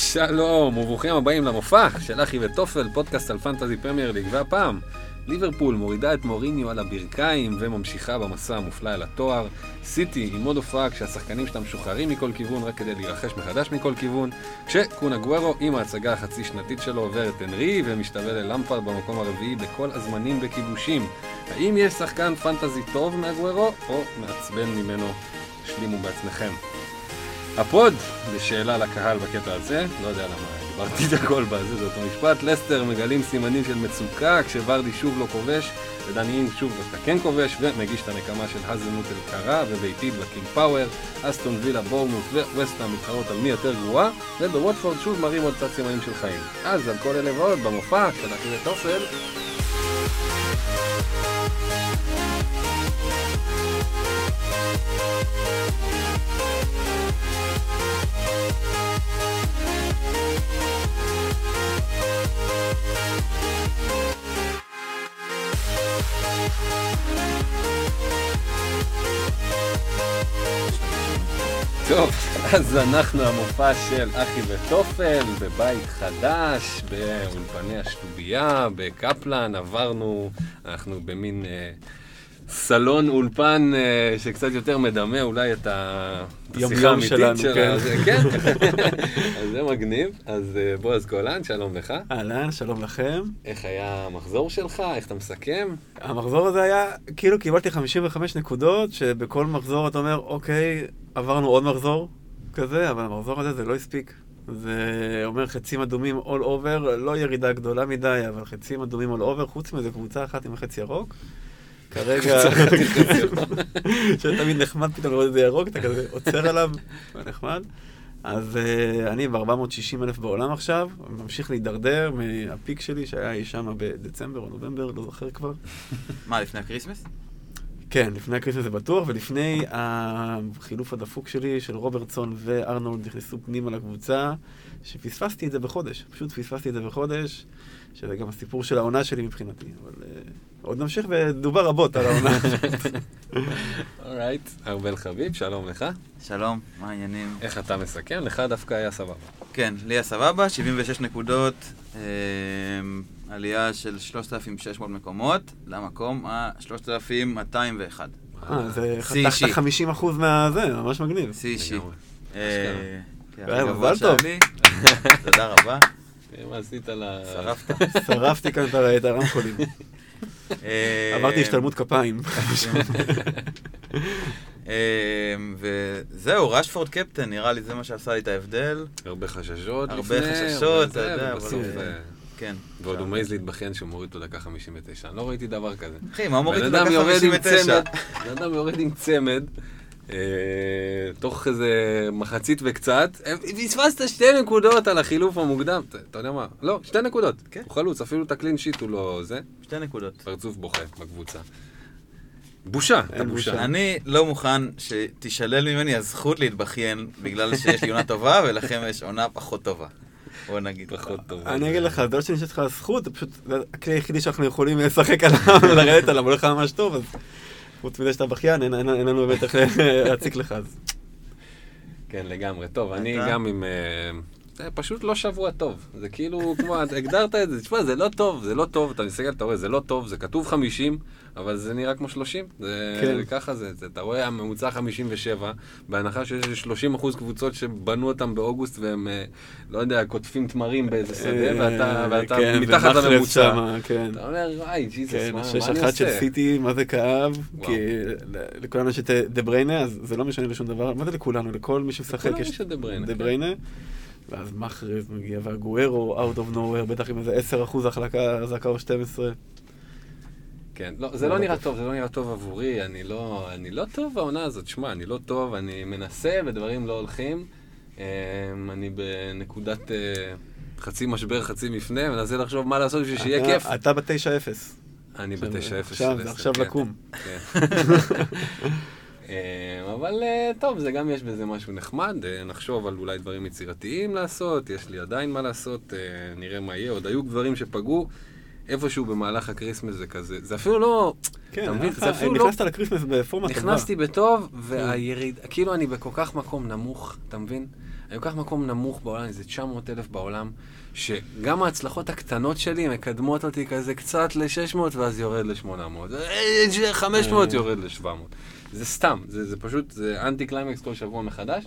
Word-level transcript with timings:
שלום, 0.00 0.78
וברוכים 0.78 1.14
הבאים 1.14 1.44
למופע 1.44 1.88
של 2.00 2.22
אחי 2.22 2.38
וטופל, 2.40 2.88
פודקאסט 2.94 3.30
על 3.30 3.38
פנטזי 3.38 3.76
פרמייר 3.76 4.12
ליג, 4.12 4.26
והפעם 4.30 4.80
ליברפול 5.28 5.74
מורידה 5.74 6.14
את 6.14 6.24
מוריניו 6.24 6.70
על 6.70 6.78
הברכיים 6.78 7.56
וממשיכה 7.60 8.18
במסע 8.18 8.56
המופלא 8.56 8.94
אל 8.94 9.02
התואר. 9.02 9.46
סיטי 9.84 10.30
עם 10.34 10.44
עוד 10.44 10.56
הופעה 10.56 10.90
כשהשחקנים 10.90 11.46
שלה 11.46 11.60
משוחררים 11.60 12.08
מכל 12.08 12.30
כיוון 12.34 12.62
רק 12.62 12.78
כדי 12.78 12.94
להירכש 12.94 13.32
מחדש 13.36 13.70
מכל 13.72 13.94
כיוון. 13.94 14.30
כשקונה 14.66 15.16
גוורו 15.16 15.54
עם 15.60 15.74
ההצגה 15.74 16.12
החצי 16.12 16.44
שנתית 16.44 16.78
שלו 16.82 17.02
עובר 17.02 17.28
את 17.28 17.42
אנרי 17.42 17.82
ומשתווה 17.84 18.32
ללמפרד 18.32 18.84
במקום 18.84 19.18
הרביעי 19.18 19.56
בכל 19.56 19.90
הזמנים 19.90 20.40
בכיבושים. 20.40 21.06
האם 21.50 21.76
יש 21.76 21.92
שחקן 21.92 22.34
פנטזי 22.34 22.80
טוב 22.92 23.16
מהגוורו 23.16 23.72
או 23.88 24.02
מעצבן 24.20 24.68
ממנו? 24.68 25.12
השלימו 25.64 25.98
בעצמכם. 25.98 26.77
הפוך, 27.58 27.94
בשאלה 28.34 28.78
לקהל 28.78 29.18
בקטע 29.18 29.52
הזה, 29.54 29.86
לא 30.02 30.08
יודע 30.08 30.24
למה 30.26 30.68
דיברתי 30.70 31.06
את 31.06 31.12
הכל 31.12 31.44
בזה, 31.44 31.76
זה 31.76 31.84
אותו 31.84 32.00
משפט. 32.00 32.42
לסטר 32.42 32.84
מגלים 32.84 33.22
סימנים 33.22 33.64
של 33.64 33.74
מצוקה 33.74 34.42
כשוורדי 34.42 34.92
שוב 34.92 35.18
לא 35.18 35.26
כובש, 35.32 35.70
ודניאין 36.08 36.48
שוב 36.58 36.72
דווקא 36.76 36.96
כן 37.04 37.18
כובש, 37.18 37.56
ומגיש 37.60 38.00
את 38.02 38.08
הנקמה 38.08 38.48
של 38.52 38.58
האזנהוטל 38.66 39.06
קרה 39.06 39.64
וביתית 39.68 40.14
בקינג 40.14 40.46
פאוור, 40.54 40.86
אסטון 41.22 41.58
וילה, 41.62 41.82
בורנמות' 41.82 42.24
ווסטהאם 42.32 42.86
מתחרות 42.86 43.30
על 43.30 43.36
מי 43.36 43.48
יותר 43.48 43.74
גרועה, 43.74 44.10
ובווטפורד 44.40 44.96
שוב 45.04 45.20
מראים 45.20 45.42
עוד 45.42 45.54
קצת 45.54 45.70
סימנים 45.76 46.00
של 46.02 46.14
חיים. 46.14 46.40
אז 46.64 46.88
על 46.88 46.96
כל 47.02 47.16
אלה 47.16 47.32
ועוד 47.32 47.58
במופע 47.58 48.10
של 48.12 48.34
אחי 48.34 48.56
ותופל. 48.56 49.02
טוב, 71.88 72.10
אז 72.52 72.76
אנחנו 72.76 73.22
המופע 73.22 73.74
של 73.74 74.08
אחי 74.14 74.40
וטופל 74.46 75.24
בבית 75.40 75.86
חדש, 75.86 76.82
באולפני 76.90 77.78
השטובייה, 77.78 78.68
בקפלן, 78.76 79.54
עברנו, 79.54 80.30
אנחנו 80.64 81.00
במין 81.04 81.44
אה, 81.46 81.70
סלון 82.48 83.08
אולפן 83.08 83.70
אה, 83.74 84.18
שקצת 84.18 84.52
יותר 84.52 84.78
מדמה 84.78 85.22
אולי 85.22 85.52
את 85.52 85.66
השיחה 85.66 86.88
האמיתית 86.90 87.08
שלנו, 87.08 87.36
של 87.38 87.54
כן. 87.54 87.70
ה- 87.74 87.78
זה- 87.78 87.96
כן, 88.04 88.22
אז 89.40 89.50
זה 89.52 89.62
מגניב. 89.62 90.08
אז 90.26 90.56
אה, 90.56 90.76
בועז 90.80 91.06
גולן, 91.06 91.44
שלום 91.44 91.74
לך. 91.76 91.92
אהלן, 92.12 92.52
שלום 92.52 92.82
לכם. 92.82 93.22
איך 93.44 93.64
היה 93.64 94.06
המחזור 94.06 94.50
שלך? 94.50 94.82
איך 94.94 95.06
אתה 95.06 95.14
מסכם? 95.14 95.68
המחזור 96.00 96.46
הזה 96.46 96.62
היה, 96.62 96.86
כאילו 97.16 97.38
קיבלתי 97.38 97.70
55 97.70 98.36
נקודות, 98.36 98.92
שבכל 98.92 99.46
מחזור 99.46 99.88
אתה 99.88 99.98
אומר, 99.98 100.16
אוקיי, 100.26 100.84
עברנו 101.14 101.46
עוד 101.48 101.64
מחזור 101.64 102.08
כזה, 102.52 102.90
אבל 102.90 103.02
המחזור 103.02 103.40
הזה 103.40 103.52
זה 103.52 103.64
לא 103.64 103.74
הספיק. 103.74 104.12
זה 104.52 104.82
אומר 105.24 105.46
חצים 105.46 105.80
אדומים 105.80 106.18
all 106.18 106.42
over, 106.42 106.68
לא 106.78 107.16
ירידה 107.16 107.52
גדולה 107.52 107.86
מדי, 107.86 108.22
אבל 108.28 108.44
חצים 108.44 108.82
אדומים 108.82 109.12
all 109.14 109.40
over, 109.40 109.46
חוץ 109.46 109.72
מזה 109.72 109.90
קבוצה 109.90 110.24
אחת 110.24 110.44
עם 110.46 110.52
החץ 110.52 110.78
ירוק. 110.78 111.14
כרגע, 111.90 112.42
ירוק. 113.18 113.48
שתמיד 114.18 114.62
נחמד 114.62 114.92
פתאום 114.92 115.12
לראות 115.12 115.28
את 115.28 115.32
זה 115.32 115.40
ירוק, 115.40 115.68
אתה 115.68 115.80
כזה 115.80 116.06
עוצר 116.10 116.48
עליו, 116.48 116.70
נחמד. 117.26 117.64
אז 118.24 118.56
uh, 118.56 119.08
אני 119.08 119.28
ב-460 119.28 120.02
אלף 120.02 120.18
בעולם 120.18 120.52
עכשיו, 120.52 120.90
ממשיך 121.10 121.50
להידרדר 121.50 122.10
מהפיק 122.10 122.80
שלי 122.80 123.06
שהיה 123.06 123.32
אי 123.32 123.44
שם 123.44 123.74
בדצמבר 123.76 124.40
או 124.40 124.48
נובמבר, 124.48 124.86
לא 124.86 125.02
זוכר 125.02 125.30
כבר. 125.30 125.52
מה, 126.26 126.40
לפני 126.40 126.60
הקריסמס? 126.60 127.04
כן, 127.90 128.12
לפני 128.14 128.36
הקריסמס 128.36 128.62
זה 128.62 128.70
בטוח, 128.70 129.08
ולפני 129.08 129.64
החילוף 129.70 130.92
הדפוק 130.92 131.28
שלי 131.28 131.60
של 131.60 131.76
רוברטסון 131.76 132.34
וארנולד 132.36 133.06
נכנסו 133.06 133.38
פנימה 133.44 133.70
לקבוצה, 133.70 134.32
שפספסתי 134.82 135.46
את 135.46 135.52
זה 135.52 135.58
בחודש, 135.58 136.04
פשוט 136.10 136.32
פספסתי 136.32 136.68
את 136.68 136.74
זה 136.74 136.80
בחודש, 136.80 137.46
שזה 138.00 138.16
גם 138.16 138.28
הסיפור 138.28 138.64
של 138.64 138.78
העונה 138.78 139.04
שלי 139.04 139.22
מבחינתי, 139.22 139.66
אבל 139.82 139.92
uh, 139.92 140.06
עוד 140.62 140.78
נמשיך 140.78 141.06
ודובר 141.08 141.66
רבות 141.66 141.96
על 141.96 142.06
העונה. 142.06 142.38
alright, 144.04 144.50
ארבל 144.66 144.96
חביבי, 144.96 145.32
שלום 145.32 145.68
לך. 145.68 145.84
שלום, 146.22 146.60
מה 146.80 146.90
העניינים? 146.90 147.36
איך 147.42 147.58
אתה 147.58 147.76
מסכם? 147.76 148.20
לך 148.22 148.42
דווקא 148.48 148.74
היה 148.74 148.90
סבבה. 148.90 149.14
כן, 149.52 149.74
היה 149.86 150.02
סבבה, 150.02 150.48
76 150.48 151.00
נקודות, 151.00 151.54
אה, 151.96 152.00
עלייה 153.30 153.74
של 153.74 153.98
3,600 153.98 154.90
מקומות, 154.90 155.42
למקום 155.66 156.26
ה-3,201. 156.26 158.00
אה, 158.50 158.70
זה 158.70 158.94
שיא 158.94 159.02
חתכת 159.02 159.16
אישי. 159.16 159.52
50 159.52 159.90
אחוז 159.90 160.18
מהזה, 160.18 160.66
ממש 160.66 161.00
מגניב. 161.00 161.32
שיא 161.32 161.50
אישי. 161.50 161.78
אה, 162.34 163.00
כן, 163.36 163.48
אה, 163.48 163.72
מזל 163.72 163.98
טוב. 163.98 164.16
תודה 165.24 165.46
רבה, 165.46 165.78
תראה 166.30 166.46
מה 166.46 166.56
עשית 166.56 166.88
ל... 166.88 167.22
שרפת. 167.32 167.74
שרפתי 168.06 168.52
כאן 168.52 168.64
את 168.96 169.04
הרמקולים. 169.04 169.56
אה, 170.64 171.12
עברתי 171.16 171.42
השתלמות 171.42 171.74
כפיים. 171.74 172.20
אה, 174.68 175.34
וזהו, 175.58 176.50
רשפורד 176.50 176.88
קפטן, 176.88 177.30
נראה 177.30 177.52
לי 177.52 177.62
זה 177.62 177.74
מה 177.74 177.84
שעשה 177.84 178.12
לי 178.12 178.18
את 178.18 178.28
ההבדל. 178.28 178.86
הרבה 179.04 179.28
חששות 179.28 179.90
הרבה 179.90 180.16
חששות, 180.32 180.90
אתה 180.90 181.00
יודע, 181.00 181.32
אבל, 181.32 181.58
אה, 181.78 181.92
כן. 182.36 182.56
ועוד 182.80 182.98
הוא 182.98 183.08
מעז 183.08 183.30
להתבכיין 183.30 183.74
שהוא 183.74 183.88
מוריד 183.88 184.14
אותו 184.14 184.26
דקה 184.26 184.40
59. 184.40 185.08
אני 185.08 185.16
לא 185.16 185.28
ראיתי 185.28 185.46
דבר 185.46 185.76
כזה. 185.76 185.96
אחי, 186.12 186.28
מה 186.28 186.42
מוריד 186.42 186.62
אדם 186.62 186.84
דקה 186.84 186.92
יורד 186.92 187.22
עם 187.22 187.32
59? 187.32 187.62
צמד, 187.62 187.84
בן 188.24 188.30
אדם 188.30 188.54
יורד 188.54 188.80
עם 188.80 188.90
צמד, 188.90 189.44
תוך 191.20 191.48
איזה 191.48 191.68
מחצית 192.12 192.60
וקצת, 192.64 193.10
אה, 193.26 193.34
פספסת 193.38 194.08
שתי 194.08 194.24
נקודות 194.42 194.88
על 194.88 194.98
החילוף 194.98 195.38
המוקדם, 195.38 195.82
אתה- 195.88 196.18
יודע 196.18 196.32
מה? 196.32 196.46
לא, 196.62 196.80
שתי 196.82 197.02
נקודות. 197.02 197.34
כן. 197.50 197.62
הוא 197.64 197.72
חלוץ, 197.74 198.00
אפילו 198.00 198.24
את 198.24 198.32
הקלין 198.32 198.58
שיט 198.58 198.80
הוא 198.80 198.90
לא 198.90 199.20
זה. 199.24 199.40
שתי 199.62 199.78
נקודות. 199.78 200.22
פרצוף 200.22 200.56
בוכה 200.56 200.82
בקבוצה. 201.00 201.38
בושה, 202.66 203.00
אתה 203.00 203.16
אין 203.16 203.28
בושה. 203.28 203.50
בושה. 203.50 203.64
אני 203.64 203.98
לא 204.06 204.26
מוכן 204.26 204.62
שתישלל 204.78 205.74
ממני 205.74 205.94
הזכות 205.94 206.40
להתבכיין 206.40 207.06
בגלל 207.22 207.56
שיש 207.56 207.82
לי 207.82 207.90
עונה 207.90 208.04
טובה 208.04 208.42
ולכם 208.44 208.80
יש 208.88 209.02
עונה 209.02 209.28
פחות 209.28 209.62
טובה. 209.62 209.86
בוא 210.46 210.60
נגיד. 210.60 210.88
פחות 210.88 211.20
טוב. 211.26 211.40
אני 211.48 211.70
אגיד 211.70 211.82
לך, 211.82 212.02
זה 212.10 212.16
לא 212.16 212.22
שאני 212.22 212.38
חושב 212.38 212.60
לך 212.60 212.62
זכות, 212.70 213.04
זה 213.04 213.10
פשוט 213.10 213.28
הכלי 213.74 213.92
היחידי 213.94 214.20
שאנחנו 214.20 214.44
יכולים 214.44 214.78
לשחק 214.78 215.24
עליו, 215.24 215.38
לרדת 215.76 216.08
עליו, 216.08 216.24
הולך 216.24 216.38
לך 216.38 216.50
ממש 216.50 216.72
טוב, 216.72 216.94
אז 216.94 217.02
חוץ 217.80 218.00
מזה 218.00 218.12
שאתה 218.12 218.26
בכיין, 218.26 218.62
אין- 218.62 218.74
אין 218.74 218.88
אין 218.88 219.06
לנו 219.06 219.26
באמת 219.26 219.42
איך 219.42 219.54
להציק 220.04 220.36
לך. 220.36 220.52
אז 220.52 220.76
כן, 222.08 222.26
לגמרי. 222.26 222.68
טוב, 222.68 222.92
אני? 222.92 223.16
גם 223.28 223.46
עם... 223.46 223.64
אה, 223.64 224.10
זה 224.54 224.70
פשוט 224.74 225.04
לא 225.04 225.14
שבוע 225.14 225.50
טוב. 225.50 225.86
זה 225.94 226.08
כאילו, 226.08 226.54
כמו, 226.58 226.76
הגדרת 226.76 227.34
את 227.34 227.50
זה, 227.50 227.60
תשמע, 227.60 227.82
זה 227.82 227.96
לא 227.96 228.08
טוב, 228.16 228.44
זה 228.44 228.54
לא 228.54 228.64
טוב, 228.64 228.90
אתה 228.90 229.02
מסתכל, 229.02 229.28
אתה 229.30 229.44
רואה, 229.44 229.56
זה 229.56 229.68
לא 229.68 229.82
טוב, 229.86 230.08
זה 230.08 230.16
כתוב 230.16 230.46
50, 230.46 230.98
אבל 231.38 231.56
זה 231.56 231.74
נראה 231.74 231.94
כמו 231.94 232.08
30. 232.08 232.44
זה 232.58 232.98
כן. 233.00 233.16
זה 233.16 233.24
ככה 233.24 233.54
זה, 233.54 233.74
זה, 233.74 233.86
אתה 233.86 234.00
רואה, 234.00 234.26
הממוצע 234.26 234.70
57, 234.70 235.52
בהנחה 235.88 236.24
שיש 236.24 236.44
איזה 236.44 236.56
30 236.56 236.94
אחוז 236.94 237.16
קבוצות 237.16 237.54
שבנו 237.54 238.06
אותם 238.06 238.34
באוגוסט 238.34 238.78
והם, 238.78 239.08
אה, 239.08 239.24
לא 239.70 239.78
יודע, 239.78 240.04
קוטפים 240.04 240.46
תמרים 240.46 240.90
באיזה 240.90 241.14
שדה, 241.14 241.62
ואתה, 241.64 242.02
אה, 242.02 242.08
ואתה 242.10 242.36
כן, 242.36 242.58
מתחת 242.60 242.94
לממוצע. 242.94 243.50
שמה, 243.52 243.76
כן. 243.82 244.10
אתה 244.10 244.26
אומר, 244.26 244.50
וואי, 244.56 244.86
ג'יזוס, 244.86 245.12
כן, 245.12 245.32
מה 245.32 245.42
מה 245.42 245.66
אני 245.68 245.80
אחת 245.80 245.96
של 245.96 246.04
עושה? 246.04 246.18
סיטי, 246.18 246.58
מה 246.58 246.74
זה 246.74 246.84
כאב, 246.84 247.32
וואו. 247.54 247.66
כי 247.66 247.76
לכולנו 248.62 248.90
יש 248.90 248.98
את 248.98 249.10
דה 249.10 249.42
בריינה, 249.42 249.80
אז 249.80 250.00
זה 250.02 250.16
לא 250.16 250.24
משנה 250.24 250.46
לשום 250.46 250.66
דבר, 250.66 250.94
מה 250.94 251.04
זה 251.04 251.10
לכולנו? 251.10 251.52
לכל 251.52 251.82
מי 251.82 251.92
שמשחק 251.92 252.26
לכולם 252.26 252.42
יש 252.42 252.60
דה 252.60 253.14
בריינה, 253.14 253.46
כן. 253.54 253.62
ואז 254.28 254.52
מחרז 254.56 255.10
מגיע, 255.10 255.38
והגוארו, 255.42 256.20
out 256.20 256.36
of 256.36 256.54
nowhere, 256.54 256.86
בטח 256.86 257.10
עם 257.10 257.18
איזה 257.18 257.40
10% 257.74 257.86
החלקה, 257.86 258.46
זקה 258.46 258.68
או 258.68 258.78
12. 258.78 259.32
כן, 260.78 260.94
לא, 260.98 261.16
זה 261.16 261.28
לא 261.28 261.38
נראה 261.38 261.56
טוב, 261.58 261.76
זה 261.76 261.82
לא 261.82 261.92
נראה 261.92 262.08
טוב 262.08 262.30
עבורי, 262.32 262.84
אני 262.84 263.02
לא, 263.04 263.48
אני 263.54 263.70
לא 263.70 263.84
טוב 263.92 264.14
בעונה 264.14 264.44
הזאת, 264.44 264.66
שמע, 264.66 264.92
אני 264.92 265.06
לא 265.06 265.18
טוב, 265.26 265.54
אני 265.54 265.84
מנסה 265.84 266.40
ודברים 266.46 266.86
לא 266.86 266.98
הולכים. 266.98 267.46
אמ, 267.98 268.02
אני 268.70 268.90
בנקודת 268.90 269.90
אה, 269.90 269.96
חצי 270.78 271.06
משבר, 271.06 271.42
חצי 271.42 271.68
מפנה, 271.68 272.08
מנסה 272.08 272.36
לחשוב 272.36 272.66
מה 272.66 272.78
לעשות 272.78 273.02
בשביל 273.02 273.18
שיהיה 273.18 273.38
אתה- 273.38 273.46
כיף. 273.46 273.66
אתה 273.74 273.92
ב-9-0. 273.92 274.02
אני 275.18 275.34
עכשיו- 275.34 275.50
ב-9-0 275.50 275.94
של 275.94 276.28
עכשיו, 276.28 276.52
לקום. 276.60 276.92
אבל 279.94 280.14
טוב, 280.60 280.78
זה 280.78 280.92
גם 280.92 281.10
יש 281.10 281.22
בזה 281.22 281.46
משהו 281.46 281.72
נחמד, 281.72 282.16
אה, 282.24 282.44
נחשוב 282.44 282.86
על 282.86 282.94
אולי 282.98 283.18
דברים 283.18 283.46
יצירתיים 283.46 284.14
לעשות, 284.14 284.70
יש 284.70 284.88
לי 284.88 284.98
עדיין 284.98 285.30
מה 285.30 285.42
לעשות, 285.42 285.92
אה, 285.92 285.98
נראה 286.36 286.60
מה 286.60 286.76
יהיה, 286.76 286.90
עוד 286.90 287.06
היו 287.06 287.22
דברים 287.22 287.56
שפגעו. 287.56 288.08
איפשהו 288.68 289.04
במהלך 289.04 289.48
הקריסמס 289.48 289.94
זה 289.94 290.06
כזה, 290.06 290.38
זה 290.42 290.54
אפילו 290.54 290.78
לא, 290.78 291.14
כן, 291.52 291.62
אתה 291.62 291.72
מבין? 291.72 291.88
לך- 291.88 291.98
זה 292.00 292.10
אפילו 292.10 292.34
לא... 292.34 292.44
נכנסת 292.44 292.60
לקריסמס 292.60 293.00
בפורמה 293.08 293.48
טובה. 293.48 293.60
נכנסתי 293.60 293.96
בטוב, 293.96 294.48
והיריד, 294.54 295.38
כאילו 295.50 295.74
אני 295.74 295.86
בכל 295.86 296.10
כך 296.14 296.34
מקום 296.34 296.68
נמוך, 296.68 297.16
אתה 297.28 297.38
מבין? 297.38 297.66
אני 298.10 298.18
כל 298.20 298.24
כך 298.24 298.36
מקום 298.36 298.66
נמוך 298.66 299.00
בעולם, 299.02 299.24
איזה 299.24 299.44
900 299.44 299.90
אלף 299.90 300.08
בעולם, 300.08 300.50
שגם 300.94 301.62
ההצלחות 301.62 302.10
הקטנות 302.10 302.58
שלי 302.58 302.88
מקדמות 302.88 303.44
אותי 303.44 303.66
כזה 303.66 303.94
קצת 303.94 304.36
ל-600 304.36 304.78
ואז 304.92 305.20
יורד 305.20 305.46
ל-800. 305.46 305.66
500 306.92 307.52
יורד 307.52 307.78
ל-700. 307.78 308.06
זה 308.72 308.84
סתם, 308.84 309.20
זה, 309.28 309.44
זה 309.44 309.56
פשוט, 309.56 309.90
זה 309.90 310.22
אנטי 310.22 310.46
קליימקס 310.46 310.80
כל 310.80 310.94
שבוע 310.94 311.22
מחדש. 311.22 311.64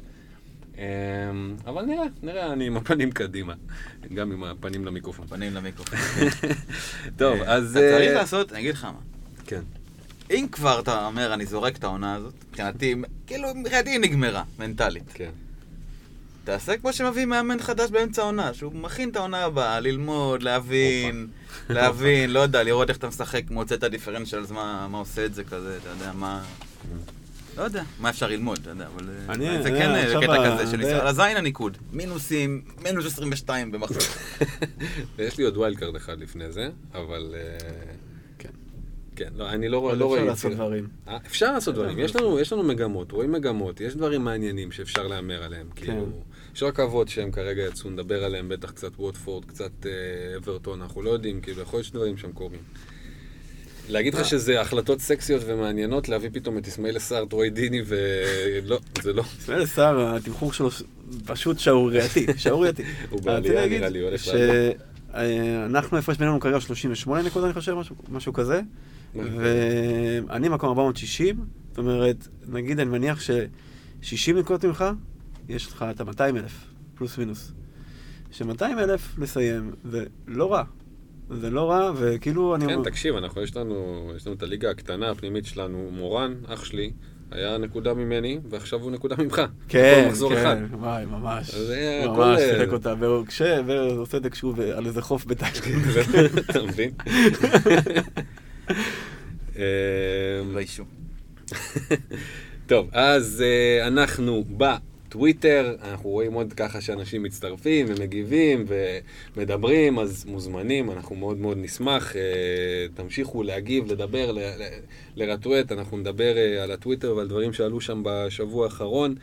אמ, 0.81 1.55
אבל 1.65 1.85
נראה, 1.85 2.03
נראה, 2.23 2.53
אני 2.53 2.67
עם 2.67 2.77
הפנים 2.77 3.11
קדימה. 3.11 3.53
גם 4.13 4.31
עם 4.31 4.43
הפנים 4.43 4.85
למיקרופון. 4.85 5.27
פנים 5.27 5.53
למיקרופון. 5.53 5.99
טוב, 7.19 7.41
אה, 7.41 7.53
אז... 7.53 7.77
אתה 7.77 7.79
צריך 7.97 8.09
אה, 8.09 8.13
לעשות, 8.13 8.51
אני 8.51 8.59
אגיד 8.59 8.73
לך 8.73 8.85
מה. 8.85 8.99
כן. 9.45 9.61
אם 10.31 10.47
כבר 10.51 10.79
אתה 10.79 11.05
אומר, 11.05 11.33
אני 11.33 11.45
זורק 11.45 11.77
את 11.77 11.83
העונה 11.83 12.15
הזאת, 12.15 12.33
מבחינתי, 12.49 12.95
כאילו, 13.27 13.47
מבחינתי 13.55 13.89
היא 13.89 13.99
נגמרה, 13.99 14.43
מנטלית. 14.59 15.03
כן. 15.13 15.29
תעשה 16.43 16.77
כמו 16.77 16.93
שמביא 16.93 17.25
מאמן 17.25 17.59
חדש 17.59 17.91
באמצע 17.91 18.21
העונה, 18.21 18.53
שהוא 18.53 18.73
מכין 18.75 19.09
את 19.09 19.15
העונה 19.15 19.45
הבאה, 19.45 19.79
ללמוד, 19.79 20.43
להבין, 20.43 21.27
להבין, 21.69 22.29
לא 22.29 22.39
יודע, 22.39 22.63
לראות 22.63 22.89
איך 22.89 22.97
אתה 22.97 23.07
משחק, 23.07 23.43
מוצא 23.49 23.75
את 23.75 23.83
הדיפרנציאלס, 23.83 24.51
מה 24.51 24.87
מה 24.91 24.97
עושה 24.97 25.25
את 25.25 25.33
זה 25.33 25.43
כזה, 25.43 25.77
אתה 25.81 25.89
יודע, 25.89 26.11
מה... 26.13 26.43
לא 27.57 27.63
יודע, 27.63 27.83
מה 27.99 28.09
אפשר 28.09 28.27
ללמוד, 28.27 28.59
אתה 28.61 28.69
יודע, 28.69 28.87
אבל 28.95 29.09
אה, 29.09 29.33
אני- 29.33 29.45
זה 29.63 29.69
אני 29.69 29.79
כן 29.79 29.89
אה, 29.89 30.03
עכשיו 30.03 30.21
קטע 30.21 30.55
כזה 30.61 30.71
של 30.71 30.81
ישראל. 30.81 30.95
על 30.99 31.07
הזין 31.07 31.37
הניקוד, 31.37 31.77
מינוסים, 31.93 32.61
מינוס 32.83 33.05
22 33.05 33.71
במחזור. 33.71 34.01
ויש 35.15 35.37
לי 35.37 35.43
עוד 35.43 35.57
wild 35.57 35.77
card 35.77 35.95
אחד 35.95 36.19
לפני 36.19 36.51
זה, 36.51 36.69
אבל... 36.93 37.35
אה, 37.37 37.57
כן. 38.37 38.49
כן, 39.15 39.29
לא, 39.35 39.49
אני 39.49 39.69
לא 39.69 39.79
רואה... 39.79 39.93
לא 39.95 40.05
אפשר 40.05 40.05
רואה 40.05 40.23
לעשות 40.25 40.51
יצירה. 40.51 40.65
דברים. 40.67 40.87
אה, 41.07 41.17
אפשר 41.27 41.53
לעשות 41.53 41.75
דברים, 41.75 41.89
אפשר 41.99 42.03
יש 42.05 42.15
לנו, 42.15 42.39
יש 42.39 42.53
לנו 42.53 42.63
מגמות, 42.63 43.11
רואים 43.11 43.31
מגמות, 43.31 43.81
יש 43.81 43.95
דברים 43.95 44.23
מעניינים 44.23 44.71
שאפשר 44.71 45.07
להמר 45.07 45.43
עליהם, 45.43 45.67
כן. 45.75 45.85
כאילו, 45.85 46.07
יש 46.55 46.63
רכבות 46.63 47.07
שהם 47.09 47.31
כרגע 47.31 47.61
יצאו, 47.63 47.89
נדבר 47.89 48.23
עליהם, 48.23 48.49
בטח 48.49 48.71
קצת 48.71 48.91
ווטפורד, 48.99 49.45
קצת 49.45 49.71
אה, 49.85 49.91
אברטון, 50.37 50.81
אנחנו 50.81 51.01
לא 51.01 51.09
יודעים, 51.09 51.41
כאילו, 51.41 51.61
יכול 51.61 51.77
להיות 51.77 51.85
שדברים 51.87 52.17
שם 52.17 52.31
קורים. 52.31 52.59
להגיד 53.89 54.15
אה. 54.15 54.21
לך 54.21 54.27
שזה 54.27 54.61
החלטות 54.61 55.01
סקסיות 55.01 55.41
ומעניינות, 55.45 56.09
להביא 56.09 56.29
פתאום 56.33 56.57
את 56.57 56.67
אסמאעיל 56.67 56.99
סער, 56.99 57.25
טרוי 57.25 57.49
דיני, 57.49 57.81
ולא, 57.85 58.79
זה 59.03 59.13
לא. 59.13 59.23
ישראל 59.39 59.65
סער, 59.65 60.15
התמחור 60.15 60.53
שלו 60.53 60.69
פשוט 61.25 61.59
שערורייתי, 61.59 62.25
שערורייתי. 62.37 62.83
הוא 63.09 63.19
רציתי 63.19 63.25
בעלייה, 63.25 63.67
נראה 63.67 63.89
לי, 63.89 63.99
הולך 63.99 64.27
לעלות. 64.27 64.75
שאנחנו, 65.13 65.97
ההפרש 65.97 66.17
בינינו 66.17 66.39
כרגע 66.39 66.61
38 66.61 67.21
נקודות, 67.21 67.45
אני 67.45 67.53
חושב, 67.53 67.75
משהו 68.09 68.33
כזה. 68.33 68.61
ואני 69.15 70.49
מקום 70.49 70.69
460, 70.69 71.45
זאת 71.69 71.77
אומרת, 71.77 72.27
נגיד, 72.47 72.79
אני 72.79 72.89
מניח 72.89 73.21
ש-60 73.21 74.33
נקודות 74.33 74.65
ממך, 74.65 74.85
יש 75.49 75.67
לך 75.67 75.85
את 75.91 76.01
ה-200 76.01 76.21
אלף, 76.21 76.65
פלוס 76.95 77.17
מינוס. 77.17 77.51
ש-200 78.31 78.63
אלף 78.63 79.19
לסיים, 79.19 79.71
זה 79.83 80.05
לא 80.27 80.53
רע. 80.53 80.63
זה 81.31 81.49
לא 81.49 81.69
רע, 81.69 81.91
וכאילו, 81.95 82.55
אני... 82.55 82.67
כן, 82.67 82.83
תקשיב, 82.83 83.15
אנחנו, 83.15 83.41
יש 83.41 83.57
לנו, 83.57 84.11
יש 84.15 84.27
לנו 84.27 84.35
את 84.35 84.43
הליגה 84.43 84.69
הקטנה 84.69 85.11
הפנימית 85.11 85.45
שלנו, 85.45 85.89
מורן, 85.91 86.33
אח 86.47 86.65
שלי, 86.65 86.91
היה 87.31 87.57
נקודה 87.57 87.93
ממני, 87.93 88.39
ועכשיו 88.49 88.79
הוא 88.79 88.91
נקודה 88.91 89.15
ממך. 89.19 89.41
כן. 89.67 90.09
כן, 90.17 90.65
וואי, 90.71 91.05
ממש. 91.05 91.55
זה 91.55 92.01
הכל, 92.03 92.15
ממש 92.15 92.39
אה, 92.39 92.55
שיחק 92.55 92.73
אותה, 92.73 92.93
והוא 92.99 93.25
כשה, 93.25 93.61
והוא 93.65 94.01
עושה 94.01 94.17
את 94.17 94.23
זה 94.23 94.29
כשהוא 94.29 94.53
על 94.75 94.85
איזה 94.85 95.01
חוף 95.01 95.25
בטייגרין. 95.25 95.79
אתה 96.49 96.63
מבין? 96.63 96.91
אמ, 99.55 99.61
לא 100.53 100.59
אישו. 100.59 100.83
טוב, 102.67 102.87
אז 102.91 103.43
אה, 103.45 103.87
אנחנו 103.87 104.43
בטוויטר, 105.11 105.75
אנחנו 105.83 106.09
רואים 106.09 106.33
עוד 106.33 106.53
ככה 106.53 106.81
שאנשים 106.81 107.23
מצטרפים 107.23 107.85
ומגיבים 107.89 108.65
ומדברים, 109.35 109.99
אז 109.99 110.25
מוזמנים, 110.25 110.91
אנחנו 110.91 111.15
מאוד 111.15 111.37
מאוד 111.37 111.57
נשמח. 111.57 112.15
אה, 112.15 112.21
תמשיכו 112.93 113.43
להגיב, 113.43 113.91
לדבר, 113.91 114.31
ל- 114.31 114.55
לרטואט, 115.15 115.71
אנחנו 115.71 115.97
נדבר 115.97 116.37
אה, 116.37 116.63
על 116.63 116.71
הטוויטר 116.71 117.15
ועל 117.15 117.27
דברים 117.27 117.53
שעלו 117.53 117.81
שם 117.81 118.01
בשבוע 118.05 118.65
האחרון. 118.65 119.15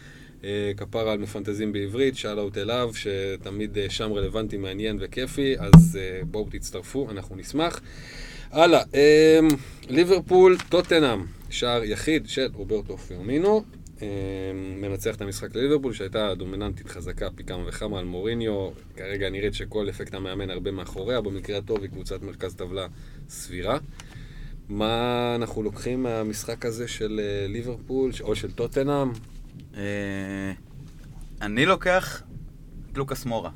אה, 0.44 0.73
כפרה 0.76 1.12
על 1.12 1.19
מפנטזים 1.19 1.73
בעברית, 1.73 2.17
שאלות 2.17 2.58
אליו, 2.58 2.90
שתמיד 2.94 3.79
שם 3.88 4.12
רלוונטי, 4.12 4.56
מעניין 4.56 4.99
וכיפי, 5.00 5.55
אז 5.58 5.99
בואו 6.31 6.46
תצטרפו, 6.50 7.11
אנחנו 7.11 7.37
נשמח. 7.37 7.81
הלאה, 8.50 8.82
ליברפול, 9.88 10.56
טוטנאם, 10.69 11.25
שער 11.50 11.85
יחיד 11.85 12.29
של 12.29 12.49
רוברטו 12.55 12.99
פירמינו, 12.99 13.64
מנצח 14.81 15.15
את 15.15 15.21
המשחק 15.21 15.55
לליברפול, 15.55 15.93
שהייתה 15.93 16.35
דומיננטית 16.35 16.89
חזקה 16.89 17.29
פי 17.31 17.45
כמה 17.45 17.69
וכמה 17.69 17.99
על 17.99 18.05
מוריניו, 18.05 18.71
כרגע 18.97 19.31
נראית 19.31 19.55
שכל 19.55 19.89
אפקט 19.91 20.15
המאמן 20.15 20.50
הרבה 20.50 20.71
מאחוריה, 20.71 21.21
במקרה 21.21 21.59
הטוב 21.59 21.81
היא 21.83 21.91
קבוצת 21.91 22.23
מרכז 22.23 22.55
טבלה 22.55 22.87
סבירה. 23.29 23.79
מה 24.69 25.33
אנחנו 25.35 25.62
לוקחים 25.62 26.03
מהמשחק 26.03 26.67
הזה 26.67 26.89
של 26.89 27.21
אה, 27.23 27.47
ליברפול, 27.49 28.11
או 28.21 28.37
של 28.37 28.53
טוטנאם? 28.53 29.11
אה, 29.77 30.53
אני 31.43 31.67
לוקח 31.67 32.23
את 32.93 32.99
לוקאס 32.99 33.25
מורה, 33.25 33.50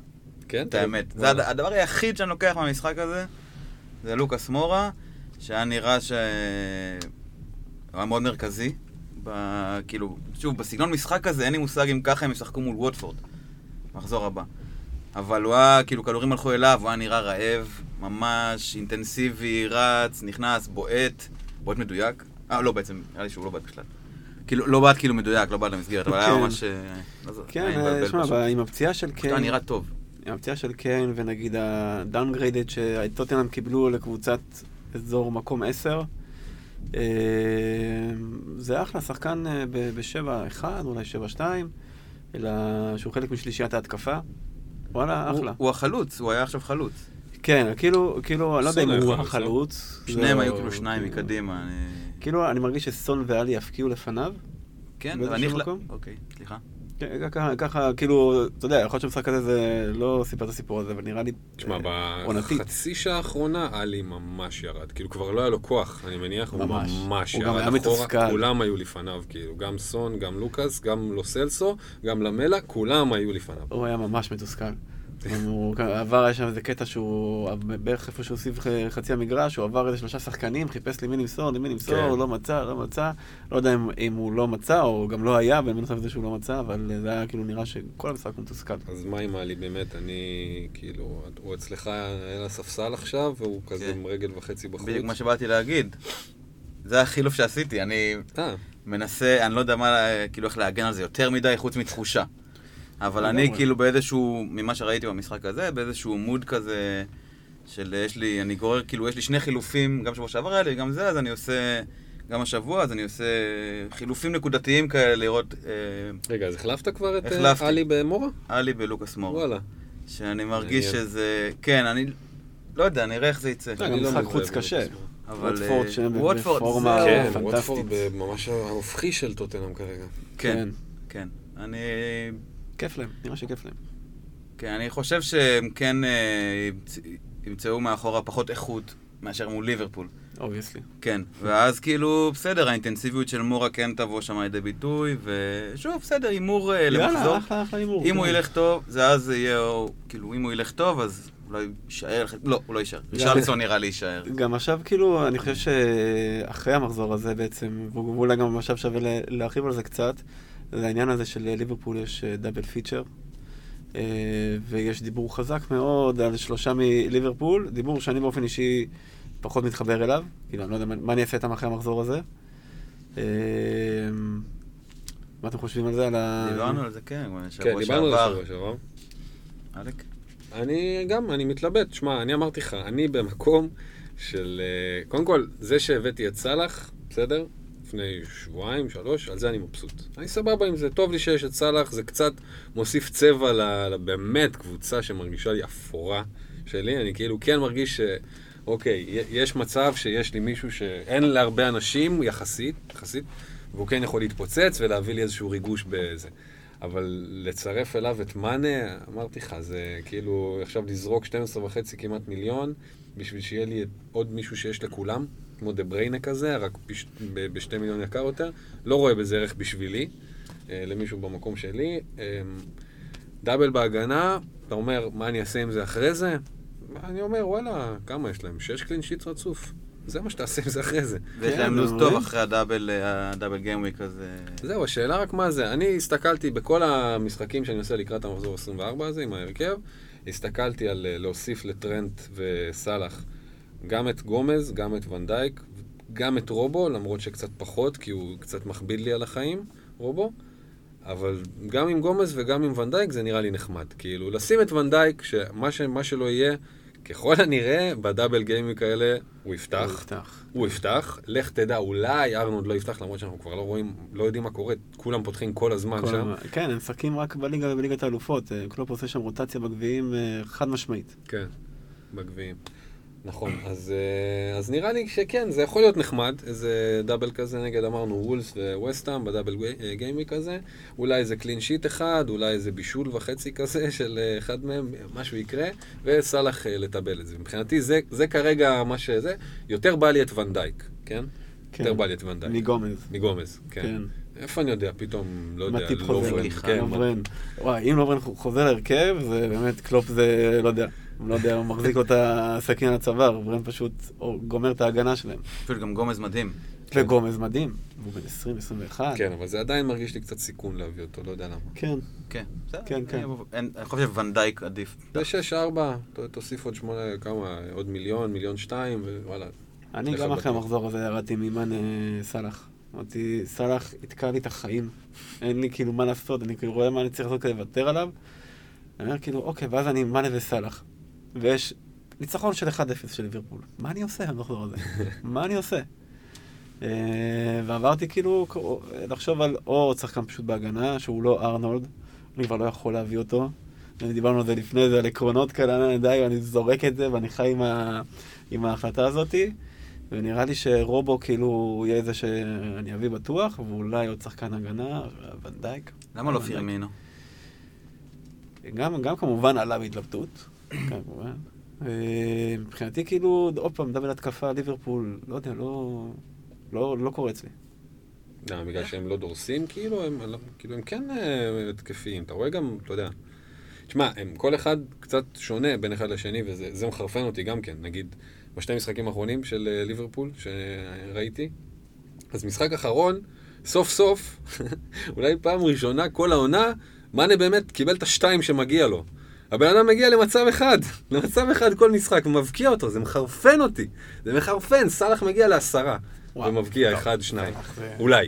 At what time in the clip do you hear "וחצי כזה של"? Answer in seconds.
283.09-284.19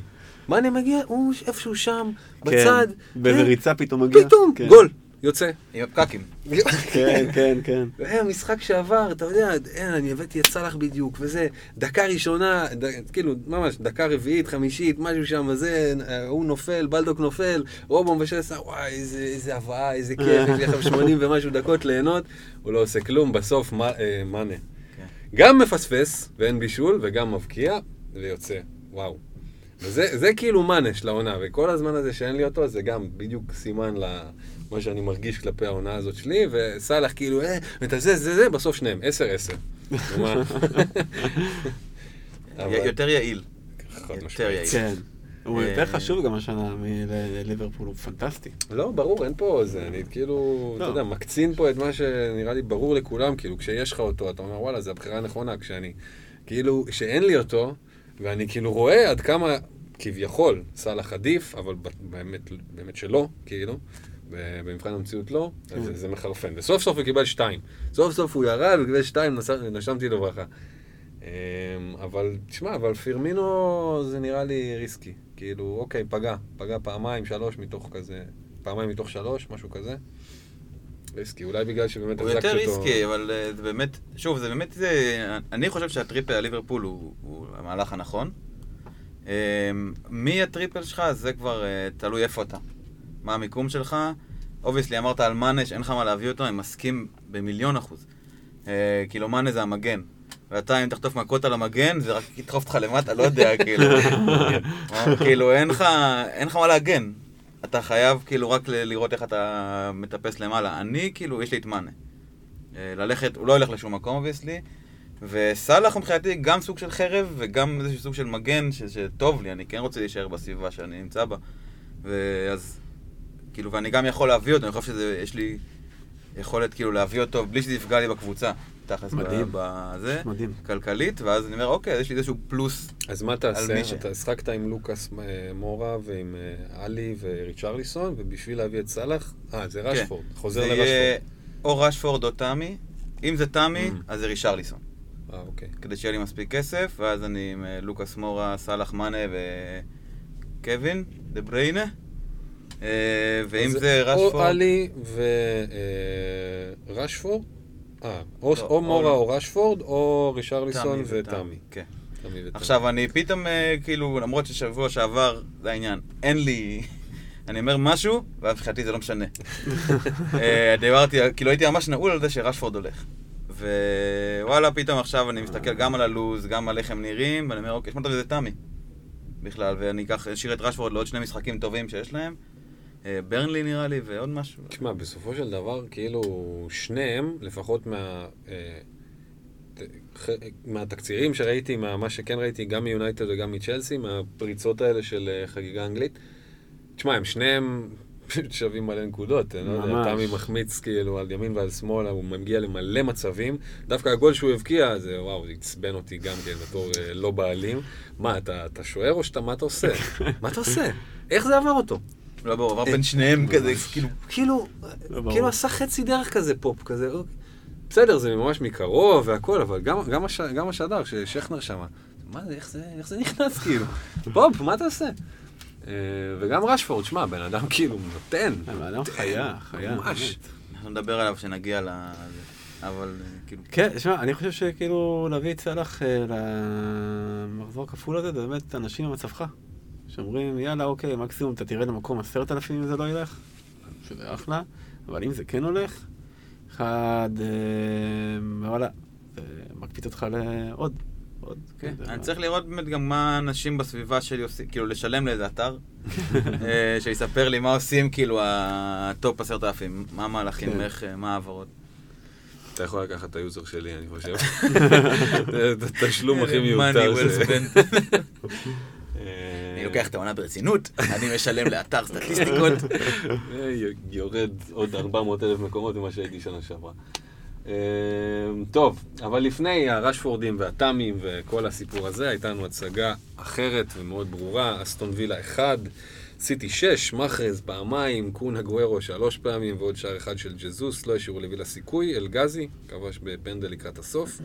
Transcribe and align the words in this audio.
מאנה 0.50 0.70
מגיע, 0.70 1.00
הוא 1.08 1.34
איפשהו 1.48 1.76
שם, 1.76 2.12
כן, 2.46 2.52
בצד. 2.52 2.88
באיזה 3.16 3.40
כן, 3.40 3.46
ריצה 3.46 3.76
פתאום 3.76 4.04
מגיע. 4.04 4.26
פתאום, 4.26 4.54
כן. 4.56 4.68
גול. 4.68 4.90
יוצא. 5.24 5.52
עם 5.74 5.84
הפקקים. 5.84 6.22
כן, 6.94 7.26
כן, 7.34 7.58
כן. 7.64 7.88
היה 8.00 8.24
משחק 8.30 8.62
שעבר, 8.62 9.12
אתה 9.12 9.26
יודע, 9.26 9.54
אין, 9.76 9.94
אני 9.94 10.12
הבאתי 10.12 10.40
את 10.40 10.46
סאלח 10.46 10.76
בדיוק, 10.76 11.18
וזה, 11.20 11.48
דקה 11.78 12.06
ראשונה, 12.06 12.68
ד, 12.74 13.10
כאילו, 13.14 13.34
ממש, 13.48 13.76
דקה 13.78 14.08
רביעית, 14.08 14.48
חמישית, 14.48 15.00
משהו 15.00 15.26
שם, 15.26 15.48
וזה, 15.50 15.94
הוא 16.28 16.46
נופל, 16.46 16.88
בלדוק 16.88 17.20
נופל, 17.20 17.64
רובו 17.88 18.16
מבשל 18.16 18.36
עשה, 18.36 18.56
וואי, 18.56 18.92
איזה, 18.92 19.20
איזה 19.20 19.56
הבאה, 19.56 19.94
איזה 19.94 20.16
כיף, 20.16 20.50
יש 20.50 20.58
לי 20.58 20.66
עכשיו 20.66 20.84
80 20.94 21.18
ומשהו 21.22 21.52
דקות 21.52 21.86
ליהנות, 21.86 22.24
הוא 22.64 22.74
לא 22.74 22.82
עושה 22.82 23.00
כלום, 23.00 23.32
בסוף, 23.32 23.72
מה, 23.72 23.90
אה, 23.90 24.24
מאנה. 24.26 24.56
כן. 24.98 25.06
גם 25.36 25.58
מפספס, 25.58 26.30
ואין 26.38 26.60
בישול, 26.60 27.00
וגם 27.02 27.34
מבקיע, 27.34 27.80
ויוצא, 28.14 28.60
וואו. 28.92 29.18
וזה 29.80 30.18
זה 30.18 30.34
כאילו 30.34 30.64
מאנה 30.64 30.94
של 30.94 31.08
העונה, 31.08 31.38
וכל 31.42 31.70
הזמן 31.70 31.96
הזה 31.96 32.14
שאין 32.14 32.36
לי 32.36 32.46
אותו, 32.46 32.68
זה 32.68 32.82
גם 32.82 33.08
בדיוק 33.18 33.44
סימן 33.54 33.96
למה 34.72 34.82
שאני 34.82 35.02
מרגיש 35.02 35.38
כלפי 35.38 35.66
העונה 35.66 35.96
הזאת 35.96 36.16
שלי, 36.16 36.46
וסאלח 36.52 37.14
כאילו, 37.16 37.42
אה, 37.42 37.58
וזה, 37.82 38.16
זה, 38.16 38.36
זה, 38.36 38.50
בסוף 38.50 38.76
שניהם, 38.76 39.00
עשר, 39.04 39.26
עשר. 39.26 39.54
נו, 39.92 39.98
מה? 40.18 40.34
אבל- 42.58 42.74
יותר 42.86 43.10
יעיל. 43.10 43.42
יותר. 44.10 44.44
יעיל. 44.52 44.66
כן. 44.72 44.94
הוא 45.44 45.62
אה, 45.62 45.70
יותר 45.70 45.86
חשוב 45.86 46.26
גם 46.26 46.34
השנה 46.34 46.76
מליברפול, 46.80 47.88
הוא 47.88 47.96
פנטסטי. 47.96 48.50
לא, 48.72 48.92
ברור, 48.92 49.26
אין 49.26 49.34
פה 49.38 49.62
זה, 49.66 49.88
אני 49.88 50.04
כאילו, 50.12 50.74
אתה 50.76 50.84
לא. 50.84 50.90
יודע, 50.90 51.04
מקצין 51.04 51.56
פה 51.56 51.70
את 51.70 51.78
מה 51.78 51.94
שנראה 51.94 52.54
לי 52.54 52.62
ברור 52.62 52.96
לכולם, 52.96 53.36
כאילו, 53.36 53.58
כשיש 53.58 53.92
לך 53.92 54.00
אותו, 54.00 54.30
אתה 54.30 54.42
אומר, 54.42 54.62
וואלה, 54.62 54.82
זו 54.82 54.92
הבחירה 54.92 55.18
הנכונה, 55.18 55.58
כשאני, 55.58 55.94
כאילו, 56.48 56.86
כשאין 56.88 57.24
לי 57.24 57.38
אותו, 57.38 57.76
ואני 58.20 58.48
כאילו 58.48 58.74
רואה 58.74 59.10
עד 59.10 59.22
כמה, 59.22 59.58
כביכול, 60.00 60.64
סאלח 60.76 61.14
עדיף, 61.14 61.56
אבל 61.56 61.76
באמת, 62.00 62.42
באמת 62.76 62.96
שלא, 62.96 63.28
כאילו, 63.46 63.78
במבחן 64.30 64.94
המציאות 64.94 65.32
לא, 65.32 65.52
אז 65.76 65.84
זה, 65.84 65.94
זה 65.94 66.08
מחרפן. 66.08 66.54
וסוף 66.56 66.82
סוף 66.82 66.98
הוא 66.98 67.04
קיבל 67.04 67.26
שתיים. 67.26 67.60
סוף 67.94 68.14
סוף 68.14 68.36
הוא 68.36 68.46
ירד, 68.46 68.78
הוא 68.80 68.86
קיבל 68.86 69.04
שתיים, 69.04 69.38
נשמתי 69.72 70.10
לברכה. 70.10 70.46
אמ, 71.22 71.28
אבל, 72.04 72.38
תשמע, 72.48 72.76
אבל 72.76 72.94
פירמינו 72.94 74.04
זה 74.10 74.20
נראה 74.20 74.44
לי 74.44 74.78
ריסקי. 74.78 75.14
כאילו, 75.36 75.78
אוקיי, 75.80 76.04
פגע, 76.10 76.36
פגע 76.58 76.78
פעמיים, 76.84 77.26
שלוש 77.26 77.58
מתוך 77.58 77.90
כזה, 77.92 78.24
פעמיים 78.64 78.90
מתוך 78.90 79.10
שלוש, 79.10 79.48
משהו 79.50 79.70
כזה. 79.70 79.96
ריסקי, 81.16 81.44
אולי 81.44 81.66
בגלל 81.66 81.88
שבאמת 81.88 82.20
הוא 82.20 82.30
החזקתי 82.30 82.48
יותר 82.48 82.60
אותו... 82.60 82.84
ריסקי, 82.84 83.06
אבל 83.06 83.32
אה, 83.34 83.54
זה 83.56 83.62
באמת, 83.64 83.98
שוב, 84.16 84.38
זה 84.38 84.50
באמת, 84.50 84.72
זה, 84.72 85.28
אני 85.52 85.70
חושב 85.70 85.90
שה 85.90 86.05
triple 86.05 86.34
על 86.34 86.44
ליברפול 86.44 86.82
הוא, 86.82 87.14
הוא 87.22 87.48
המהלך 87.54 87.94
הנכון. 87.94 88.32
אה, 89.28 89.72
מי 90.10 90.42
ה 90.42 90.48
triple 90.48 90.84
שלך, 90.84 91.04
זה 91.12 91.34
כבר 91.34 91.64
אה, 91.64 91.90
תלוי 91.98 92.24
איפה 92.24 92.42
אתה. 92.42 92.58
מה 93.26 93.34
המיקום 93.34 93.70
שלך. 93.70 93.96
obviously 94.64 94.98
אמרת 94.98 95.20
על 95.20 95.34
מאנה 95.34 95.66
שאין 95.66 95.82
לך 95.82 95.90
מה 95.90 96.04
להביא 96.04 96.30
אותו, 96.30 96.44
אני 96.48 96.52
מסכים 96.58 97.08
במיליון 97.32 97.76
אחוז. 97.78 98.06
אה, 98.68 98.74
כאילו 99.10 99.30
מאנה 99.30 99.52
זה 99.52 99.62
המגן. 99.62 100.02
ואתה, 100.52 100.84
אם 100.84 100.90
תחטוף 100.90 101.16
מכות 101.16 101.46
על 101.46 101.54
המגן, 101.54 102.00
זה 102.00 102.12
רק 102.14 102.24
ידחוף 102.38 102.64
אותך 102.64 102.78
למטה, 102.82 103.14
לא 103.14 103.24
יודע, 103.24 103.58
כאילו. 103.66 103.84
אה, 104.94 105.18
כאילו, 105.18 105.52
אין 105.54 105.68
לך, 105.68 105.84
אין 106.34 106.48
לך 106.48 106.56
מה 106.56 106.68
להגן. 106.68 107.12
אתה 107.66 107.82
חייב 107.82 108.24
כאילו 108.26 108.50
רק 108.50 108.62
לראות 108.68 109.14
איך 109.14 109.24
אתה 109.24 109.92
מטפס 109.94 110.40
למעלה. 110.40 110.82
אני, 110.82 111.12
כאילו, 111.16 111.44
יש 111.44 111.52
לי 111.52 111.58
את 111.58 111.66
מאנה. 111.66 111.92
אה, 112.76 112.94
ללכת, 112.98 113.36
הוא 113.38 113.48
לא 113.48 113.56
ילך 113.56 113.70
לשום 113.70 113.96
מקום, 113.96 114.16
obviously. 114.16 114.62
וסאלח 115.22 115.98
מבחינתי 115.98 116.36
גם 116.36 116.62
סוג 116.62 116.78
של 116.78 116.90
חרב 116.92 117.34
וגם 117.38 117.82
איזשהו 117.82 118.00
סוג 118.02 118.14
של 118.14 118.26
מגן 118.26 118.72
ש- 118.72 118.84
שטוב 118.84 119.42
לי, 119.44 119.52
אני 119.52 119.66
כן 119.66 119.78
רוצה 119.78 120.00
להישאר 120.00 120.28
בסביבה 120.28 120.72
שאני 120.72 121.02
נמצא 121.02 121.26
בה. 121.26 121.38
ואז, 122.04 122.80
כאילו, 123.56 123.72
ואני 123.72 123.90
גם 123.90 124.06
יכול 124.06 124.28
להביא 124.28 124.54
אותו, 124.54 124.66
אני 124.66 124.72
חושב 124.72 124.94
שיש 124.94 125.34
לי 125.34 125.58
יכולת 126.38 126.74
כאילו 126.74 126.92
להביא 126.92 127.22
אותו 127.22 127.46
בלי 127.46 127.62
שזה 127.62 127.74
יפגע 127.74 128.00
לי 128.00 128.08
בקבוצה. 128.08 128.52
תכלס, 128.86 129.14
מדהים. 129.14 129.48
בזה, 129.52 130.22
מדהים. 130.26 130.54
כלכלית, 130.66 131.22
ואז 131.22 131.46
אני 131.46 131.54
אומר, 131.54 131.68
אוקיי, 131.68 132.00
יש 132.00 132.10
לי 132.10 132.16
איזשהו 132.16 132.36
פלוס. 132.48 132.90
אז 133.08 133.22
מה 133.22 133.38
תעשה? 133.38 133.96
אתה 133.96 134.10
השחקת 134.10 134.50
עם 134.50 134.70
לוקאס 134.70 135.10
אה, 135.20 135.52
מורה 135.54 135.98
ועם 136.04 136.36
אה, 136.36 136.84
עלי 136.86 137.16
וריצ'רליסון, 137.20 138.14
ובשביל 138.18 138.58
להביא 138.58 138.80
את 138.80 138.88
סאלח, 138.88 139.34
אה, 139.54 139.68
זה 139.68 139.82
רשפורד, 139.82 140.24
חוזר 140.36 140.62
כן. 140.62 140.68
זה 140.68 140.74
יהיה 140.74 141.12
לרשפורד. 141.14 141.32
או 141.64 141.80
רשפורד 141.80 142.24
או 142.24 142.32
תמי. 142.32 142.78
אם 143.24 143.36
זה 143.36 143.46
תמי, 143.48 143.90
Mm. 143.90 144.04
אז 144.08 144.20
זה 144.20 144.26
רישרליסון. 144.28 144.80
אה, 145.34 145.40
אוקיי. 145.42 145.70
כדי 145.82 145.96
שיהיה 145.98 146.12
לי 146.12 146.18
מספיק 146.18 146.52
כסף, 146.52 146.96
ואז 147.00 147.24
אני 147.24 147.54
עם 147.54 147.66
אה, 147.66 147.80
לוקאס 147.82 148.18
מורה, 148.18 148.58
סאלח 148.58 148.94
מאנה 148.94 149.18
וקווין, 150.62 151.04
דה 151.34 151.42
בריינה. 151.42 151.86
אה, 152.82 152.88
ואם 153.50 153.70
זה 153.70 154.02
או 154.02 154.26
רשפורד... 154.26 154.46
עלי 154.46 154.90
ורשפורד, 156.88 157.44
אה, 158.04 158.22
או 158.42 158.56
לא, 158.56 158.62
או 158.62 158.68
או 158.68 158.82
מורה 158.82 159.04
לא. 159.04 159.16
או 159.16 159.28
רשפורד, 159.28 159.82
או 159.82 160.34
רישרליסון 160.36 161.04
ותמי. 161.08 161.56
כן. 161.72 161.84
תמי 162.22 162.40
ותמי. 162.40 162.52
עכשיו, 162.54 162.90
אני 162.90 163.08
פתאום, 163.08 163.48
אה, 163.48 163.76
כאילו, 163.84 164.20
למרות 164.20 164.46
ששבוע 164.46 164.90
שעבר, 164.90 165.42
זה 165.62 165.72
העניין, 165.72 166.00
אין 166.24 166.38
לי... 166.38 166.82
אני 167.50 167.60
אומר 167.60 167.78
משהו, 167.78 168.24
ואז 168.40 168.56
מבחינתי 168.56 168.84
זה 168.84 168.92
לא 168.92 168.98
משנה. 168.98 169.26
אה, 170.42 170.76
דיברתי, 170.80 171.18
כאילו 171.36 171.52
הייתי 171.52 171.70
ממש 171.70 171.88
נעול 171.88 172.12
על 172.12 172.22
זה 172.22 172.30
שרשפורד 172.30 172.76
הולך. 172.76 173.06
ווואלה, 174.42 174.72
פתאום 174.72 175.00
עכשיו 175.00 175.30
אני 175.30 175.42
מסתכל 175.42 175.74
גם 175.74 175.96
על 175.96 176.02
הלוז, 176.02 176.46
גם 176.46 176.70
על 176.70 176.78
איך 176.78 176.92
הם 176.92 177.02
נראים, 177.02 177.50
ואני 177.50 177.60
אומר, 177.60 177.72
אוקיי, 177.72 177.94
שמעת 177.94 178.06
וזה 178.06 178.24
תמי. 178.24 178.52
בכלל, 179.44 179.76
ואני 179.80 180.04
אקח, 180.04 180.28
אשאיר 180.28 180.54
את 180.54 180.62
רשפורד 180.62 180.94
לעוד 180.94 181.08
שני 181.08 181.20
משחקים 181.20 181.60
טובים 181.60 181.90
שיש 181.90 182.14
להם. 182.14 182.36
אה, 183.06 183.20
ברנלי 183.28 183.64
נראה 183.64 183.88
לי, 183.88 184.02
ועוד 184.06 184.30
משהו. 184.30 184.64
תשמע, 184.68 184.94
בסופו 184.94 185.36
של 185.36 185.50
דבר, 185.50 185.86
כאילו, 185.92 186.22
שניהם, 186.70 187.38
לפחות 187.42 187.86
מה... 187.86 188.28
אה, 188.48 188.80
מהתקצירים 190.66 191.34
שראיתי, 191.34 191.78
מה 191.78 192.10
שכן 192.10 192.40
ראיתי, 192.40 192.66
גם 192.66 192.84
מיונייטד 192.84 193.26
וגם 193.30 193.52
מצ'לסי, 193.52 193.98
מהפריצות 193.98 194.82
האלה 194.82 195.04
של 195.04 195.30
אה, 195.30 195.48
חגיגה 195.48 195.86
אנגלית, 195.86 196.20
תשמע, 196.96 197.16
הם 197.16 197.26
שניהם 197.26 197.90
שווים 198.50 198.88
מלא 198.88 199.06
נקודות, 199.06 199.56
אני 199.56 199.68
לא 199.68 199.72
יודע. 199.72 200.16
תמי 200.16 200.28
מחמיץ 200.34 200.80
כאילו 200.80 201.20
על 201.20 201.32
ימין 201.32 201.58
ועל 201.58 201.70
שמאל, 201.70 202.08
הוא 202.08 202.24
מגיע 202.24 202.60
למלא 202.60 203.04
מצבים, 203.04 203.58
דווקא 203.88 204.10
הגול 204.10 204.34
שהוא 204.34 204.52
הבקיע, 204.52 205.00
זה 205.00 205.22
וואו, 205.22 205.46
זה 205.46 205.52
עצבן 205.52 205.96
אותי 205.96 206.18
גם 206.18 206.36
כן 206.46 206.54
בתור 206.54 206.92
לא 207.14 207.32
בעלים. 207.32 207.82
מה, 208.20 208.38
אתה, 208.38 208.66
אתה 208.66 208.84
שוער 208.84 209.14
או 209.14 209.24
שאתה, 209.24 209.42
מה 209.42 209.54
אתה 209.54 209.66
עושה? 209.66 209.88
מה 210.42 210.50
אתה 210.50 210.60
עושה? 210.60 210.92
איך 211.32 211.48
זה 211.48 211.58
עבר 211.58 211.72
אותו? 211.72 212.00
לא 212.46 212.56
ברור, 212.56 212.72
עבר 212.72 212.84
בין 212.84 213.04
שניהם 213.04 213.48
כזה, 213.48 213.74
כאילו... 213.92 214.08
כאילו, 214.30 214.68
לא. 215.10 215.32
כאילו 215.32 215.48
עשה 215.48 215.70
חצי 215.70 216.04
דרך 216.04 216.34
כזה 216.34 216.54
פופ, 216.60 216.84
כזה, 216.84 217.12
אוקיי. 217.12 217.34
בסדר, 217.90 218.18
זה 218.18 218.36
ממש 218.36 218.62
מקרוב 218.62 219.28
והכל, 219.28 219.62
אבל 219.62 219.82
גם, 219.82 220.04
גם, 220.10 220.26
הש, 220.26 220.42
גם 220.42 220.70
השדר, 220.70 221.04
ששכנר 221.04 221.60
שם, 221.60 221.80
מה 222.32 222.46
זה, 222.46 222.54
איך 222.98 223.08
זה, 223.08 223.18
נכנס 223.18 223.58
כאילו? 223.58 223.86
פופ, 224.34 224.62
מה 224.62 224.74
אתה 224.74 224.86
עושה? 224.86 225.06
אה, 225.88 225.94
וגם 226.40 226.66
רשפורד, 226.66 227.06
שמע, 227.06 227.26
בן 227.26 227.42
אדם 227.42 227.68
כאילו 227.70 227.98
נותן. 228.14 228.54
הבן 228.68 228.84
אדם 228.84 229.04
חיה, 229.04 229.56
חיה. 229.60 229.96
ממש. 229.96 230.38
אנחנו 230.74 230.90
נדבר 230.90 231.20
עליו 231.20 231.36
כשנגיע 231.36 231.82
ל... 231.82 231.90
אבל 232.84 233.16
אה, 233.22 233.28
כאילו... 233.48 233.62
כן, 233.72 234.00
שמע, 234.00 234.16
אני 234.16 234.34
חושב 234.34 234.52
שכאילו 234.52 235.28
להביא 235.32 235.52
את 235.52 235.62
סאלח 235.62 236.02
אה, 236.02 236.26
למחזור 236.30 237.84
הכפול 237.84 238.18
הזה, 238.18 238.32
זה 238.32 238.48
באמת 238.48 238.76
אנשים 238.76 239.10
במצבך. 239.10 239.46
שאומרים, 240.16 240.60
יאללה, 240.60 240.84
אוקיי, 240.84 241.16
מקסימום 241.16 241.54
אתה 241.54 241.66
תרד 241.66 241.88
למקום 241.88 242.20
עשרת 242.20 242.52
אלפים 242.52 242.76
אם 242.76 242.88
זה 242.88 242.98
לא 242.98 243.10
ילך, 243.10 243.40
שזה 244.08 244.34
אחלה, 244.34 244.62
אבל 245.08 245.24
אם 245.24 245.32
זה 245.32 245.44
כן 245.44 245.64
הולך, 245.64 246.06
אחד, 246.72 247.30
אה, 247.40 248.68
וואלה, 248.70 248.88
זה 249.36 249.42
מקפיץ 249.76 250.06
אותך 250.06 250.26
לעוד, 250.32 250.94
עוד. 251.42 251.60
כן, 251.80 251.94
זה 251.98 252.14
אני 252.14 252.22
צריך 252.22 252.40
לראות 252.40 252.70
באמת 252.70 252.86
גם 252.86 253.10
מה 253.10 253.38
אנשים 253.38 253.78
בסביבה 253.78 254.22
שלי 254.22 254.44
עושים, 254.44 254.68
כאילו 254.68 254.86
לשלם 254.86 255.28
לאיזה 255.28 255.46
אתר, 255.46 255.78
אה, 256.66 256.98
שיספר 257.00 257.50
לי 257.50 257.60
מה 257.60 257.74
עושים, 257.74 258.10
כאילו, 258.10 258.40
ה 258.44 258.68
top 258.68 259.42
עשרת 259.42 259.64
אלפים, 259.64 260.06
מה 260.12 260.26
המהלכים, 260.26 260.72
כן. 260.72 260.82
איך, 260.82 261.04
אה, 261.04 261.16
מה 261.16 261.34
העברות. 261.34 261.68
אתה 262.74 262.84
יכול 262.84 263.04
לקחת 263.04 263.30
את 263.30 263.36
ה 263.36 263.42
user 263.42 263.66
שלי, 263.66 263.96
אני 263.96 264.08
חושב. 264.10 264.36
זה 265.80 265.86
התשלום 265.86 266.44
הכי 266.44 266.60
מיותר. 266.64 267.14
אה, 269.20 269.74
אני 269.76 269.86
לוקח 269.86 270.08
את 270.08 270.16
העונה 270.16 270.34
ברצינות, 270.34 270.90
אני 271.00 271.36
משלם 271.36 271.68
לאתר 271.68 272.06
סטטיסטיקות. 272.06 272.74
אה, 273.54 273.92
יורד 274.12 274.52
עוד 274.72 274.96
400 274.96 275.44
אלף 275.44 275.60
מקומות 275.60 275.96
ממה 275.96 276.12
שהייתי 276.12 276.40
שנה 276.40 276.62
שעברה. 276.62 276.92
אה, 277.68 277.74
טוב, 278.72 279.04
אבל 279.22 279.40
לפני 279.40 279.90
הרשפורדים 279.90 280.56
והתאמים 280.60 281.18
וכל 281.22 281.66
הסיפור 281.66 282.08
הזה, 282.08 282.30
הייתה 282.30 282.50
לנו 282.50 282.66
הצגה 282.66 283.14
אחרת 283.36 283.86
ומאוד 283.98 284.32
ברורה, 284.32 284.82
אסטון 284.82 285.12
וילה 285.14 285.40
1, 285.40 285.80
סיטי 286.40 286.70
6, 286.70 287.14
מחרז 287.14 287.62
פעמיים, 287.62 288.32
קונה 288.32 288.62
גוורו 288.62 289.02
שלוש 289.02 289.38
פעמים 289.38 289.76
ועוד 289.78 289.96
שער 289.96 290.18
אחד 290.18 290.38
של 290.38 290.54
ג'זוס, 290.58 291.08
לא 291.08 291.16
השאירו 291.16 291.40
לווילה 291.40 291.66
סיכוי, 291.66 292.18
אלגזי, 292.18 292.68
כבש 292.88 293.20
בפנדל 293.24 293.68
לקראת 293.68 293.98
הסוף. 294.00 294.42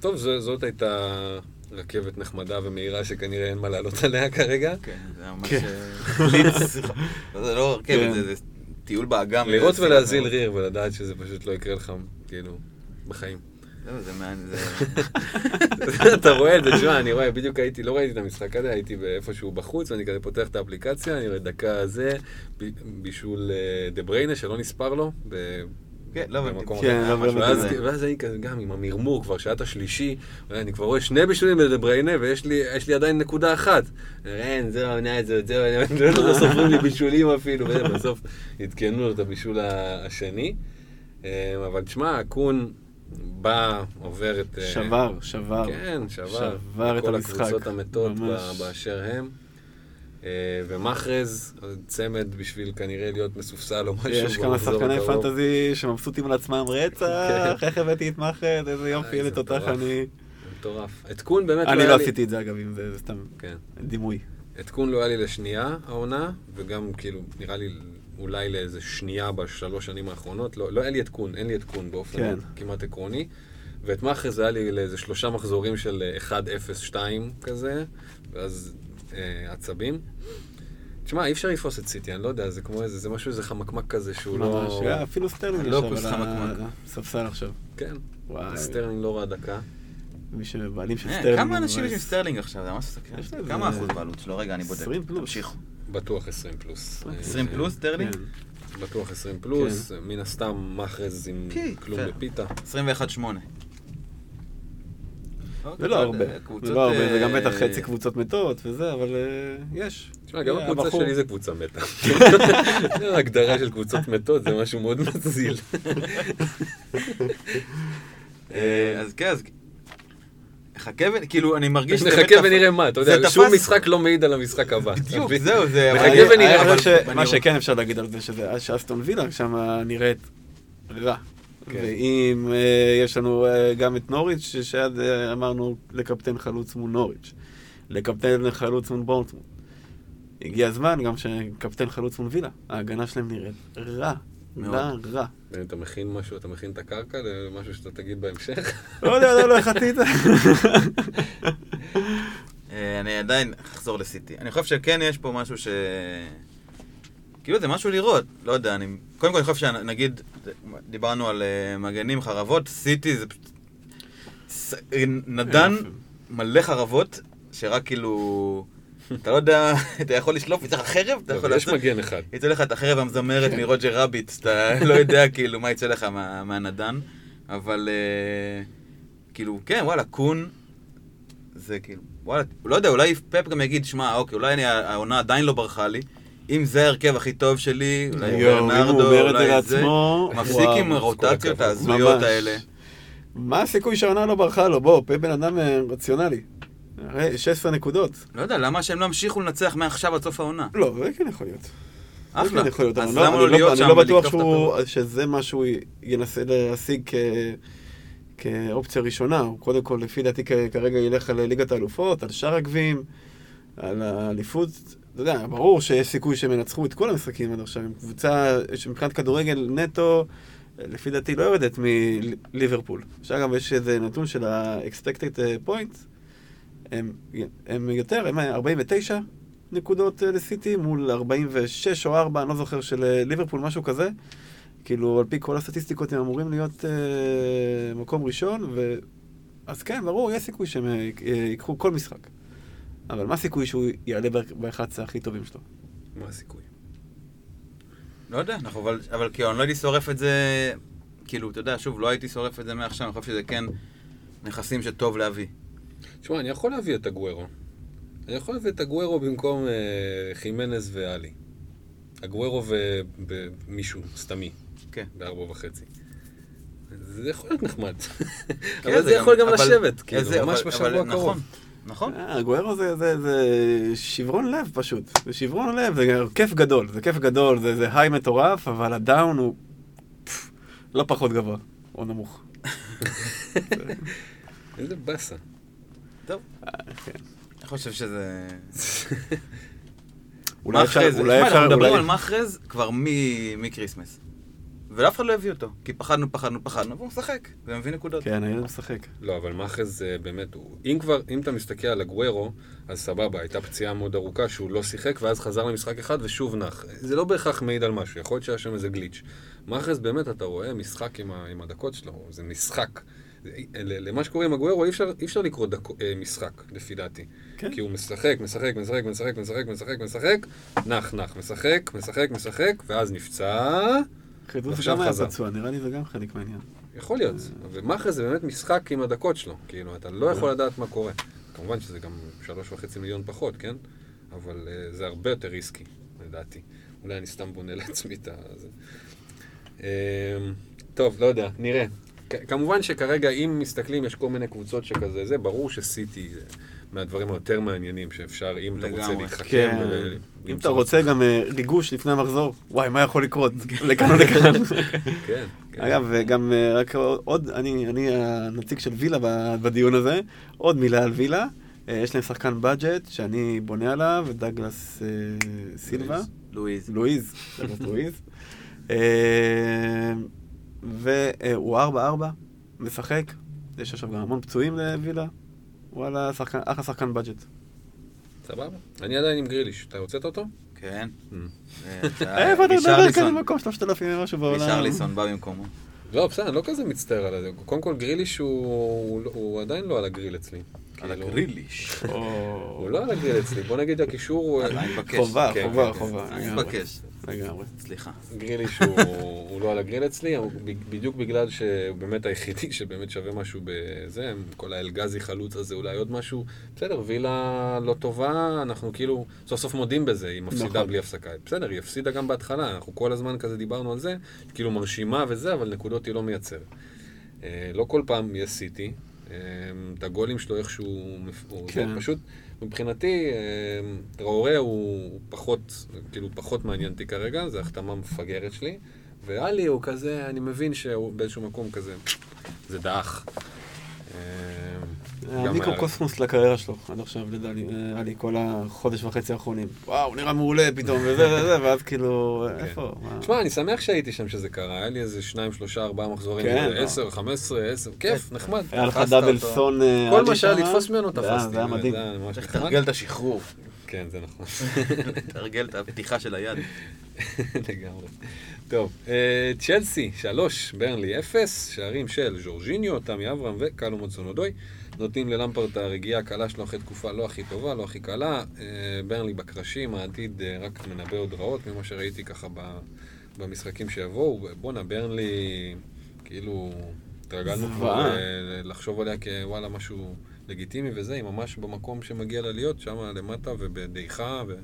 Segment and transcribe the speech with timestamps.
[0.00, 1.38] טוב, זאת הייתה
[1.72, 4.74] רכבת נחמדה ומהירה שכנראה אין מה לעלות עליה כרגע.
[4.82, 5.60] כן, זה ממש כן.
[5.66, 6.56] אה, בליץ.
[7.44, 7.94] זה לא כן.
[7.94, 8.40] רכבת, זה- זה
[8.84, 9.48] טיול באגם.
[9.48, 11.92] לראות ולהזיל ריר ולדעת שזה פשוט לא יקרה לך,
[12.28, 12.58] כאילו,
[13.08, 13.38] בחיים.
[13.84, 14.56] זהו, זה מעניין, זה...
[16.14, 18.96] אתה רואה את זה, תשמע, אני רואה, בדיוק הייתי, לא ראיתי את המשחק הזה, הייתי
[19.16, 22.10] איפשהו בחוץ, ואני כזה פותח את האפליקציה, אני רואה דקה זה,
[23.02, 25.62] בישול אה, דה בריינה, שלא נספר לו, ב-
[26.16, 26.40] כן, לא.
[26.40, 27.14] במקום כן, אחר.
[27.14, 30.16] לא, לא, ואז, ואז אני כזה גם עם המרמור, כבר שעת השלישי,
[30.50, 33.84] ואני כבר רואה שני בישולים בדה בריינה, ויש לי, עדיין נקודה אחת.
[34.24, 35.64] אין, זהו, העונה הזאת, זהו,
[36.00, 38.20] לא לא סופרים לי בישולים אפילו, ובסוף
[38.60, 40.54] עדכנו את הבישול השני.
[41.24, 42.72] אה, אבל תשמע, אקון
[43.18, 44.58] בא, עובר את...
[44.58, 45.66] אה, שבר, שבר.
[45.66, 46.56] כן, שבר.
[46.74, 47.40] שבר את כל המשחק.
[47.40, 48.12] הקבוצות המתות
[48.58, 49.45] באשר הם.
[50.26, 50.30] אה,
[50.68, 51.54] ומחרז,
[51.86, 54.10] צמד בשביל כנראה להיות מסופסל או משהו.
[54.10, 55.00] יש כמה שחקני.
[55.06, 59.68] פנטזי שמבסוטים על עצמם רצח, איך הבאתי את מאחד, איזה איזה איזה תותח מטורף.
[59.82, 60.06] אני.
[60.58, 60.90] מטורף.
[61.08, 63.54] עדכון באמת אני היה לא לי- עשיתי את זה אגב, אם זה סתם כן.
[63.80, 64.18] דימוי.
[64.58, 67.68] עדכון לא היה לי לסאנה העונה, וגם כאילו, נראה לי
[68.18, 70.56] אולי לאיזה סאנה בשלוש שנים האחרונות.
[70.56, 72.34] לא, לא היה לי עדכון, אין לי עדכון באופן כן.
[72.56, 73.28] כמעט עקרוני.
[73.84, 76.38] ואת מאחרז היה לי לאיזה שלושה מחזורים של אה,
[76.90, 76.94] 1-0-2
[77.42, 77.84] כזה,
[78.32, 78.74] ואז
[79.16, 80.00] אה, עצבים.
[81.04, 83.42] תשמע, אי אפשר לתפוס את סיטי, אני לא יודע, זה כמו איזה, זה משהו, איזה
[83.42, 85.02] חמקמק כזה שהוא ממש, לא...
[85.02, 86.68] אפילו סטרלינג לא כוס על חמקמק.
[86.86, 87.50] הספסל עכשיו.
[87.76, 87.94] כן,
[88.28, 89.60] וואי, סטרלינג לא ראה דקה.
[90.32, 91.38] מי שבעלים של אה, סטרלינג.
[91.38, 92.64] כמה אנשים יש עם סטרלינג עכשיו?
[92.64, 93.46] זה ממש סקרן.
[93.48, 94.38] כמה אחוז בעלות שלו?
[94.38, 94.80] רגע, אני בודק.
[94.80, 95.20] 20 פלוס.
[95.20, 95.56] תמשיכו.
[95.92, 97.04] בטוח 20 פלוס.
[97.20, 98.14] 20 אה, פלוס סטרלינג?
[98.14, 98.80] כן.
[98.80, 102.00] בטוח 20 פלוס, מן הסתם מאחרז עם כן, כלום.
[102.08, 102.44] בפיתה.
[103.16, 103.20] 21-8.
[105.78, 106.24] זה לא הרבה,
[106.62, 108.16] זה לא הרבה, זה גם בטח חצי קבוצות.
[108.16, 110.10] מתות וזה, אבל אה, יש.
[110.26, 111.80] תשמע, גם אה, הקבוצה שלי זה קבוצה מתה.
[113.14, 115.56] ההגדרה של קבוצות מתות זה משהו מאוד מזיל.
[118.54, 119.42] אה, אז כן, אז...
[120.78, 121.28] חכה ו...
[121.28, 124.94] כאילו, אני מרגיש נחכה ונראה מה, אתה יודע, שום משחק לא מעיד על המשחק הבא.
[124.94, 125.34] בדיוק?
[125.36, 125.92] זהו, זה...
[125.94, 126.76] נחכה ונראה, אבל-
[127.14, 130.18] רואה- שכן אפשר להגיד על זה, שזה שאסטון וילה שם נראית
[131.00, 131.16] רע.
[131.70, 131.80] כן.
[131.82, 137.32] ואם אה, יש לנו אה, גם את נוריץ', שעד אה, אמרנו לקפטן חלוץ מול נוריץ',
[137.90, 139.42] לקפטן חלוץ מול בורנטמוט.
[140.42, 142.48] הגיע הזמן גם שקפטן חלוץ מול וילה.
[142.68, 144.14] ההגנה שלהם נראית רע.
[144.56, 144.74] מאוד.
[144.74, 145.26] רע, רע.
[145.62, 148.72] אתה מכין משהו, אתה מכין את הקרקע למשהו שאתה תגיד בהמשך?
[149.02, 150.04] לא יודע, לא, לא החלטתי את זה.
[153.00, 154.38] אני עדיין אחזור לסיטי.
[154.38, 155.68] אני חושב שכן יש פה משהו ש...
[157.46, 158.86] כאילו זה משהו לראות, לא יודע, אני...
[159.18, 160.20] קודם כל אני חושב שנגיד,
[160.90, 163.42] דיברנו על אה, מגנים, חרבות, סיטי זה פשוט...
[164.48, 164.74] ס-
[165.26, 165.88] נדן יופי.
[166.30, 167.20] מלא חרבות,
[167.52, 168.66] שרק כאילו...
[169.22, 171.80] אתה לא יודע, אתה יכול לשלוף, יצא לך חרב, אתה יכול לא, יש לעשות...
[171.80, 172.22] מגן אחד.
[172.32, 173.56] יצא לך את החרב המזמרת כן.
[173.60, 176.98] מרוג'ר רביט, אתה לא יודע כאילו מה יצא לך מה- מהנדן,
[177.48, 178.62] אבל אה,
[179.34, 180.48] כאילו, כן, וואלה, קון,
[181.54, 185.44] זה כאילו, וואלה, לא יודע, אולי פפ גם יגיד, שמע, אוקיי, אולי אני, העונה עדיין
[185.44, 186.00] לא ברחה לי,
[186.50, 189.82] אם זה ההרכב הכי טוב שלי, אולי ברנרדו, אולי זה,
[190.34, 191.60] מפסיק וואו, עם הרוטציות.
[191.60, 192.22] ההזויות.
[192.22, 192.56] האלה.
[193.34, 194.80] מה הסיכוי שהעונה לא ברחה לו?
[194.80, 196.40] בוא, פפ בן אדם אה, רציונלי.
[197.08, 198.10] הרי 16 נקודות.
[198.34, 200.66] לא יודע, למה שהם לא ימשיכו לנצח מעכשיו עד סוף העונה?
[200.74, 201.70] לא, זה כן יכול להיות.
[202.32, 202.62] אחלה.
[202.62, 204.30] כן יכול להיות, אז לא- למה אני לא להיות אני שם לא בטוח ולקטוף את
[204.40, 204.86] שהוא- הפירות?
[204.88, 205.64] שזה מה שהוא
[206.02, 207.14] ינסה להשיג כ-
[208.38, 209.38] כאופציה ראשונה.
[209.40, 213.02] הוא קודם כל, לפי דעתי, כרגע ילך על ליגת האלופות, על שאר הגביעים,
[213.76, 214.68] על האליפות.
[215.16, 217.82] אתה יודע, ברור שיש סיכוי שהם ינצחו את כל המשחקים עד עכשיו.
[217.82, 220.26] הם קבוצה שמבחינת כדורגל נטו,
[220.78, 221.78] לפי דעתי לא יורדת
[222.52, 223.02] מליברפול.
[223.22, 225.96] שאגב, יש איזה נתון של ה-expected point,
[226.92, 227.12] הם,
[227.66, 229.18] הם יותר, הם 49
[229.72, 234.08] נקודות אה, לסיטי מול 46 או 4, אני לא זוכר, של אה, ליברפול, משהו כזה.
[234.84, 238.94] כאילו, על פי כל הסטטיסטיקות הם אמורים להיות אה, מקום ראשון, ו...
[239.66, 242.18] אז כן, ברור, יש סיכוי שהם אה, אה, ייקחו כל משחק.
[243.10, 245.60] אבל מה הסיכוי שהוא יעלה ב-11 הכי טובים שלו?
[246.16, 246.62] מה הסיכוי?
[248.30, 250.32] לא יודע, אנחנו, אבל, אבל כאילו, אני לא הייתי שורף את זה,
[251.26, 253.64] כאילו, אתה יודע, שוב, לא הייתי שורף את זה מעכשיו, אני חושב שזה כן
[254.44, 255.46] נכסים שטוב להביא.
[256.20, 257.46] תשמע, אני יכול להביא את הגוורו.
[258.28, 259.72] אני יכול להביא את הגוורו במקום אה,
[260.34, 261.30] חימנז ואלי.
[262.22, 262.62] הגוורו
[263.68, 264.50] ומישהו סתמי,
[264.92, 265.04] כן.
[265.18, 265.84] בארבע וחצי.
[267.00, 267.94] זה יכול להיות נחמד.
[268.82, 271.40] כן, אבל זה יכול גם אבל- לשבת, כאילו, ממש אבל- בשבוע אבל- הקרוב.
[271.86, 272.14] נכון.
[272.14, 273.36] אה, גוארו זה, זה, זה
[273.94, 275.18] שברון לב פשוט.
[275.24, 276.88] זה שברון לב, זה כיף גדול.
[276.92, 279.54] זה כיף גדול, זה, זה היי מטורף, אבל הדאון הוא
[280.24, 280.50] פף,
[280.94, 281.56] לא פחות גבוה,
[281.94, 282.42] או נמוך.
[284.78, 285.36] איזה באסה.
[286.26, 286.70] טוב, אה,
[287.04, 287.12] כן.
[287.58, 288.48] אני חושב שזה...
[290.64, 292.00] אולי אפשר, אולי אפשר, אנחנו מדברים אולי...
[292.00, 292.90] על מאחז כבר
[293.58, 294.20] מקריסמס.
[294.90, 295.70] ואף אחד לא הביא אותו.
[295.84, 298.24] כי פחדנו, פחדנו, פחדנו, והוא משחק, ומביא נקודות.
[298.24, 298.98] כן, הילד משחק.
[299.20, 302.52] לא, אבל מאחז אה, באמת, הוא- אם כבר, אם אתה מסתכל על הגוורו,
[302.88, 306.84] אז סבבה, הייתה פציעה מאוד ארוכה שהוא לא שיחק, ואז חזר למשחק אחד ושוב נח.
[306.88, 309.22] זה לא בהכרח מעיד על משהו, יכול להיות שהיה שם איזה גליץ'.
[309.66, 313.00] מאחז באמת, אתה רואה משחק עם, ה, עם הדקות שלו, זה משחק.
[313.74, 317.24] למה שקורה עם הגוורו אי אפשר, אי אפשר לקרוא דקו, אה, משחק, לפי דעתי.
[317.58, 317.70] כן.
[317.72, 320.46] כי הוא משחק, משחק, משחק, משחק, משחק, משחק, משחק,
[320.86, 323.98] נח, נח, משחק, משחק, משחק, ואז נפצע.
[324.48, 325.12] חידוש גם היה.
[325.12, 326.60] פצוע, נראה לי זה גם חלק מהעניין.
[326.94, 327.34] יכול להיות,
[327.72, 331.12] ומאחז זה באמת משחק עם הדקות שלו, כאילו, אתה לא יכול לדעת מה קורה.
[331.54, 333.76] כמובן שזה גם שלוש וחצי מיליון פחות, כן?
[334.32, 335.84] אבל uh, זה הרבה יותר ריסקי,
[336.26, 336.60] לדעתי.
[337.02, 338.32] אולי אני סתם בונה לעצמי את ה...
[338.56, 338.68] זה.
[339.78, 339.82] Um,
[340.94, 341.86] טוב, לא יודע, נראה.
[342.48, 346.40] כמובן שכרגע, אם מסתכלים, יש כל מיני קבוצות שכזה, זה ברור שסיטי זה
[346.96, 349.14] מהדברים היותר מעניינים שאפשר, אם אתה רוצה.
[349.14, 349.44] להתחכם.
[349.50, 349.76] כן.
[349.90, 353.52] ול- אם אתה רוצה גם אה, ריגוש לפני המחזור, וואי, מה יכול לקרות?
[353.88, 354.64] לכאן או לכאן.
[355.26, 355.82] כן, כן.
[355.82, 359.18] אגב, גם אה, רק עוד, אני אני הנציג של וילה
[359.62, 360.20] בדיון הזה,
[360.56, 361.46] עוד מילה על וילה.
[361.88, 365.06] אה, יש להם שחקן בדג'ט שאני בונה עליו, דגלס אה,
[365.76, 366.20] סילבה.
[366.52, 366.90] לואיז.
[366.90, 368.12] לואיז, דגלס לואיז.
[368.90, 370.12] אה,
[370.82, 372.24] והוא 4-4,
[372.80, 373.32] משחק.
[373.78, 375.26] יש עכשיו גם המון פצועים לווילה.
[375.96, 377.44] וואלה, שחקן, אחלה שחקן בדג'ט.
[378.46, 378.76] סבבה.
[379.02, 380.44] אני עדיין עם גריליש, אתה הוצאת אותו?
[380.74, 381.08] כן.
[381.30, 381.34] Mm.
[382.26, 383.34] אה, איפה אתה מדבר רישרליסון.
[383.34, 384.60] במקום 3,000 ומשהו בעולם?
[384.60, 385.64] רישרליסון בא במקומו.
[386.12, 387.50] לא, בסדר, אני לא כזה מצטער על זה.
[387.64, 390.58] קודם כל, גריליש הוא, עדיין לא על הגריל אצלי.
[391.00, 392.02] על כאילו, הגריליש.
[392.78, 393.62] הוא לא על הגריל אצלי.
[393.62, 394.62] בוא נגיד הקישור הוא...
[394.92, 395.16] מבקש.
[395.16, 396.28] חובה, כן, חובה, כן, חובה.
[396.28, 396.50] אני
[397.28, 397.64] לגמרי.
[397.78, 398.10] סליחה.
[398.38, 399.00] גריליש הוא,
[399.48, 400.36] הוא לא על הגריל אצלי,
[400.88, 406.10] בדיוק בגלל שהוא באמת היחידי שבאמת שווה משהו בזה, כל האלגזי חלוץ הזה, אולי עוד
[406.10, 406.44] משהו.
[406.76, 410.86] בסדר, וילה לא טובה, אנחנו כאילו סוף סוף מודים בזה, היא מפסידה נכון.
[410.86, 411.30] בלי הפסקה.
[411.46, 414.16] בסדר, היא הפסידה גם בהתחלה, אנחנו כל הזמן כזה דיברנו על זה,
[414.54, 416.66] כאילו מרשימה וזה, אבל נקודות היא לא מייצרת.
[417.44, 418.92] אה, לא כל פעם יש סיטי,
[419.30, 419.36] אה,
[419.98, 421.18] את הגולים שלו איכשהו,
[421.68, 421.98] כן.
[421.98, 422.18] פשוט,
[422.62, 423.80] מבחינתי, אה,
[424.16, 428.78] טראורה הוא פחות, כאילו פחות מעניין אותי כרגע, זו החתמה מפגרת שלי,
[429.26, 431.94] ואלי הוא כזה, אני מבין שהוא באיזשהו מקום כזה,
[432.68, 433.26] זה דעך.
[435.32, 439.68] אה, המיקרוקוסמוס לקריירה שלו, עד עכשיו, לדעתי, היה לי כל החודש וחצי האחרונים.
[439.86, 442.64] וואו, נראה מעולה פתאום, וזה וזה, ואז כאילו, כן.
[442.64, 442.92] איפה?
[443.02, 443.18] מה?
[443.20, 446.72] תשמע, אני שמח שהייתי שם שזה קרה, היה לי איזה שניים, שלושה, ארבעה מחזורים, כן.
[446.76, 448.64] עשר, חמש עשרה, עשר, כיף, נחמד.
[448.72, 449.38] היה לך דאבל.
[449.38, 451.50] סון אה, כל מה שהיה לתפוס ממנו תפסתי.
[451.52, 451.94] זה היה מדהים.
[452.32, 452.56] צריך.
[452.56, 453.40] לתרגל את השחרור.
[453.86, 454.46] כן, זה נכון.
[455.16, 456.58] לתרגל את הפתיחה של היד.
[457.68, 458.06] לגמרי.
[458.68, 464.52] טוב, אה, צ'לסי, שלוש, ברנלי, אפס, שערים של ז'ורג'יניו, תמי אברהם וקלו מוצונודוי.
[464.98, 468.44] נותנים ללמפרט את הרגיעה הקלה שלו אחרי תקופה לא הכי טובה, לא הכי קלה.
[468.58, 468.64] אה,
[469.06, 472.46] ברנלי בקרשים, העתיד אה, רק מנבא עוד רעות ממה שראיתי ככה
[473.38, 474.48] במשחקים שיבואו.
[474.60, 475.74] בואנה, ברנלי,
[476.24, 476.70] כאילו,
[477.26, 478.16] התרגלנו כבר.
[478.16, 480.14] אה, לחשוב עליה כוואלה משהו
[480.48, 484.42] לגיטימי וזה, היא ממש במקום שמגיע לה להיות, שם למטה ובדעיכה.
[484.48, 484.54] ו...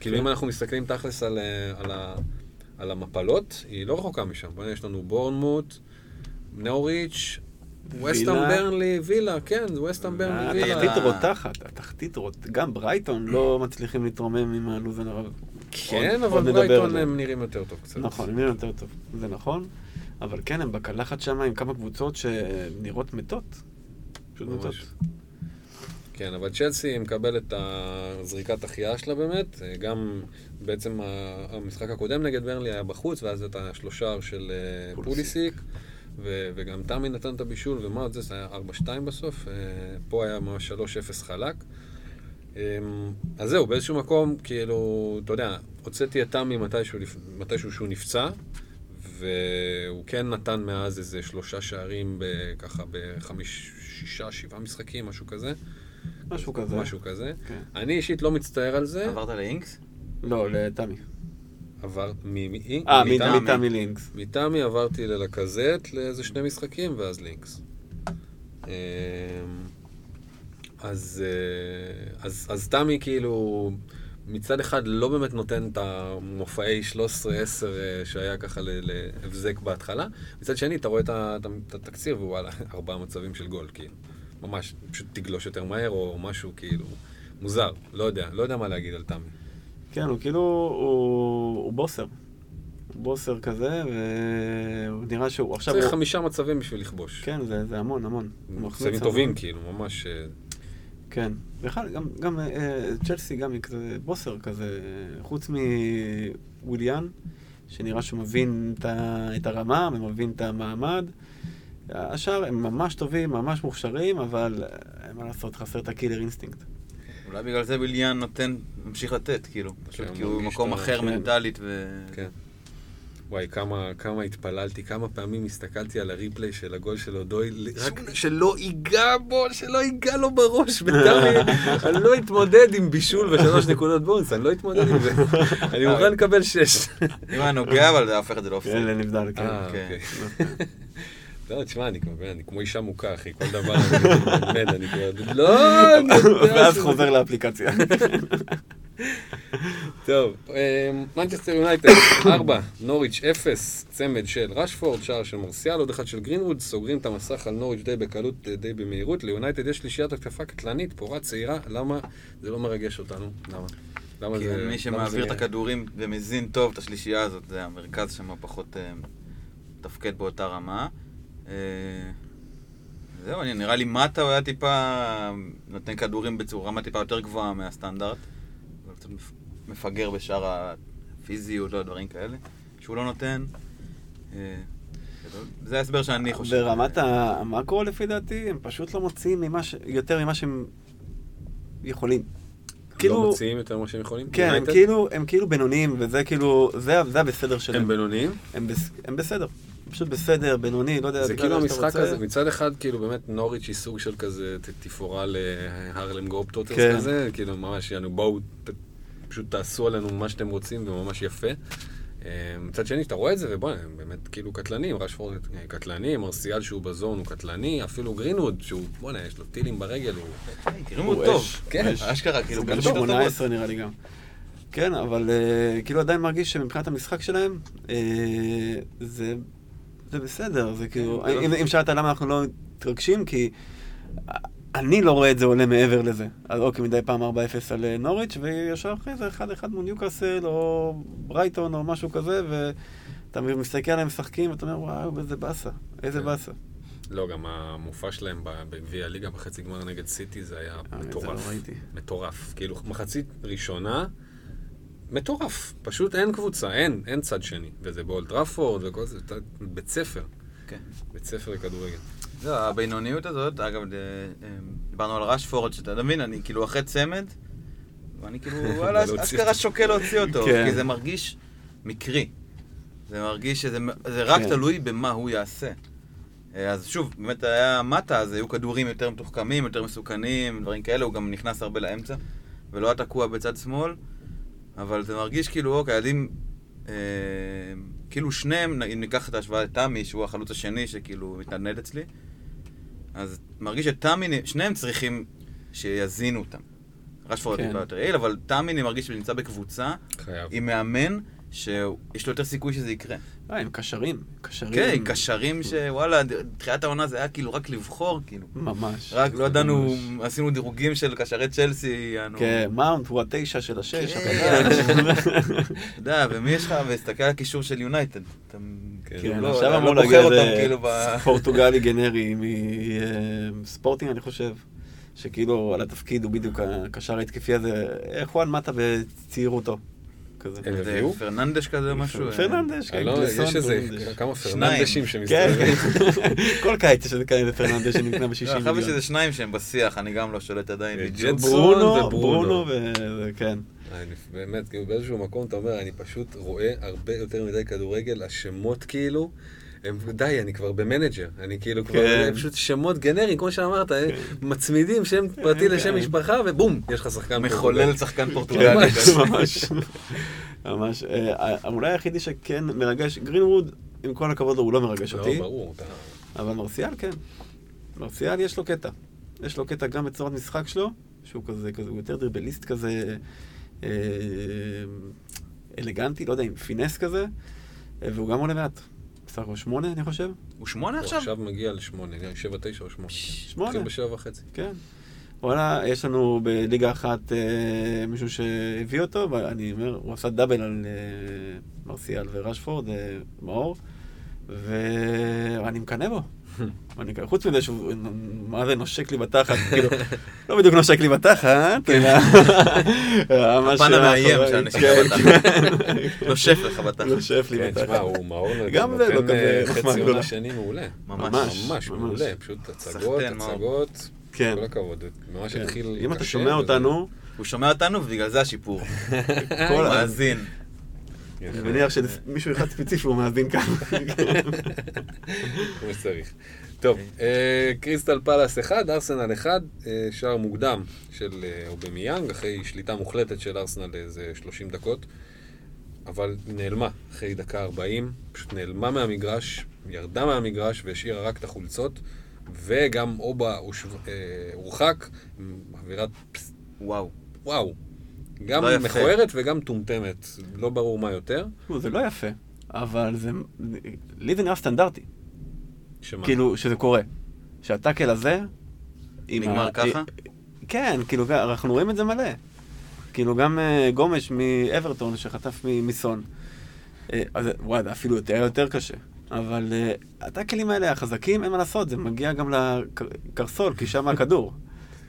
[0.00, 0.22] כאילו כן.
[0.22, 1.38] אם אנחנו מסתכלים תכלס על,
[1.76, 1.90] על,
[2.78, 4.48] על המפלות, היא לא רחוקה משם.
[4.72, 5.74] יש לנו בורנמוט,
[6.56, 7.40] נאוריץ',
[7.98, 8.48] ווסטהאם וילה.
[8.48, 10.82] ברנלי, וילה, כן, ווסטהאם ברנלי, וילה.
[10.82, 12.36] התחתית רותחת, התחתית רות...
[12.52, 15.32] גם ברייטון לא מצליחים להתרומם עם הלוזן הרב.
[15.70, 16.96] כן, אבל ברייטון.
[16.96, 18.00] הם נראים יותר טוב קצת.
[18.00, 19.66] נכון, הם נראים יותר טוב, זה נכון.
[20.20, 23.62] אבל כן, הם בקלחת שם עם כמה קבוצות שנראות מתות.
[24.34, 24.48] פשוט.
[24.48, 24.74] מתות.
[26.12, 30.22] כן, אבל צ'לסי מקבל את הזריקת החייאה שלה באמת, אה, גם
[30.60, 31.00] בעצם
[31.50, 35.14] המשחק הקודם נגד ברנלי היה בחוץ, ואז את השלושה של אה, פוליסיק.
[35.14, 35.54] פוליסיק,
[36.18, 39.52] ו- וגם תמי נתן את הבישול, ומה עוד זה, זה היה 4-2 בסוף, אה,
[40.08, 41.54] פה היה ממש 3-0 חלק.
[42.56, 42.78] אה,
[43.38, 44.80] אז זהו, באיזשהו מקום, כאילו,
[45.24, 46.56] אתה יודע, הוצאתי את תמי
[47.38, 48.28] מתישהו שהוא נפצע,
[49.02, 55.52] והוא כן נתן מאז איזה שלושה שערים, ב- ככה בחמיש, שישה, שבעה משחקים, משהו כזה.
[56.30, 56.76] משהו כזה.
[56.76, 57.32] משהו כזה.
[57.48, 57.60] כן.
[57.74, 59.06] אני אישית לא מצטער על זה.
[59.08, 59.78] עברת לאינקס?
[60.22, 60.94] לא, לתמי.
[61.82, 62.34] עבר מ...
[62.52, 62.54] מ-
[62.88, 64.10] אה, מתמי- לינקס.
[64.14, 67.60] מתמי עברתי ללקזט לאיזה שני משחקים, ואז לינקס.
[68.66, 68.70] אמ,
[70.82, 73.70] אז, אה, אז, אז תמי כאילו,
[74.28, 76.96] מצד אחד לא באמת נותן את המופעי 13-10
[77.66, 80.06] אה, שהיה ככה להבזק בהתחלה,
[80.42, 83.94] מצד שני אתה רואה את התקציר ווואלה, ארבעה מצבים של גול, כאילו.
[84.42, 86.84] ממש, פשוט תגלוש יותר מהר או משהו כאילו
[87.40, 89.24] מוזר, לא יודע, לא יודע מה להגיד על תמי.
[89.92, 92.06] כן, הוא כאילו, הוא, הוא בוסר.
[92.94, 95.74] בוסר כזה, והוא נראה שהוא עכשיו...
[95.74, 95.90] צריך הוא...
[95.90, 97.22] חמישה מצבים בשביל לכבוש.
[97.24, 98.28] כן, זה, זה המון, המון.
[98.50, 99.00] מצבים.
[99.00, 100.06] טובים, כאילו, ממש...
[100.06, 100.26] אה,
[101.10, 101.32] כן.
[101.60, 104.80] בכלל, גם, גם אה, צ'לסי גם היא כזה בוסר כזה,
[105.22, 105.50] חוץ
[106.62, 107.06] מוויליאן,
[107.68, 111.10] שנראה שהוא מבין את, ה, את הרמה ומבין את המעמד.
[111.88, 114.64] השאר הם ממש טובים, ממש מוכשרים, אבל
[115.04, 116.64] אין מה לעשות, חסר את ה killer instinct.
[117.32, 119.72] אולי בגלל זה וויליאן נותן, ממשיך לתת, כאילו.
[119.88, 121.00] פשוט כן, כי הוא במקום אחר.
[121.00, 121.86] מנטלית ו...
[122.12, 122.28] כן.
[123.28, 128.00] וואי, כמה, כמה התפללתי, כמה פעמים הסתכלתי על ה replay של הגול של אודוי, רק
[128.12, 130.82] שלא ייגע בו, שלא ייגע לו בראש.
[130.82, 131.46] בינתיים
[131.86, 135.12] אני לא אתמודד עם בישול ושלוש נקודות בונוס, אני לא אתמודד עם זה.
[135.74, 136.88] אני מוכן לקבל שש.
[137.02, 138.76] אם היה נוגע, אבל זה הופך את זה לאופסייד.
[138.76, 139.44] אלה נבדל, כן.
[141.50, 143.98] לא, תשמע, אני כמו- אני כמו אישה מוכה, אחי, כל דבר אני
[144.40, 145.10] מלמד, אני כבר...
[145.34, 145.50] לא!
[146.54, 147.70] ואז חוזר לאפליקציה.
[150.06, 150.36] טוב,
[151.16, 151.88] מנצ'סטר יונייטד,
[152.26, 157.06] 4, נוריץ' 0, צמד של רשפורד, שער של מרסיאל, עוד אחד של גרינווד, סוגרים את
[157.06, 159.24] המסך על נוריץ' די בקלות, די במהירות.
[159.24, 162.00] ליונייטד יש שלישיית התקפה קטלנית, פורה צעירה, למה
[162.42, 163.30] זה לא מרגש אותנו?
[163.52, 163.66] למה?
[164.20, 164.56] למה כי זה...
[164.56, 168.76] מי למה שמעביר את הכדורים ומזין טוב את השלישייה הזאת, זה המרכז שם פחות
[169.80, 170.88] מתפקד באותה רמה.
[171.50, 171.56] אה,
[173.24, 175.30] זהו, נראה לי מטה הוא היה טיפה
[175.68, 178.16] נותן כדורים בצורה רמה טיפה יותר גבוהה מהסטנדרט.
[178.86, 179.32] אבל קצת מפ-
[179.68, 180.44] מפגר בשאר
[181.22, 182.36] הפיזיות, לא דברים כאלה,
[182.80, 183.44] שהוא לא נותן.
[184.34, 184.56] אה,
[185.64, 186.56] זה ההסבר שאני חושב.
[186.56, 190.66] ברמת המקרו, לפי דעתי, הם פשוט לא מוציאים ממה ש- יותר ממה שהם
[191.84, 192.22] יכולים.
[193.04, 194.30] לא מוציאים יותר ממה שהם יכולים?
[194.30, 194.64] כן, הם?
[194.66, 197.82] כאילו, הם כאילו בינוניים, וזה כאילו, זה, זה הבסדר שלהם.
[197.82, 198.30] הם בינוניים?
[198.54, 199.46] הם, בס, הם בסדר.
[199.90, 201.26] פשוט בסדר, בינוני, לא יודע.
[201.26, 201.96] זה כאילו המשחק.
[201.96, 206.96] הזה, מצד אחד, כאילו באמת נוריץ' היא סוג של כזה תפאורה להארלם גלובטרוטרס כן.
[206.96, 208.70] כזה, כאילו ממש, יענו, בואו, ת-
[209.28, 211.46] פשוט תעשו עלינו מה שאתם רוצים וממש יפה.
[212.24, 216.16] אה, מצד שני, שאתה רואה את זה, ובוא'נה, הם באמת כאילו קטלנים, רשפורד אה, קטלני,
[216.16, 221.04] מרסיאל שהוא ב zone הוא קטלני, אפילו גרינווד, שהוא, בוא'נה, יש לו טילים ברגל, הוא...
[221.04, 221.44] הוא טוב.
[221.70, 222.02] כן, אש.
[222.02, 223.90] אשכרה, כאילו, בן 18 נראה לי גם.
[224.72, 227.58] כן, אבל אה, כאילו עדיין מרגיש שמבחינת המשחק שלהם,
[229.00, 229.34] זה,
[230.10, 232.42] זה בסדר, זה כאילו, כן, אם, אם שאלת למה אנחנו לא
[232.76, 233.50] מתרגשים, כי
[234.74, 236.28] אני לא רואה את זה עולה מעבר לזה.
[236.48, 237.24] אז אוקיי, מדי פעם 4-0
[237.70, 243.40] על אה, נוריץ', וישר אחרי זה 1-1 מול ניוקאסל, או ברייטון, או משהו כזה, ואתה
[243.40, 245.70] מסתכל עליהם משחקים, ואתה אומר, וואו, איזה באסה,
[246.02, 246.24] איזה כן.
[246.24, 246.52] באסה.
[247.10, 251.46] לא, גם המופע שלהם בגביע הליגה בחצי גמר נגד סיטי זה היה אה, מטורף.
[251.46, 251.72] לא ראיתי.
[251.94, 252.52] מטורף.
[252.56, 254.06] כאילו, מחצית ראשונה,
[255.10, 255.74] מטורף.
[255.82, 257.70] פשוט אין קבוצה, אין, אין צד שני.
[257.82, 260.22] וזה באולטראפורד וכל זה, אתה- בית ספר.
[260.66, 260.78] כן.
[261.12, 261.96] בית ספר לכדורגל.
[262.42, 264.48] זהו, הבינוניות הזאת, אגב, אה,
[264.90, 267.24] דיברנו על רשפורד, שאתה מבין, אני כאילו אחרי צמד,
[268.20, 269.54] ואני כאילו, וואלה, להוציא אשכרה.
[269.54, 270.64] שוקל להוציא אותו, כן.
[270.66, 271.36] כי זה מרגיש
[271.84, 272.28] מקרי.
[273.08, 274.48] זה מרגיש שזה זה רק כן.
[274.48, 275.72] תלוי במה הוא יעשה.
[276.54, 281.04] אה, אז שוב, באמת היה מטה, אז היו כדורים יותר מתוחכמים, יותר מסוכנים, דברים כאלה,
[281.04, 282.14] הוא גם נכנס הרבה לאמצע,
[282.72, 283.94] ולא היה תקוע בצד שמאל,
[284.80, 286.28] אבל זה מרגיש כאילו, אוקיי, ילדים,
[286.88, 286.94] אה,
[288.10, 292.02] כאילו שניהם, אם ניקח את ההשוואה לתמי, שהוא החלוץ השני שכאילו מתנדנד אצלי,
[293.14, 295.24] אז מרגיש שתאמיני, שניהם צריכים
[295.72, 296.58] שיזינו אותם.
[297.30, 297.66] רשפורד כן.
[297.66, 300.48] טיפה יותר יעיל, אבל תאמיני מרגיש שהוא נמצא בקבוצה חייב.
[300.50, 301.18] עם מאמן
[301.52, 303.16] שיש לו יותר סיכוי שזה יקרה.
[303.50, 304.72] אה, הם קשרים, קשרים.
[304.74, 306.20] כן, קשרים שוואלה,
[306.58, 308.46] תחילת העונה זה היה כאילו רק לבחור, כאילו.
[308.54, 309.12] ממש.
[309.12, 309.94] רק לא ידענו.
[310.22, 312.38] עשינו דירוגים של קשרי צ'לסי, יענו.
[312.38, 315.10] כן, מאונט הוא התשע של השש, כן.
[315.10, 315.10] אתה
[315.98, 318.20] יודע, ומי יש לך, והסתכל על הקישור של יונייטד.
[318.50, 318.58] כן.
[319.20, 320.78] כאילו לא- עכשיו לא אמור אותם איזה כאילו.
[321.24, 322.34] פורטוגלי גנרי
[323.62, 324.52] מספורטינג, אני חושב,
[325.14, 329.78] שכאילו על התפקיד הוא בדיוק הקשר ההתקפי הזה, איך הוא על מטה בצעירותו.
[330.40, 330.60] כזה.
[330.64, 331.12] הם זה הביאו?
[331.12, 332.32] פרננדש כזה משהו.
[332.32, 333.80] פרננדש, כן, לא- יש איזה.
[334.16, 334.34] כמה.
[334.34, 335.74] פרננדשים שמסתובבים.
[335.76, 336.34] כן.
[336.62, 338.82] כל קיץ יש איזה כאלה פרננדש שנקנה לא, ב-60 אני חושב מיליון.
[338.82, 342.64] שזה שניים שהם בשיח, אני גם לא שולט עדיין אה, ברונו, וברונו.
[342.64, 342.64] ברונו,
[343.36, 343.58] כן.
[343.92, 348.84] אני באמת, כאילו באיזשהו מקום אתה אומר, אני פשוט רואה הרבה יותר מדי כדורגל, השמות
[348.84, 349.30] כאילו,
[349.84, 352.32] הם, די, אני כבר ב manager, אני כאילו כבר, כן.
[352.34, 354.06] פשוט שמות גנריים, כמו שאמרת, אה,
[354.42, 355.74] מצמידים שם פרטי כן.
[355.74, 358.90] לשם משפחה, ובום, יש לך שחקן מחולל שחקן כן, פורטוגלי.
[358.90, 359.18] כזה.
[359.24, 359.64] ממש.
[360.64, 361.04] ממש.
[361.04, 365.38] אה, אולי היחידי שכן מרגש, גרינווד, עם כל הכבוד לו, הוא לא מרגש לא, אותי.
[365.38, 365.84] ברור, אתה...
[366.36, 367.10] אבל מרסיאל כן.
[367.96, 368.88] מרסיאל יש לו קטע.
[369.42, 370.90] יש לו קטע גם בצורת משחק שלו,
[371.24, 373.16] שהוא כזה, כזה, הוא יותר דריבליסט כזה,
[373.84, 373.88] אה,
[375.78, 377.24] אלגנטי, לא יודע, עם פינס כזה,
[378.02, 378.80] אה, והוא גם עולה מעט.
[379.30, 380.30] בסך הכל שמונה, אני חושב.
[380.58, 381.18] הוא שמונה הוא עכשיו?
[381.18, 383.08] עכשיו מגיע לשמונה, נראה לי שבע, תשע או שמונה.
[383.10, 383.70] שמונה.
[383.70, 384.42] התחיל בשבע וחצי.
[384.54, 384.72] כן.
[385.42, 390.86] וואלה, יש לנו בליגה אחת אה, מישהו שהביא אותו, ואני אומר, הוא עשה דאבל על
[390.86, 393.76] אה, מרסיאל ורשפורד, אה, מאור,
[394.46, 396.22] ואני מקנא בו.
[396.96, 397.92] ואני כזה, חוץ מזה שהוא,
[398.48, 399.88] מה זה נושק לי בתחת, כאילו,
[400.48, 402.18] לא בדיוק נושק לי בתחת, אלא...
[403.60, 405.82] ממש הפן המאיים מאחורי, שהנשיקה כן, בתחת.
[406.20, 406.28] כן.
[406.28, 407.06] נושף לך בתחת.
[407.06, 408.00] נושף לי כן, תשמע, בתחת.
[408.00, 410.12] הוא מאור, גם זה לא כזה אה, מחמאה חצי גדולה.
[410.12, 410.86] עונה שני מעולה.
[411.08, 411.66] ממש.
[411.70, 411.90] ממש.
[411.90, 413.22] מעולה, פשוט הצגות.
[413.22, 414.54] הצגות, כן.
[414.58, 415.62] כל הכבוד, ממש כן.
[415.62, 418.80] התחיל אם אתה שומע אותנו, הוא שומע אותנו ובגלל זה השיפור.
[419.68, 420.44] כל מאזין.
[421.42, 423.60] אני מניח שמישהו אחד ספציפי הוא מאזין כאן.
[425.80, 426.32] כמו שצריך.
[426.80, 432.96] טוב, אה, קריסטל פלאס 1, ארסנל 1, אה, שער מוקדם של אה, אובמיאנג, אחרי שליטה
[432.96, 435.06] מוחלטת של ארסנל לאיזה 30 דקות,
[436.06, 442.00] אבל נעלמה אחרי דקה 40, פשוט נעלמה מהמגרש, ירדה מהמגרש והשאירה רק את החולצות,
[442.52, 443.58] וגם אובה
[444.54, 445.08] הורחק,
[445.74, 446.10] אווירת
[446.80, 447.10] וואו.
[447.44, 447.74] וואו.
[448.46, 448.78] גם לא.
[448.78, 451.46] מכוערת וגם מטומטמת, לא ברור מה יותר.
[451.66, 452.26] תראו, זה לא יפה,
[452.74, 453.30] אבל זה...
[454.18, 455.02] לי זה נראה סטנדרטי,
[456.02, 456.24] שמה?
[456.24, 457.00] כאילו, שזה קורה.
[457.62, 458.40] שהטאקל הזה...
[459.28, 460.02] נגמר ה- ככה?
[460.68, 462.24] כן, כאילו, אנחנו רואים את זה מלא.
[463.12, 466.22] כאילו, גם אה, גומש מאברטון שחטף מסון.
[467.12, 468.94] אה, אז וואי, זה אפילו יותר יותר קשה.
[469.30, 474.52] אבל אה, הטאקלים האלה החזקים, אין מה לעשות, זה מגיע גם לקרסול, כי שם הכדור.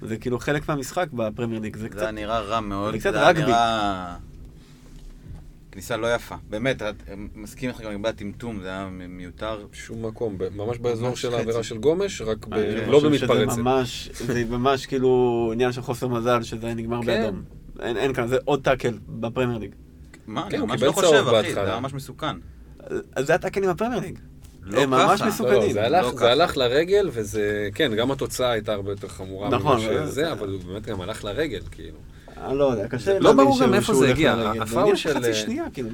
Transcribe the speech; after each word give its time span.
זה 0.02 0.18
כאילו 0.18 0.40
חלק 0.40 0.70
מהמשחק 0.70 1.08
בפרמייר 1.14 1.62
ליג, 1.62 1.76
זה 1.76 1.82
זה 1.82 1.90
קצת... 1.90 2.04
נראה 2.04 2.40
רע 2.40 2.60
מאוד. 2.60 2.94
זה 2.94 3.00
קצת 3.00 3.14
רגבי. 3.16 3.42
נראה... 3.46 4.16
כניסה 5.72 5.98
לא 5.98 6.16
יפה. 6.16 6.36
באמת, 6.50 6.82
את- 6.82 7.04
מסכים 7.36 7.70
איתך 7.70 7.82
גם 7.82 7.92
לגבי 7.92 8.10
הטמטום, 8.10 8.60
זה 8.62 8.68
היה 8.68 8.90
מיותר. 9.10 9.66
שום 9.74 10.06
מקום, 10.06 10.38
ב- 10.38 10.50
ממש 10.56 10.78
באזור 10.78 11.10
ממש 11.10 11.22
של 11.22 11.28
חצי. 11.30 11.38
העבירה 11.38 11.64
של 11.64 11.78
גומש, 11.78 12.22
רק 12.22 12.46
ב- 12.48 12.54
אני 12.54 12.92
לא 12.92 13.00
במתפרצת. 13.04 13.58
ממש, 13.58 14.10
זה 14.14 14.46
ממש 14.46 14.86
כאילו 14.86 15.10
עניין 15.54 15.72
של 15.72 15.82
חוסר 15.82 16.08
מזל, 16.08 16.44
שזה 16.44 16.66
היה 16.66 16.76
נגמר 16.76 17.00
כן. 17.02 17.06
באדום. 17.06 17.44
אין, 17.80 17.98
אין 17.98 18.14
כאן, 18.14 18.28
זה 18.28 18.38
עוד 18.46 18.64
טאקל 18.64 18.98
בפרמייר 19.10 19.60
ליג. 19.60 19.76
מה, 20.28 20.48
כן, 20.50 20.58
אני 20.58 20.66
ממש 20.66 20.82
לא 20.84 20.92
חושב, 20.92 21.08
אחי, 21.08 21.24
זה 21.24 21.32
בהתחלה. 21.32 21.64
היה 21.72 21.80
ממש 21.80 21.94
מסוכן. 21.94 22.36
אז 23.16 23.28
זה 23.28 23.36
הטאקלים 23.36 23.70
בפרמייר 23.70 24.00
ליג. 24.02 24.20
לא 24.64 24.82
הם 24.82 24.90
ממש 24.90 25.20
ככה. 25.20 25.30
מסוכנים. 25.30 25.54
לא, 25.60 25.66
לא, 25.68 25.74
זה 25.74 25.86
הלך, 25.86 26.06
לא 26.06 26.12
זה. 26.20 26.32
הלך 26.32 26.58
לרגל, 26.58 27.10
וזה, 27.14 27.70
כן, 27.76 27.96
גם 27.96 28.12
התוצאה 28.12 28.52
הייתה 28.52 28.74
הרבה 28.74 28.92
יותר 28.92 29.08
חמורה 29.08 29.50
נכון, 29.50 29.78
ממה 29.82 29.88
אבל- 29.88 30.08
שזה, 30.08 30.32
אבל 30.32 30.50
הוא 30.50 30.62
באמת 30.68 30.86
גם 30.86 31.02
הלך 31.02 31.24
לרגל, 31.24 31.62
כאילו. 31.72 31.98
אני 32.38 32.58
לא 32.58 32.72
יודע, 32.72 32.88
קשה 32.88 33.20
לא 33.20 33.30
להבין 33.30 33.46
ברור 33.46 33.62
גם 33.62 33.72
מאיפה 33.72 33.86
שהוא 33.86 34.00
זה 34.06 34.10
הגיע. 34.12 34.34
הפאול 34.62 34.96
של- 34.96 35.14
חצי 35.20 35.34
שנייה, 35.34 35.66
כאילו, 35.74 35.90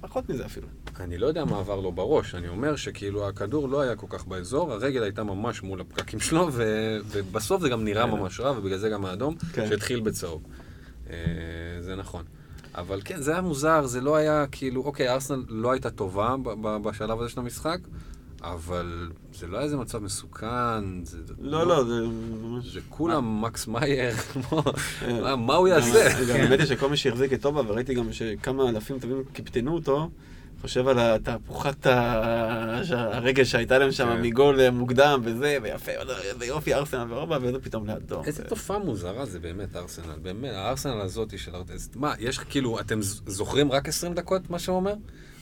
פחות 0.00 0.28
מזה 0.30 0.46
אפילו. 0.46 0.66
אני 1.00 1.18
לא 1.18 1.26
יודע 1.26 1.44
מה 1.44 1.58
עבר 1.58 1.80
לו 1.80 1.92
בראש, 1.92 2.34
אני 2.34 2.48
אומר 2.48 2.76
שכאילו 2.76 3.28
הכדור 3.28 3.68
לא 3.68 3.80
היה 3.80 3.96
כל 3.96 4.06
כך 4.10 4.26
באזור, 4.26 4.72
הרגל 4.72 5.02
הייתה 5.02 5.24
ממש 5.24 5.62
מול 5.62 5.80
הפקקים 5.80 6.20
שלו. 6.20 6.48
ובסוף 7.10 7.62
זה 7.62 7.68
גם 7.68 7.84
נראה 7.84 8.04
כן. 8.04 8.10
ממש 8.10 8.40
רע, 8.40 8.58
ובגלל 8.58 8.78
זה 8.78 8.88
גם 8.88 9.04
האדום, 9.04 9.34
כן. 9.52 9.68
שהתחיל 9.68 10.00
בצהוב. 10.00 10.42
אה, 11.10 11.16
זה 11.80 11.96
נכון. 11.96 12.22
אבל 12.74 13.00
כן, 13.04 13.22
זה 13.22 13.32
היה 13.32 13.40
מוזר, 13.40 13.86
זה 13.86 14.00
לא 14.00 14.16
היה 14.16 14.44
כאילו, 14.52 14.82
אוקיי, 14.82 15.08
ארסנל 15.08 15.42
לא 15.48 15.70
הייתה 15.72 15.90
טובה 15.90 16.34
בשלב 16.82 17.20
הזה 17.20 17.28
של 17.30 17.40
המשחק, 17.40 17.78
אבל 18.42 19.08
זה 19.34 19.46
לא 19.46 19.60
איזה 19.60 19.76
מצב 19.76 19.98
מסוכן, 19.98 21.04
זה... 21.04 21.18
לא, 21.40 21.66
לא, 21.66 21.84
זה 21.84 22.06
ממש... 22.42 22.72
זה 22.72 22.80
כולם 22.88 23.42
מקס 23.42 23.66
מאייר, 23.66 24.14
אה, 25.02 25.36
מה- 25.36 25.54
הוא 25.54 25.68
יעשה? 25.68 26.06
האמת 26.34 26.58
היא 26.58 26.66
שכל 26.66 26.88
מי 26.88 26.96
שהחזיק 26.96 27.32
את 27.32 27.42
טובה, 27.42 27.62
וראיתי 27.66 27.94
גם 27.94 28.12
שכמה 28.12 28.68
אלפים 28.68 28.98
טובים 28.98 29.22
קיפטנו 29.32 29.74
אותו, 29.74 30.10
חושב 30.60 30.88
על 30.88 30.98
התהפוכת 30.98 31.86
הרגל 32.90 33.44
שהייתה 33.44 33.78
להם 33.78 33.92
שם 33.92 34.06
כן. 34.08 34.22
מגול 34.22 34.60
אה, 34.60 34.70
מוקדם 34.70 35.20
וזה, 35.24 35.58
ויפה, 35.62 35.92
איזה 36.22 36.46
יופי 36.46 36.74
ארסנל 36.74 37.12
ואורבה, 37.12 37.38
וזה 37.42 37.58
פתאום 37.58 37.86
לאדום. 37.86 38.24
איזה 38.24 38.42
זה- 38.42 38.48
תופעה 38.48 38.78
מוזרה 38.78 39.26
זה 39.26 39.40
באמת 39.40 39.76
ארסנל, 39.76 40.14
באמת, 40.22 40.50
הארסנל 40.54 41.00
הזאת 41.00 41.38
של 41.38 41.54
ארטטה, 41.56 41.74
מה, 41.96 42.14
יש 42.18 42.38
כאילו, 42.38 42.80
אתם 42.80 42.98
זוכרים 43.02 43.72
רק 43.72 43.88
20 43.88 44.14
דקות 44.14 44.50
מה 44.50 44.58
שהוא 44.58 44.76
אומר? 44.76 44.94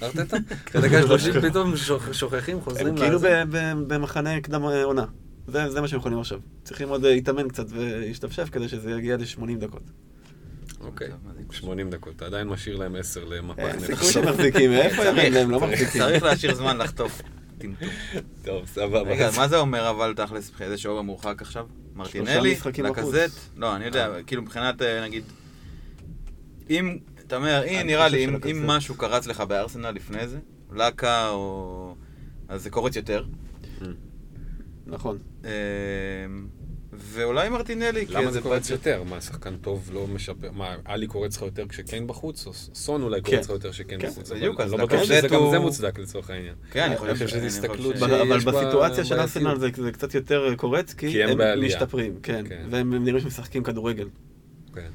ארטטה? 0.02 0.36
בדקה 0.74 1.02
30 1.02 1.32
פתאום 1.50 1.72
שוכ- 1.76 2.12
שוכחים, 2.12 2.60
חוזרים 2.60 2.86
הם 2.86 2.96
כאילו 2.96 3.14
לזה. 3.16 3.42
ב- 3.50 3.56
ב- 3.56 3.94
במחנה 3.94 4.40
קדם 4.40 4.62
עונה. 4.62 5.04
זה 5.48 5.70
זה 5.70 5.80
מה 5.80 5.88
שהם 5.88 5.98
יכולים 5.98 6.18
עכשיו. 6.18 6.38
צריכים 6.64 6.88
עוד 6.88 7.04
אה, 7.04 7.10
להתאמן 7.10 7.48
קצת 7.48 7.66
ולהשתפשף 7.68 8.48
כדי 8.52 8.68
שזה 8.68 8.90
יגיע 8.90 9.16
ל-80 9.16 9.58
דקות. 9.58 9.82
אוקיי, 10.86 11.08
80 11.50 11.90
דקות, 11.90 12.16
אתה 12.16 12.26
עדיין 12.26 12.48
משאיר 12.48 12.76
להם 12.76 12.96
10 12.96 13.24
למפח 13.24 13.58
אין 13.58 13.76
נפש. 13.76 13.86
סיכוי 13.86 14.12
שמחזיקים, 14.12 14.70
יבין 15.08 15.32
להם? 15.32 15.50
לא 15.50 15.60
מחזיקים. 15.60 16.00
צריך 16.02 16.22
להשאיר 16.22 16.54
זמן 16.54 16.78
לחטוף. 16.78 17.22
טמטום. 17.58 17.88
טוב, 18.44 18.66
סבבה. 18.66 19.00
רגע, 19.00 19.30
מה 19.36 19.48
זה 19.48 19.58
אומר 19.58 19.90
אבל 19.90 20.14
תכלס, 20.16 20.52
איזה 20.60 20.78
שאור 20.78 21.02
מורחק 21.02 21.42
עכשיו? 21.42 21.66
מרטינלי? 21.94 22.56
לקזט? 22.78 23.38
לא, 23.56 23.76
אני 23.76 23.84
יודע, 23.84 24.08
כאילו 24.26 24.42
מבחינת, 24.42 24.82
אה, 24.82 25.04
נגיד, 25.04 25.24
אם, 26.70 26.98
אתה 27.26 27.36
אומר, 27.36 27.62
אם 27.66 27.82
נראה 27.86 28.08
לי, 28.08 28.24
אם- 28.24 28.66
משהו 28.66 28.94
קרץ 28.94 29.26
לך 29.26 29.40
בארסנל 29.40 29.90
לפני 29.90 30.28
זה, 30.28 30.38
לקה 30.72 31.28
או... 31.28 31.94
אז 32.48 32.62
זה 32.62 32.70
קורץ 32.70 32.96
יותר. 32.96 33.24
נכון. 34.86 35.18
ואולי 36.98 37.48
מרטינלי, 37.48 38.06
כי 38.06 38.12
למה 38.12 38.20
איזה 38.20 38.32
זה 38.32 38.40
קורץ 38.40 38.70
יותר? 38.70 39.02
מה, 39.02 39.20
שחקן 39.20 39.56
טוב 39.56 39.90
לא 39.92 40.06
משפר? 40.06 40.50
מה, 40.52 40.76
עלי 40.84 41.06
קורץ 41.06 41.36
לך 41.36 41.42
יותר 41.42 41.68
כשקיין 41.68 42.06
בחוץ? 42.06 42.46
או 42.46 42.52
סון 42.54 43.02
אולי 43.02 43.22
כן. 43.22 43.30
קורץ 43.30 43.44
לך 43.44 43.50
יותר 43.50 43.72
כשקיין 43.72 44.00
כן, 44.00 44.08
בחוץ? 44.08 44.30
בדיוק, 44.30 44.54
אבל 44.60 44.64
אז 44.64 44.72
לא 44.72 44.86
בטוח 44.86 45.02
שזה 45.04 45.28
גם 45.28 45.40
זה 45.50 45.58
מוצדק 45.58 45.98
לצורך 45.98 46.30
העניין. 46.30 46.54
כן, 46.70 46.82
אני 46.82 46.96
חושב 46.96 47.12
חושב 47.12 47.26
ש- 47.28 47.30
שזו 47.30 47.38
אני 47.38 47.46
הסתכלות 47.46 47.96
אבל 47.96 48.14
אבל 48.14 48.34
שיש 48.36 48.44
בה 48.44 48.52
בסיטואציה 48.52 49.04
של. 49.04 49.14
ארסנל 49.20 49.58
זה 49.58 49.68
זה 49.76 49.92
קצת 49.92 50.14
יותר 50.14 50.54
קורץ, 50.56 50.94
כי 50.94 51.22
הם. 51.22 51.64
משתפרים, 51.64 52.14
כן. 52.22 52.44
כן. 52.48 52.66
והם 52.70 53.04
נראים 53.04 53.20
שמשחקים 53.20 53.62
כדורגל. 53.62 54.08
כן. 54.74 54.88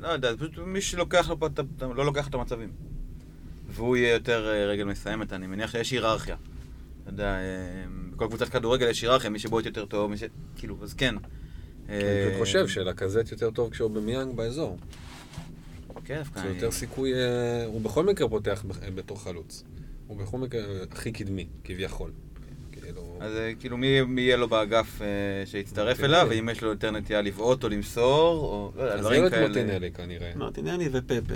לא 0.00 0.08
יודע, 0.08 0.32
פשוט 0.36 0.58
מי 0.66 0.80
שלוקח 0.80 1.28
לו 1.28 1.38
פה, 1.40 1.48
לא 1.80 2.04
לוקח 2.06 2.28
את 2.28 2.34
המצבים. 2.34 2.68
והוא 3.70 3.96
יהיה 3.96 4.12
יותר 4.12 4.48
אה, 4.48 4.66
רגל 4.66 4.84
מסיימת, 4.84 5.32
אני 5.32 5.46
מניח 5.46 5.70
שיש 5.72 5.90
היררכיה. 5.90 6.36
אתה 7.02 7.10
יודע, 7.10 7.24
אה, 7.34 7.40
בכל 8.12 8.26
קבוצת 8.26 8.48
כדורגל 8.48 8.88
יש 8.88 9.02
היררכיה, 9.02 9.30
מי 9.30 9.38
שבועט 9.38 9.66
יותר 9.66 9.84
טוב, 9.84 10.10
מי 10.10 10.16
ש... 10.16 10.22
כאילו, 10.56 10.76
אז 10.82 10.94
כן. 10.94 11.14
אני 11.88 11.96
אה, 11.96 12.26
פשוט 12.30 12.38
חושב 12.40 12.68
שלקזט 12.68 13.32
יותר 13.32 13.50
טוב 13.50 13.70
כשהוא 13.70 13.90
במיאנג 13.90 14.36
באזור. 14.36 14.78
כן, 16.04 16.18
דווקא 16.18 16.40
זה 16.40 16.48
יותר 16.48 16.70
סיכוי, 16.70 17.14
אה, 17.14 17.64
הוא 17.64 17.80
בכל 17.80 18.04
מקרה 18.06 18.28
פותח 18.28 18.64
ב- 18.68 18.94
בתור 18.94 19.20
חלוץ. 19.22 19.64
הוא 20.06 20.16
בכל 20.18 20.38
מקרה 20.38 20.60
הכי 20.90 21.12
קדמי, 21.12 21.46
כביכול. 21.64 22.10
כאילו... 22.72 23.18
אז 23.20 23.36
אה, 23.36 23.52
כאילו, 23.60 23.76
מי 23.76 24.00
מי 24.02 24.20
יהיה 24.20 24.36
לו 24.36 24.48
באגף 24.48 25.02
אה, 25.02 25.06
שיצטרף 25.46 26.00
מרטינלי. 26.00 26.16
אליו, 26.16 26.26
ואם 26.30 26.48
יש 26.48 26.62
לו 26.62 26.70
יותר 26.70 26.90
נטייה 26.90 27.22
לבעוט 27.22 27.64
או 27.64 27.68
למסור, 27.68 28.44
או 28.44 28.72
לא 28.76 28.82
אז 28.82 29.00
דברים 29.00 29.12
יהיה 29.12 29.22
לו 29.22 29.26
את 29.28 29.32
כאלה. 29.32 29.48
מרטינלי 29.48 29.90
כנראה. 29.92 30.32
מרטינלי 30.36 30.88
ופפה. 30.92 31.34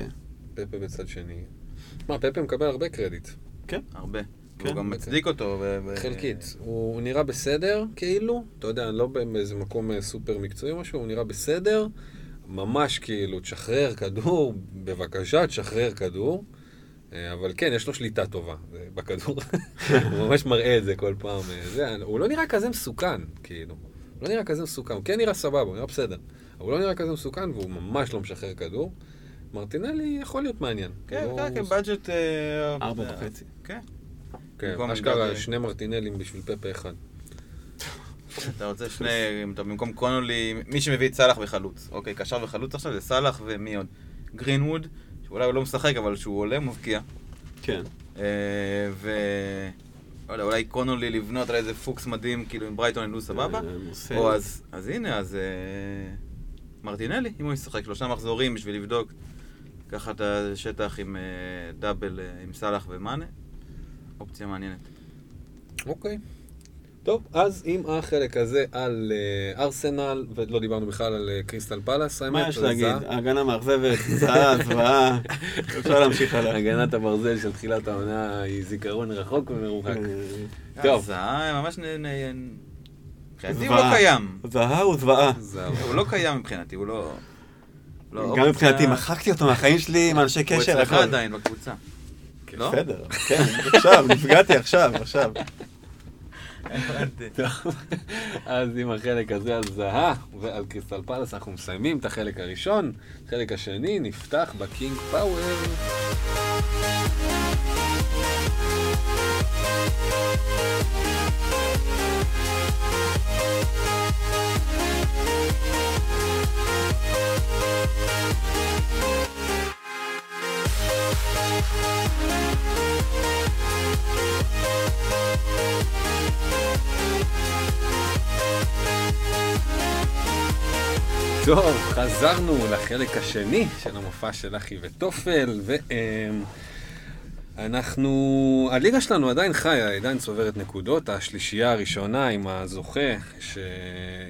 פפה 0.54 0.78
בצד 0.78 1.08
שני. 1.08 1.40
מה, 2.08 2.18
פפה 2.18 2.42
מקבל 2.42 2.66
הרבה 2.66 2.88
קרדיט. 2.88 3.28
כן. 3.68 3.80
הרבה. 3.94 4.20
כן, 4.58 4.66
והוא 4.66 4.76
גם. 4.76 4.90
מצדיק 4.90 5.26
אותו. 5.26 5.58
ו- 5.60 5.96
חלקית. 5.96 6.56
הוא 6.58 6.94
הוא 6.94 7.02
נראה 7.02 7.22
בסדר, 7.22 7.84
כאילו. 7.96 8.44
אתה 8.58 8.66
יודע, 8.66 8.90
לא 8.90 9.06
באיזה 9.06 9.54
מקום 9.54 9.90
אה, 9.90 10.02
סופר 10.02 10.38
מקצועי 10.38 10.72
או 10.72 10.76
משהו, 10.76 10.98
הוא 10.98 11.06
נראה 11.06 11.24
בסדר. 11.24 11.86
ממש 12.48 12.98
כאילו, 12.98 13.40
תשחרר 13.40 13.94
כדור, 13.94 14.54
בבקשה, 14.72 15.46
תשחרר 15.46 15.90
כדור. 15.90 16.44
אה, 17.12 17.32
אבל 17.32 17.52
כן, 17.56 17.72
יש 17.74 17.86
לו 17.86 17.94
שליטה 17.94 18.26
טובה 18.26 18.54
זה 18.72 18.86
בכדור. 18.94 19.36
הוא 20.12 20.28
ממש 20.28 20.46
מראה 20.46 20.78
את 20.78 20.84
זה 20.84 20.96
כל 20.96 21.14
פעם. 21.18 21.42
אה, 21.50 21.68
זה, 21.74 21.96
הוא 22.02 22.20
לא 22.20 22.28
נראה 22.28 22.46
כזה 22.46 22.68
מסוכן, 22.68 23.20
כאילו. 23.42 23.74
הוא 23.74 24.22
לא 24.22 24.28
נראה 24.28 24.44
כזה 24.44 24.62
מסוכן. 24.62 24.94
הוא 24.94 25.02
כן 25.04 25.18
נראה 25.18 25.34
סבבה, 25.34 25.60
הוא 25.60 25.74
נראה 25.74 25.86
בסדר. 25.86 26.16
הוא 26.58 26.72
לא 26.72 26.78
נראה 26.78 26.94
כזה 26.94 27.12
מסוכן, 27.12 27.50
והוא 27.50 27.70
ממש 27.70 28.14
לא 28.14 28.20
משחרר 28.20 28.54
כדור. 28.54 28.92
מרטינלי 29.54 30.18
יכול 30.22 30.42
להיות 30.42 30.60
מעניין. 30.60 30.90
כן, 31.06 31.26
כן, 31.36 31.54
כן, 31.54 31.62
בדג'ט... 31.62 32.10
אה, 32.10 32.76
ארבע 32.82 33.04
אה, 33.04 33.14
וחצי. 33.14 33.44
כן. 33.64 33.80
כן, 34.58 34.90
אשכרה 34.92 35.36
שני 35.36 35.58
מרטינלים 35.58 36.18
בשביל 36.18 36.42
פפה 36.42 36.70
אחד. 36.70 36.94
אתה 38.56 38.66
רוצה 38.66 38.90
שני, 38.90 39.08
אם 39.42 39.52
אתה 39.52 39.62
במקום 39.62 39.92
קונולי, 39.92 40.54
מי 40.66 40.80
שמביא 40.80 41.08
את 41.08 41.14
סאלח 41.14 41.38
וחלוץ. 41.40 41.88
אוקיי, 41.92 42.14
קשר 42.14 42.38
וחלוץ 42.42 42.74
עכשיו 42.74 42.92
זה 42.92 43.00
סאלח 43.00 43.40
ומי 43.44 43.74
עוד? 43.74 43.86
גרינווד, 44.34 44.86
שאולי 45.26 45.44
הוא 45.44 45.54
לא 45.54 45.62
משחק, 45.62 45.96
אבל 45.96 46.16
כשהוא 46.16 46.40
עולה, 46.40 46.60
מבקיע. 46.60 47.00
כן. 47.62 47.82
אה, 48.18 48.22
ו... 48.92 49.10
לא 50.28 50.32
יודע, 50.32 50.44
אולי 50.44 50.64
קונולי 50.64 51.10
לבנות 51.10 51.50
על 51.50 51.56
איזה 51.56 51.74
פוקס 51.74 52.06
מדהים, 52.06 52.44
כאילו 52.44 52.66
עם 52.66 52.76
ברייטון 52.76 53.04
ינדו 53.04 53.20
סבבה. 53.20 53.60
אה. 54.10 54.16
או 54.16 54.32
אז, 54.32 54.62
אז 54.72 54.88
הנה, 54.88 55.18
אז 55.18 55.34
אה, 55.34 56.14
מרטינלי, 56.82 57.32
אם 57.40 57.44
הוא 57.44 57.52
ישחק 57.52 57.84
שלושה 57.84 58.08
מחזורים 58.08 58.54
בשביל 58.54 58.76
לבדוק, 58.76 59.12
ככה 59.88 60.10
את 60.10 60.20
השטח 60.20 60.98
עם 60.98 61.16
אה, 61.16 61.72
דאבל 61.78 62.20
אה, 62.20 62.42
עם 62.42 62.52
סאלח 62.52 62.86
ומאנה, 62.88 63.24
אופציה 64.20 64.46
מעניינת. 64.46 64.78
אוקיי. 65.86 66.18
טוב, 67.02 67.22
אז 67.32 67.62
עם 67.66 67.82
החלק 67.88 68.36
הזה 68.36 68.64
על 68.72 69.12
אה, 69.14 69.64
ארסנל, 69.64 70.26
ולא 70.34 70.60
דיברנו 70.60 70.86
בכלל 70.86 71.14
על 71.14 71.30
אה, 71.32 71.40
קריסטל 71.42 71.80
פלאס, 71.84 72.22
האמת. 72.22 72.42
מה 72.42 72.48
יש 72.48 72.58
להגיד? 72.58 72.86
ההגנה 73.08 73.44
מאכזבת, 73.44 73.98
זהה, 74.08 74.64
זוועה, 74.64 75.18
אפשר 75.78 76.00
להמשיך 76.00 76.34
הלאה. 76.34 76.56
הגנת 76.56 76.94
הברזל 76.94 77.38
של 77.38 77.52
תחילת 77.52 77.88
העונה 77.88 78.40
היא 78.40 78.64
זיכרון 78.64 79.10
רחוק 79.10 79.50
ומרוחק. 79.50 79.96
אה, 80.76 80.82
טוב. 80.82 81.02
אז 81.02 81.10
אה, 81.10 81.62
ממש 81.62 81.78
נ... 81.78 81.82
מבחינתי 83.34 83.66
הוא 83.66 83.66
זוועה. 83.66 83.90
לא 83.90 83.96
קיים. 83.96 84.38
זהה 84.50 84.88
וזוועה. 84.88 85.32
זהו. 85.38 85.74
הוא 85.74 85.94
לא 85.94 86.04
קיים 86.08 86.38
מבחינתי, 86.38 86.76
הוא 86.76 86.86
לא... 86.86 87.12
לא 88.12 88.34
גם 88.36 88.48
מבחינתי, 88.48 88.86
מחקתי 88.86 89.30
אותו 89.30 89.46
מהחיים 89.46 89.78
שלי 89.78 90.10
עם 90.10 90.18
אנשי 90.18 90.38
הוא 90.38 90.46
קשר, 90.46 90.72
אצלך 90.72 90.92
הכל. 90.92 91.02
עדיין 91.02 91.32
בקבוצה. 91.32 91.72
לא? 92.56 92.70
בסדר, 92.70 93.04
כן, 93.28 93.42
עכשיו, 93.74 94.06
נפגעתי 94.08 94.56
עכשיו, 94.56 94.92
עכשיו. 94.94 95.32
אז 98.46 98.68
עם 98.78 98.90
החלק 98.90 99.32
הזה 99.32 99.56
על 99.56 99.62
זהה 99.74 100.14
ועל 100.40 100.64
קריסטל 100.68 101.00
פלאס 101.06 101.34
אנחנו 101.34 101.52
מסיימים 101.52 101.98
את 101.98 102.04
החלק 102.04 102.40
הראשון. 102.40 102.92
החלק 103.26 103.52
השני 103.52 104.00
נפתח 104.00 104.54
בקינג 104.58 104.96
פאוור. 105.10 105.40
טוב, 131.46 131.76
חזרנו 131.76 132.58
לחלק 132.72 133.16
השני 133.16 133.66
של 133.82 133.96
המופע 133.96 134.32
של 134.32 134.56
אחי 134.56 134.76
וטופל, 134.80 135.60
ואנחנו... 137.56 138.68
הליגה 138.72 139.00
שלנו 139.00 139.30
עדיין 139.30 139.52
חיה, 139.52 139.96
עדיין 139.96 140.18
צוברת 140.18 140.56
נקודות. 140.56 141.08
השלישייה 141.08 141.72
הראשונה 141.72 142.28
עם 142.28 142.46
הזוכה, 142.46 143.00
ש... 143.40 143.58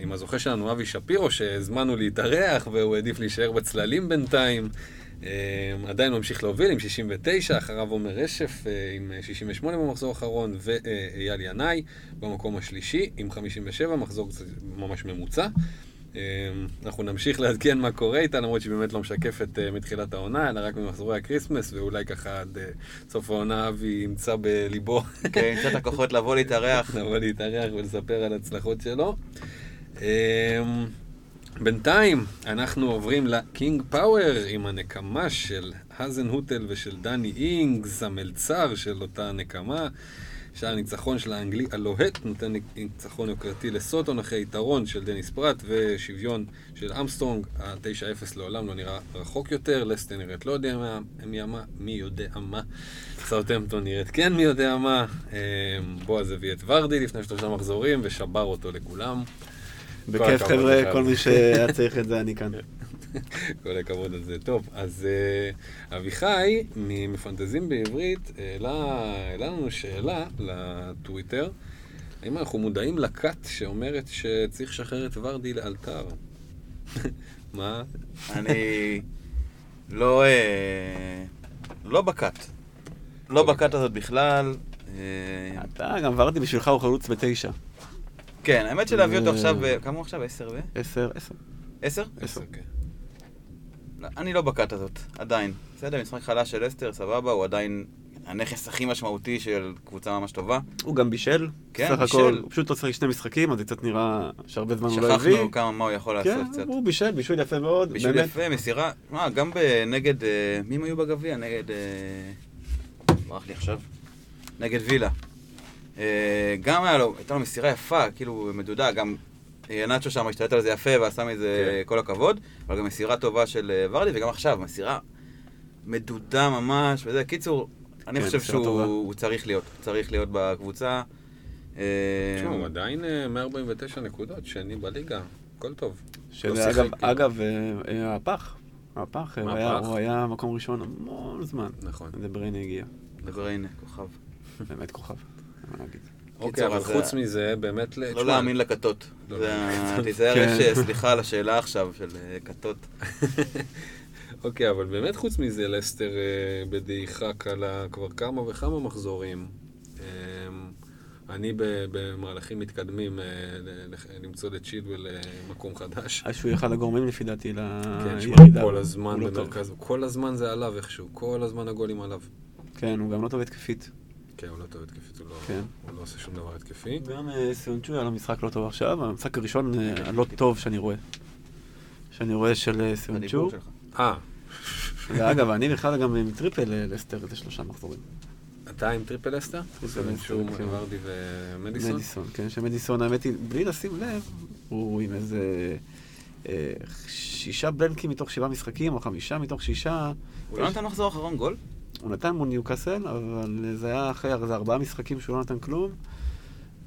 עם 0.03 0.12
הזוכה 0.12 0.39
שלנו, 0.39 0.72
אבי 0.72 0.87
שפירו, 0.87 1.30
שהזמנו 1.30 1.97
להתארח, 1.97 2.68
והוא 2.72 2.97
העדיף 2.97 3.18
להישאר 3.18 3.53
בצללים 3.53 4.09
בינתיים. 4.09 4.68
אה, 5.25 5.31
עדיין 5.89 6.12
ממשיך 6.12 6.45
להוביל 6.45 6.71
עם 6.71 6.79
69, 6.79 7.59
אחריו 7.59 7.91
עומר 7.91 8.11
רשף 8.11 8.67
אה, 8.67 8.93
עם 8.97 9.12
68 9.23 9.77
במחזור 9.77 10.09
האחרון, 10.09 10.57
ואייל 10.59 11.41
ינאי 11.41 11.83
במקום 12.19 12.57
השלישי 12.57 13.11
עם 13.17 13.31
57, 13.31 13.97
מחזור 13.97 14.29
ממש 14.77 15.05
ממוצע. 15.05 15.49
אה, 16.17 16.21
אנחנו 16.87 17.03
נמשיך 17.03 17.41
לעדכן 17.41 17.79
מה 17.79 17.93
קורה 17.93 18.19
איתה, 18.19 18.41
למרות 18.41 18.62
שהיא 18.62 18.73
באמת 18.73 18.93
לא 18.93 19.01
משקפת 19.01 19.59
אה, 19.59 19.71
מתחילת 19.71 20.14
העונה, 20.14 20.51
אלא 20.51 20.61
רק 20.61 20.77
ממחזורי 20.77 21.19
הכריסמס, 21.18 21.72
ואולי 21.73 22.05
ככה 22.05 22.41
עד 22.41 22.59
אה, 22.59 22.64
סוף 23.11 23.31
העונה 23.31 23.69
אבי 23.69 24.01
ימצא 24.05 24.37
בליבו 24.41 25.01
כן, 25.33 25.55
ימצא 25.57 25.69
את 25.69 25.75
הכוחות 25.75 26.12
לבוא 26.12 26.37
להתארח. 26.37 26.95
לבוא 26.95 27.19
להתארח 27.19 27.73
ולספר 27.75 28.25
על 28.25 28.33
הצלחות 28.33 28.81
שלו. 28.81 29.17
בינתיים, 31.61 32.25
אנחנו 32.47 32.91
עוברים 32.91 33.27
לקינג 33.27 33.83
פאוור 33.91 34.45
עם 34.49 34.67
הנקמה 34.67 35.31
של 35.31 35.73
האזנהוטל 35.97 36.66
ושל 36.69 36.97
דני 36.97 37.33
אינגס, 37.37 38.03
המלצר 38.03 38.75
של 38.75 39.03
אותה 39.03 39.33
נקמה. 39.33 39.89
שער 40.55 40.73
הניצחון 40.73 41.19
של 41.19 41.33
האנגלי 41.33 41.67
הלוהט 41.73 42.19
נותן 42.25 42.53
ניצחון 42.77 43.29
יוקרתי 43.29 43.71
לסוטון 43.71 44.19
אחרי 44.19 44.43
יתרון 44.43 44.87
של 44.87 45.05
דניס 45.05 45.31
פראט 45.31 45.62
ושוויון 45.67 46.45
של 46.75 46.93
אמסטרונג. 46.93 47.47
ה-9-0 47.59 48.39
לעולם 48.39 48.67
לא 48.67 48.75
נראה 48.75 48.99
רחוק 49.15 49.51
יותר, 49.51 49.85
לסטר 49.85 50.17
נראית 50.17 50.47
לא 50.47 50.53
יודע 50.53 50.77
מה, 50.77 50.99
מי, 51.27 51.43
מה, 51.43 51.65
מי 51.79 51.93
יודע 51.93 52.29
מה. 52.37 52.61
סאוטהמפטון 53.27 53.85
נראית 53.85 54.11
כן 54.11 54.33
מי 54.33 54.43
יודע 54.43 54.77
מה. 54.77 55.07
אמ, 55.33 55.37
בועז 56.07 56.31
הביא 56.31 56.53
את 56.53 56.59
ורדי 56.67 57.01
לפני 57.01 57.25
שלושה 57.25 57.49
מחזורים 57.49 58.01
ושבר 58.03 58.43
אותו 58.43 58.73
לכולם. 58.73 59.23
בכיף 60.09 60.43
חבר'ה. 60.43 60.93
כל 60.93 61.05
מי 61.05 61.17
שהיה 61.17 61.73
צריך 61.73 61.99
את 61.99 62.09
זה, 62.09 62.21
אני 62.21 62.35
כאן. 62.35 62.53
כל 63.63 63.77
הכבוד 63.77 64.15
על 64.15 64.23
זה. 64.23 64.39
טוב, 64.39 64.69
אז 64.73 65.07
uh, 65.91 65.95
אביחי 65.97 66.63
ממפנטזים 66.77 67.69
בעברית 67.69 68.33
העלה, 68.39 69.05
לנו 69.39 69.71
שאלה 69.71 70.27
לטוויטר, 70.39 71.51
האם 72.23 72.39
אנחנו 72.39 72.59
מודעים 72.59 72.99
לכת 72.99 73.37
שאומרת 73.45 74.05
שצריך 74.09 74.71
לשחרר 74.71 75.07
את 75.07 75.17
ורדי 75.17 75.53
לאלתר? 75.53 76.07
מה? 77.55 77.83
אני 78.33 79.01
לא... 79.91 80.25
אה, 80.25 81.25
לא 81.85 82.03
בכת. 82.03 82.39
לא 83.31 83.43
בכת 83.43 83.75
הזאת 83.75 83.93
בכלל. 83.93 84.55
אה, 84.99 85.63
אתה 85.65 85.97
גם 86.05 86.15
ורדי 86.17 86.41
בשבילך 86.41 86.69
הוא 86.69 86.81
חלוץ 86.81 87.09
בתשע. 87.09 87.51
כן, 88.47 88.66
האמת 88.68 88.88
שלהביא 88.88 89.18
אותו 89.18 89.30
אה. 89.30 89.34
עכשיו, 89.34 89.57
ב- 89.61 89.78
כמה 89.82 89.94
הוא 89.94 90.03
עכשיו? 90.03 90.22
עשר 90.22 90.49
ו? 90.53 90.61
עשר, 90.74 91.11
עשר. 91.14 91.34
עשר? 91.82 92.05
עשר. 92.20 92.40
כן. 92.53 92.61
לא, 93.99 94.09
אני 94.16 94.32
לא 94.32 94.42
בכת 94.42 94.72
הזאת, 94.72 94.99
עדיין. 95.18 95.53
בסדר, 95.76 96.03
משחק 96.03 96.22
חלש 96.22 96.51
של 96.51 96.66
אסטר, 96.66 96.92
סבבה, 96.92 97.30
הוא 97.30 97.44
עדיין 97.44 97.84
הנכס 98.26 98.68
הכי 98.68 98.84
משמעותי 98.84 99.40
של 99.40 99.72
קבוצה 99.84 100.18
ממש 100.20 100.32
טובה. 100.32 100.59
הוא 100.84 100.97
גם 100.97 101.11
בישל. 101.11 101.49
כן, 101.74 101.88
סך 101.88 102.01
בישל. 102.01 102.18
הכל, 102.18 102.38
הוא 102.42 102.51
פשוט 102.51 102.70
לא 102.70 102.74
צריך 102.74 102.97
שני 102.97 103.09
משחקים, 103.09 103.53
אז 103.53 103.59
זה 103.59 103.64
קצת 103.64 103.84
נראה 103.84 104.30
שהרבה 104.47 104.76
זמן 104.76 104.88
הוא 104.88 105.01
לא 105.01 105.14
הביא. 105.14 105.32
שכחנו 105.32 105.51
כמה 105.51 105.72
מה 105.72 105.84
הוא 105.84 105.92
יכול 105.92 106.22
כן, 106.22 106.38
לעשות 106.38 106.53
קצת. 106.53 106.66
הוא 106.66 106.84
בישל, 106.84 107.11
בישול 107.11 107.40
יפה 107.40 107.59
מאוד. 107.59 107.92
בישול 107.92 108.12
באמת. 108.12 108.24
יפה, 108.24 108.49
מסירה. 108.49 108.92
מה, 109.11 109.28
גם 109.28 109.51
נגד... 109.86 110.14
מי 110.64 110.74
הם 110.76 110.84
היו 110.84 110.97
בגביע? 110.97 111.36
נגד... 111.36 111.70
אה, 111.70 111.76
ברח 113.28 113.47
לי 113.47 113.53
עכשיו. 113.53 113.80
נגד 114.61 114.80
וילה. 114.88 115.09
אה, 115.99 116.57
גם 116.61 116.84
היה 116.84 116.99
לו, 116.99 117.14
הייתה 117.18 117.34
לו 117.34 117.40
מסירה 117.40 117.70
יפה, 117.70 118.11
כאילו 118.11 118.51
מדודה, 118.55 118.92
גם 118.92 119.16
אה, 119.70 119.84
נאצ'ו 119.86 120.11
שם 120.11 120.26
השתלט 120.26 120.53
על 120.53 120.61
זה 120.61 120.68
יפה 120.70 120.90
ועשה 121.01 121.24
מזה 121.24 121.66
כן. 121.82 121.88
כל 121.88 121.99
הכבוד, 121.99 122.40
אבל 122.66 122.78
גם 122.78 122.84
מסירה 122.84 123.16
טובה 123.16 123.47
של 123.47 123.70
אה, 123.74 123.86
ורדי, 123.90 124.11
וגם 124.14 124.28
עכשיו, 124.28 124.59
מסירה 124.62 124.99
מדודה 125.86 126.51
ממש, 126.51 127.07
וזה, 127.07 127.24
קיצור, 127.24 127.68
אני 128.07 128.20
כן, 128.20 128.26
חושב. 128.26 128.40
שהוא 128.40 128.82
הוא 128.82 129.14
צריך 129.14 129.47
להיות, 129.47 129.64
צריך 129.80 130.12
להיות 130.12 130.28
בקבוצה. 130.32 131.03
תשמע, 131.74 131.80
הוא 132.51 132.64
עדיין 132.64 133.05
אה, 133.05 133.28
149 133.28 134.01
נקודות, 134.01 134.47
שני 134.47 134.76
בליגה, 134.76 135.20
הכל 135.59 135.74
טוב. 135.74 136.03
לא 136.44 136.51
אגב, 137.01 137.38
הפח. 138.07 138.57
הפח, 138.97 139.38
הוא 139.38 139.51
היה- 139.97 140.26
מקום 140.26 140.55
ראשון 140.55 140.82
המון 140.82 141.44
זמן. 141.44 141.68
נכון. 141.82 142.11
זה 142.20 142.28
בריינה 142.28 142.59
הגיע. 142.59 142.84
דבריינה, 143.24 143.68
כוכב. 143.80 144.07
באמת 144.68 144.90
כוכב. 144.90 145.14
אוקיי, 146.41 146.67
אבל 146.67 146.81
חוץ 146.81 147.14
מזה, 147.14 147.55
באמת... 147.61 147.97
לא 147.97 148.27
להאמין 148.27 148.57
לכתות. 148.57 149.11
לא. 149.29 149.37
תיזהר, 150.03 150.35
כן. 150.35 150.57
יש, 150.61 150.79
אה, 150.79 150.85
סליחה 150.85 151.12
על 151.12 151.21
השאלה 151.21 151.59
עכשיו 151.59 151.93
של 151.99 152.09
אה, 152.17 152.39
כתות. 152.45 152.77
אוקיי, 154.45 154.71
אבל 154.71 154.85
באמת 154.85 155.17
חוץ 155.17 155.39
מזה, 155.39 155.69
לסטר 155.69 156.11
אה, 156.11 156.64
בדעיכה 156.71 157.33
קלה 157.33 157.87
כבר 157.93 158.09
כמה 158.11 158.43
וכמה 158.43 158.81
מחזורים. 158.81 159.47
אה, 160.01 160.05
אני 161.31 161.53
ב- 161.53 161.85
במהלכים 161.91 162.59
מתקדמים 162.59 163.19
למצוא 164.23 164.51
לצ'ילואל 164.51 165.07
אה, 165.07 165.21
מקום 165.51 165.77
חדש. 165.77 166.23
אז 166.27 166.37
שהוא 166.37 166.55
אחד 166.55 166.73
הגורמים 166.73 167.07
לפי 167.07 167.25
דעתי 167.25 167.55
כן, 167.55 168.21
שמע, 168.21 168.37
לירידה. 168.39 168.62
כל 168.62 168.77
הזמן 168.77 169.21
לא. 169.21 169.31
במרכז, 169.31 169.73
כל 169.79 170.05
הזמן 170.05 170.35
זה 170.35 170.53
עליו 170.53 170.77
איכשהו, 170.77 171.09
כל 171.12 171.43
הזמן 171.43 171.69
הגולים 171.69 172.01
עליו. 172.01 172.21
כן, 172.77 173.01
הוא 173.01 173.11
גם 173.11 173.23
לא 173.23 173.29
טוב 173.29 173.41
התקפית. 173.41 173.91
כן, 174.37 174.49
הוא 174.49 174.59
לא 174.59 174.64
טוב 174.66 174.82
התקפית, 174.82 175.18
הוא 175.20 175.28
לא- 175.28 175.34
כן. 175.47 175.61
הוא 175.82 175.91
לא 175.97 176.03
עושה 176.03 176.18
שום 176.18 176.34
דבר 176.34 176.55
התקפי. 176.55 176.99
גם 176.99 177.28
אה, 177.28 177.55
סויונצ'ו 177.55 177.93
היה 177.95 178.03
לו 178.03 178.11
משחק 178.11 178.43
לא 178.43 178.51
טוב 178.51 178.66
עכשיו, 178.66 179.05
המשחק 179.05 179.39
הראשון 179.39 179.78
אה, 179.78 179.95
הלא 180.09 180.26
טוב 180.37 180.59
שאני 180.59 180.78
רואה. 180.78 180.97
שאני 182.11 182.34
רואה 182.34 182.55
של 182.55 182.80
אה, 182.80 182.97
סויונצ'ו. 182.97 183.51
אה, 183.99 184.14
ואגב, 185.09 185.51
אני 185.51 185.68
בכלל 185.68 185.97
גם 186.03 186.16
עם 186.16 186.30
triple 186.31 186.64
לסטר 186.66 187.18
איזה 187.22 187.37
שלושה 187.37 187.62
מחזורים. 187.62 188.01
אתה 188.70 188.91
עם 188.91 189.05
triple 189.05 189.39
לסטר? 189.39 189.61
לסטר, 189.85 190.03
כן. 190.59 190.64
ורדי 190.70 190.97
ומדיסון? 191.03 191.93
מדיסון, 191.95 192.24
כן, 192.34 192.49
שמדיסון, 192.49 193.03
האמת 193.03 193.22
היא, 193.24 193.32
בלי 193.49 193.64
לשים 193.64 194.01
לב, 194.01 194.22
הוא 194.68 195.01
עם 195.01 195.12
איזה 195.12 195.76
אה, 196.49 196.72
שישה 197.09 197.70
בלנקים 197.70 198.11
מתוך 198.11 198.30
שבעה 198.30 198.49
משחקים, 198.49 198.93
או 198.95 199.01
חמישה 199.01 199.39
מתוך 199.39 199.62
שישה. 199.62 200.12
הוא 200.51 200.59
לא 200.59 200.70
נתן 200.70 200.84
מחזור 200.84 201.09
אחרון 201.09 201.37
גול? 201.37 201.57
הוא 202.03 202.11
נתן 202.11 202.30
מול 202.30 202.49
ניוקאסל, 202.49 203.09
אבל 203.09 203.74
זה 203.74 203.86
היה 203.86 204.11
אחרי 204.11 204.32
איזה 204.32 204.55
ארבעה 204.55 204.78
משחקים 204.78 205.20
שהוא 205.20 205.36
לא 205.36 205.42
נתן 205.42 205.59
כלום. 205.59 205.90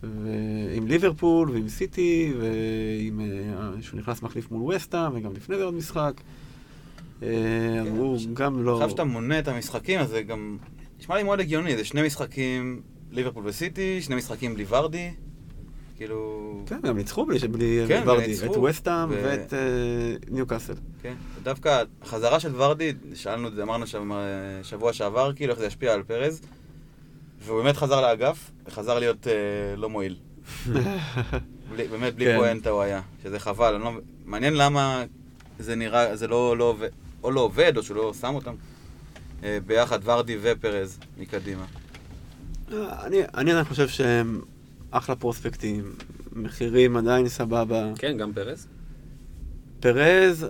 ועם 0.04 0.88
ליברפול, 0.88 1.50
ועם 1.50 1.70
סיטי, 1.70 2.34
ועם... 2.40 3.20
אה, 3.20 3.82
שהוא 3.82 4.00
נכנס 4.00 4.22
מחליף 4.22 4.52
מול 4.52 4.76
וסטה, 4.76 5.10
וגם 5.14 5.34
לפני 5.34 5.58
זה 5.58 5.64
עוד 5.64 5.74
משחק. 5.74 6.14
אה, 7.24 7.28
כן, 7.86 7.98
הוא 7.98 8.18
ש- 8.18 8.28
גם 8.34 8.64
לא... 8.64 8.74
עכשיו 8.74 8.90
שאתה 8.90 9.04
מונה 9.04 9.40
את 9.40 9.48
המשחקים, 9.48 10.00
אז 10.00 10.10
זה 10.10 10.22
גם... 10.22 10.58
נשמע 11.00 11.16
לי 11.16 11.24
מאוד 11.24 11.40
הגיוני, 11.40 11.78
זה 11.78 11.86
שני 11.86 12.02
משחקים 12.08 12.82
ליברפול 13.12 13.44
וסיטי, 13.48 14.02
שני 14.02 14.16
משחקים 14.16 14.54
בלי 14.54 14.66
ורדי. 14.70 15.10
כאילו... 16.00 16.62
כן, 16.66 16.80
גם 16.84 16.98
ניצחו 16.98 17.26
בלי, 17.26 17.40
בלי 17.40 17.86
כן, 17.88 18.04
ורדי, 18.06 18.26
וניצחו, 18.26 18.68
את 18.68 18.72
וסטהאם 18.72 19.10
ו- 19.10 19.22
ואת 19.24 19.54
אה, 19.54 19.60
ניוקאסל. 20.30 20.74
כן. 21.02 21.14
דווקא 21.44 21.84
החזרה 22.02 22.40
של 22.40 22.56
ורדי, 22.56 22.94
שאלנו 23.14 23.48
את 23.48 23.54
זה, 23.54 23.64
אמרנו 23.64 23.88
שם 23.88 24.12
שבוע 24.64 24.94
שעבר, 24.94 25.34
כאילו 25.34 25.52
איך 25.52 25.60
זה 25.60 25.66
ישפיע 25.66 25.94
על 25.94 26.04
פרז. 26.04 26.42
והוא 27.46 27.64
באמת 27.64 27.78
חזר 27.78 28.02
לאגף, 28.02 28.52
וחזר 28.68 29.00
להיות 29.00 29.28
אה, 29.28 29.34
לא 29.76 29.90
מועיל. 29.90 30.16
בלי, 31.72 31.88
באמת 31.88 32.16
בלי 32.16 32.26
כן. 32.26 32.38
פואנטה 32.38 32.70
הוא 32.70 32.82
היה, 32.82 33.02
שזה 33.24 33.40
חבל. 33.40 33.74
אני 33.74 33.84
לא, 33.84 33.92
מעניין 34.26 34.54
למה 34.54 35.04
זה 35.60 35.76
נראה, 35.76 36.16
זה 36.16 36.28
לא, 36.28 36.58
לא 36.58 36.76
או 37.24 37.32
לא 37.32 37.42
עובד, 37.42 37.78
או 37.78 37.84
שהוא 37.84 37.98
לא 37.98 38.14
שם 38.14 38.36
אותם 38.36 38.54
אה, 39.44 39.58
ביחד, 39.66 40.00
ורדי 40.04 40.38
ופרז 40.42 41.00
מקדימה. 41.18 41.66
אני, 42.72 43.18
אני 43.34 43.52
עדיין 43.52 43.66
חושב 43.66 43.88
שהם 43.88 44.42
אחלה 44.92 45.16
פרוספקטים, 45.16 45.84
מחירים 46.34 46.98
עדיין 46.98 47.28
סבבה. 47.28 47.92
כן, 47.96 48.18
גם 48.18 48.34
פרז. 48.34 48.68
פרז, 49.80 50.48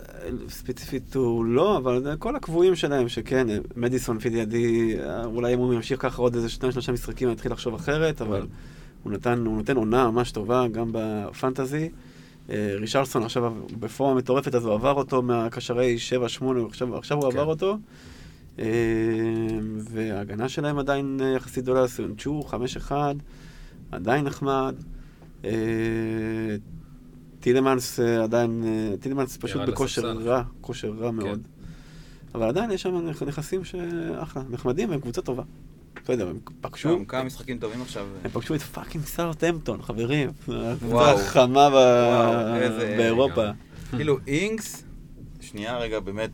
ספציפית 0.49 1.15
הוא 1.15 1.45
לא, 1.45 1.77
אבל 1.77 2.15
כל 2.19 2.35
הקבועים 2.35 2.75
שלהם, 2.75 3.09
שכן, 3.09 3.47
מדיסון 3.75 4.17
לפי 4.17 4.29
דעתי, 4.29 4.97
אולי 5.25 5.53
אם 5.53 5.59
הוא 5.59 5.73
ימשיך 5.73 6.01
ככה 6.01 6.21
עוד 6.21 6.35
איזה 6.35 6.49
שניים 6.49 6.71
שלושה 6.71 6.91
משחקים, 6.91 7.27
אני 7.27 7.35
אתחיל 7.35 7.51
לחשוב 7.51 7.73
אחרת, 7.73 8.21
אבל 8.21 8.47
הוא 9.03 9.13
נתן, 9.13 9.43
הוא 9.45 9.57
נותן 9.57 9.77
עונה 9.77 10.11
ממש 10.11 10.31
טובה, 10.31 10.67
גם 10.67 10.89
בפנטזי. 10.91 11.89
אה, 12.49 12.75
רישרלסון 12.79 13.23
עכשיו 13.23 13.53
בפורמה 13.79 14.15
מטורפת, 14.15 14.55
אז 14.55 14.65
הוא 14.65 14.73
עבר 14.73 14.93
אותו 14.93 15.21
מהקשרי 15.21 15.97
7-8, 16.41 16.43
עכשיו, 16.67 16.97
עכשיו 16.97 17.17
הוא 17.17 17.31
כן. 17.31 17.37
עבר 17.37 17.45
אותו. 17.45 17.77
אה, 18.59 18.65
וההגנה 19.77 20.49
שלהם 20.49 20.79
עדיין 20.79 21.19
אה, 21.23 21.27
יחסית 21.27 21.63
גדולה, 21.63 21.87
סונצ'ו, 21.87 22.43
5-1, 22.89 22.91
עדיין 23.91 24.25
נחמד. 24.25 24.75
אה, 25.45 25.51
טילמנס 27.39 27.99
אה, 27.99 28.23
עדיין, 28.23 28.63
אה, 28.67 28.97
טילמנס 28.97 29.37
פשוט 29.37 29.61
בכושר. 29.69 30.11
רע, 30.17 30.43
כושר 30.61 30.91
רע 30.99 31.09
כן. 31.09 31.15
מאוד. 31.15 31.41
אבל 32.35 32.47
עדיין 32.47 32.71
יש 32.71 32.81
שם 32.81 33.09
נכ- 33.11 33.25
נכסים 33.25 33.63
שאחלה, 33.65 34.43
נחמדים, 34.49 34.91
הם 34.91 34.99
קבוצה 34.99 35.21
טובה. 35.21 35.43
לא 36.09 36.13
יודע, 36.13 36.25
הם 36.29 36.39
פגשו, 36.61 36.97
גם 36.99 37.05
כמה 37.05 37.23
משחקים 37.23 37.57
טובים 37.57 37.81
עכשיו. 37.81 38.07
הם 38.23 38.31
פגשו 38.31 38.55
את 38.55 38.61
פאקינג 38.61 39.03
סארטהמפטון, 39.05 39.81
חברים. 39.81 40.29
וואו. 40.47 40.65
הקבוצה 40.71 41.11
החמה 41.11 41.67
איזה- 42.61 42.95
באירופה. 42.97 43.45
כאילו 43.95 44.17
אינגס, 44.27 44.83
שנייה 45.41 45.77
רגע, 45.77 45.99
באמת, 45.99 46.31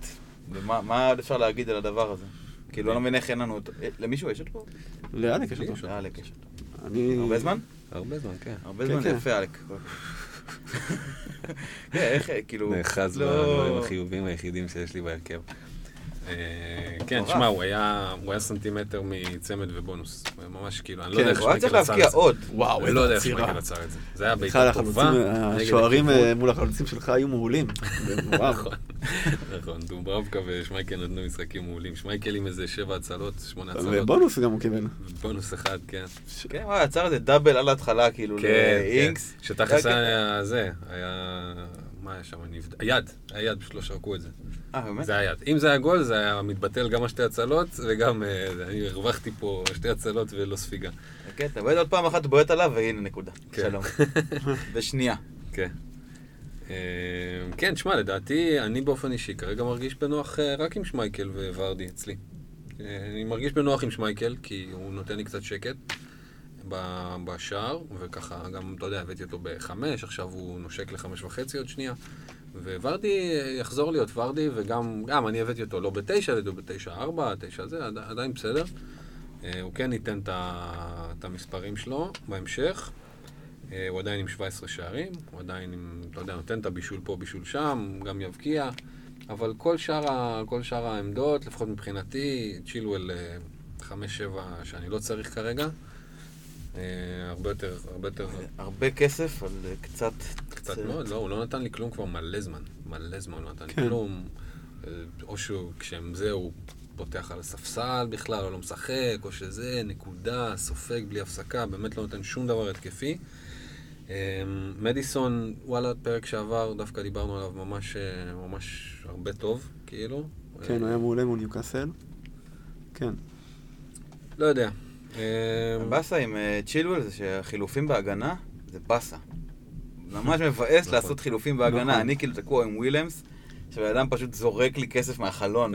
מה 0.66 1.08
עוד 1.10 1.20
אפשר 1.20 1.38
להגיד 1.38 1.70
על 1.70 1.76
הדבר 1.76 2.12
הזה? 2.12 2.26
כאילו, 2.72 2.90
אני 2.92 2.96
לא 2.96 3.02
מבין 3.02 3.16
איך 3.16 3.30
אין 3.30 3.40
לנו 3.40 3.54
אותו. 3.56 3.72
למישהו 4.00 4.30
יש 4.30 4.40
אותו? 4.40 4.66
לאלק 5.14 5.52
יש 5.52 5.60
לי 5.60 5.66
אותו. 5.68 5.78
יש 5.78 5.84
לאלק 5.84 6.18
יש 6.18 6.32
אותו. 6.32 6.65
אני... 6.86 7.18
הרבה 7.20 7.40
זמן? 7.40 7.58
הרבה 7.92 8.20
זמן, 8.20 8.32
כן. 8.42 8.56
הרבה 8.64 8.88
כן, 8.88 8.92
זמן, 8.94 9.04
כן. 9.04 9.16
יפה, 9.18 9.38
אלק. 9.38 9.58
כן, 11.92 12.00
איך, 12.00 12.30
כאילו... 12.48 12.76
נאחז 12.76 13.18
לא- 13.18 13.26
בדברים 13.28 13.84
החיובים 13.84 14.26
היחידים 14.26 14.68
שיש 14.68 14.94
לי 14.94 15.02
בהרכב. 15.02 15.42
אה, 16.28 16.34
כן, 17.08 17.22
מטורף. 17.22 17.36
שמע, 17.38 17.46
הוא 17.46 17.64
היה 17.64 18.14
הוא 18.24 18.32
היה 18.32 18.40
סנטימטר 18.40 19.02
מצמד 19.06 19.68
ובונוס. 19.74 20.24
הוא 20.36 20.44
היה 20.44 20.64
ממש 20.64 20.82
כאילו, 20.82 21.04
אני 21.04 21.12
לא 21.12 21.16
כן, 21.16 21.22
יודע 21.22 21.32
איך 21.32 21.40
הוא 21.40 21.50
שמייקל 21.50 21.66
עצר 21.66 21.78
להבקיע 21.78 22.06
את 22.06 22.12
זה. 22.12 22.18
עוד. 22.18 22.36
וואו, 22.54 22.86
אני 22.86 22.94
לא 22.94 23.02
יודע 23.02 23.16
איך. 23.16 23.24
שמייקל 23.24 23.58
עצר 23.58 23.84
את 23.84 23.92
זה. 23.92 24.00
זה 24.16 24.24
היה 24.24 24.34
החלוצים, 24.70 24.94
טובה. 24.94 25.12
נגד 25.12 25.62
השוערים. 25.62 26.10
אה, 26.10 26.36
מול 26.36 26.50
החלוצים 26.50 26.86
שלך 26.86 27.10
היו 27.10 27.28
מעולים. 27.28 27.68
נכון, 28.50 28.74
נכון, 29.60 29.80
דוברבקה 29.80 30.40
ושמייקל 30.48 31.04
נתנו 31.04 31.22
משחקים 31.26 31.64
מעולים. 31.64 31.96
שמייקל 31.96 32.36
עם 32.36 32.48
איזה 32.48 32.68
שבע 32.68 32.96
הצלות, 32.96 33.34
שמונה 33.50 33.72
הצלות. 33.72 33.94
ובונוס 33.98 34.40
גם 34.40 34.52
הוא 34.52 34.60
קיבל. 34.60 34.84
בונוס 35.22 35.54
אחד, 35.54 35.80
כן. 35.88 36.06
כן, 36.50 36.64
וואי, 36.66 36.82
עצר 36.82 37.06
איזה 37.06 37.20
דאבל 37.20 37.58
על 37.58 37.70
ההתחלה, 37.70 38.12
כאילו, 38.12 38.38
כן, 38.38 38.42
כן. 38.42 38.82
לאינגס. 38.82 39.34
שתכלס 39.42 39.86
היה 39.86 40.44
זה, 40.44 40.70
היה... 40.90 41.54
מה 42.06 42.14
היה 42.14 42.24
שם? 42.24 42.38
נבד- 42.52 42.82
היד, 42.82 43.10
היד, 43.34 43.60
פשוט 43.60 43.74
לא 43.74 43.82
שרקו 43.82 44.16
את 44.16 44.22
זה. 44.22 44.30
אה, 44.76 44.82
באמת? 44.82 45.06
זה 45.06 45.18
היד. 45.18 45.38
אם 45.48 45.58
זה 45.58 45.68
היה 45.70 45.78
גול, 45.78 46.04
זה 46.04 46.18
היה 46.20 46.42
מתבטל 46.42 46.90
גם 46.90 47.04
השתי 47.04 47.24
הצלות, 47.24 47.68
וגם 47.88 48.24
אה, 48.24 48.48
אני 48.68 48.88
הרווחתי 48.88 49.32
פה 49.40 49.64
שתי 49.74 49.90
הצלות 49.90 50.28
ולא 50.32 50.56
ספיגה. 50.56 50.90
כן, 51.36 51.46
אתה 51.46 51.62
בועט 51.62 51.78
עוד 51.78 51.90
פעם 51.90 52.06
אחת, 52.06 52.26
בועט 52.26 52.52
עליו, 52.52 52.72
והנה 52.76 53.02
נקודה. 53.02 53.32
כן. 53.52 53.62
שלום. 53.62 53.84
בשנייה. 54.74 55.16
כן. 55.54 55.70
אה, 56.70 56.76
כן, 57.58 57.76
שמע, 57.76 57.96
לדעתי, 57.96 58.60
אני 58.60 58.82
באופן 58.82 59.12
אישי 59.12 59.36
כרגע 59.36 59.64
מרגיש 59.64 59.96
בנוח 59.96 60.40
אה, 60.40 60.56
רק 60.56 60.78
עם 60.78 60.86
שמייקל 60.86 61.30
וורדי 61.56 61.88
אצלי. 61.88 62.16
אני 62.80 63.24
מרגיש 63.24 63.52
בנוח 63.54 63.84
עם 63.84 63.92
שמייקל, 63.92 64.36
כי 64.44 64.70
הוא 64.74 64.94
נותן 64.94 65.18
לי 65.18 65.24
קצת 65.24 65.44
שקט 65.44 65.76
בשער, 67.26 67.80
וככה 68.00 68.50
גם, 68.50 68.76
אתה 68.78 68.86
יודע, 68.86 69.02
הבאתי 69.02 69.24
אותו 69.24 69.40
בחמש, 69.42 70.04
עכשיו 70.04 70.30
הוא 70.30 70.60
נושק 70.60 70.92
לחמש 70.92 71.24
וחצי 71.24 71.58
עוד 71.58 71.68
שנייה. 71.70 71.94
וורדי 72.82 73.10
אה, 73.42 73.50
יחזור 73.52 73.92
להיות 73.92 74.10
ורדי, 74.18 74.50
וגם 74.56 75.04
גם 75.08 75.28
אני 75.28 75.42
הבאתי 75.42 75.62
אותו 75.64 75.82
לא 75.82 75.90
בתשע, 75.90 76.34
אותו 76.34 76.54
בתשע 76.54 76.92
ארבע, 76.94 77.34
תשע 77.40 77.68
זה, 77.68 77.86
עד- 77.86 77.98
עדיין 77.98 78.34
בסדר. 78.34 78.64
אה, 79.44 79.62
הוא 79.62 79.74
כן 79.74 79.94
ייתן 79.94 80.20
את 80.30 81.26
המספרים 81.26 81.76
שלו 81.78 82.12
בהמשך. 82.28 82.92
אה, 83.72 83.88
הוא 83.90 84.00
עדיין 84.00 84.20
עם 84.20 84.28
17 84.28 84.68
שערים, 84.68 85.12
הוא 85.32 85.40
עדיין 85.40 85.74
עם, 85.74 86.02
אתה 86.12 86.20
יודע, 86.22 86.36
נותן 86.36 86.60
את 86.60 86.66
הבישול 86.66 87.00
פה, 87.04 87.16
בישול 87.16 87.46
שם, 87.46 88.00
גם 88.06 88.22
יבקיע, 88.22 88.70
אבל 89.30 89.54
כל 89.58 89.78
שאר, 89.78 90.04
כל 90.46 90.64
שאר 90.64 90.86
העמדות, 90.86 91.46
לפחות 91.46 91.68
מבחינתי, 91.68 92.60
צ'ילואל 92.72 93.12
5-7 93.82 93.84
שאני 94.64 94.90
לא 94.90 95.00
צריך 95.00 95.36
כרגע, 95.36 95.64
אה, 95.64 95.70
הרבה 97.30 97.50
יותר, 97.50 97.78
הרבה 97.92 98.08
יותר, 98.08 98.28
הרבה 98.58 98.92
כסף 98.92 99.44
על 99.44 99.50
אה, 99.66 99.74
קצת... 99.82 100.14
קצת 100.50 100.78
מאוד, 100.78 101.08
לא, 101.08 101.16
הוא 101.16 101.30
לא 101.30 101.44
נתן 101.44 101.62
לי 101.62 101.72
כלום 101.72 101.92
כבר 101.92 102.06
מלא 102.06 102.42
זמן, 102.42 102.62
מלא 102.86 103.20
זמן 103.20 103.44
לא 103.44 103.52
נתן 103.52 103.66
לי 103.68 103.74
כן. 103.74 103.88
כלום, 103.88 104.28
אה, 104.88 104.92
או 105.28 105.38
שהוא, 105.38 105.72
כשהם 105.80 106.14
זה, 106.14 106.32
הוא 106.32 106.52
פותח 106.96 107.32
על 107.32 107.40
הספסל 107.40 108.08
בכלל, 108.10 108.44
או 108.44 108.50
לא 108.50 108.58
משחק, 108.58 109.18
או 109.24 109.32
שזה, 109.32 109.82
נקודה, 109.86 110.58
סופג 110.58 111.02
בלי 111.10 111.22
הפסקה, 111.22 111.66
באמת 111.66 111.98
לא 111.98 112.04
נותן 112.04 112.24
שום 112.24 112.48
דבר 112.48 112.70
התקפי. 112.70 113.18
אה, 114.10 114.44
מדיסון, 114.80 115.54
וואלה, 115.66 115.94
פרק 116.02 116.26
שעבר, 116.26 116.74
דווקא 116.74 117.02
דיברנו 117.02 117.38
עליו 117.38 117.52
ממש, 117.52 117.96
אה, 117.96 118.34
ממש 118.48 118.98
הרבה 119.06 119.34
טוב, 119.34 119.70
כאילו. 119.88 120.28
כן, 120.68 120.80
הוא 120.82 120.88
היה 120.88 120.98
מעולה 120.98 121.26
מול 121.26 121.40
ניוקאסל. 121.40 121.90
כן. 122.94 123.14
לא 124.38 124.46
יודע. 124.46 124.70
אה, 125.18 125.82
הבאסה 125.82 126.18
עם 126.18 126.36
אה, 126.36 126.60
צ'ילואל 126.66 127.02
זה 127.02 127.12
שהחילופים 127.12 127.88
בהגנה 127.88 128.36
זה 128.72 128.80
באסה. 128.88 129.18
ממש 130.12 130.42
מבאס 130.42 130.82
נכון. 130.82 130.94
לעשות 130.94 131.20
חילופים 131.20 131.58
בהגנה. 131.58 131.84
נכון. 131.84 132.02
אני 132.02 132.18
כאילו 132.18 132.34
תקוע 132.34 132.66
עם 132.66 132.78
ווילמס, 132.78 133.24
שבן 133.72 133.86
אדם 133.86 134.08
פשוט 134.10 134.34
זורק 134.34 134.78
לי 134.78 134.88
כסף 134.88 135.20
מהחלון. 135.20 135.74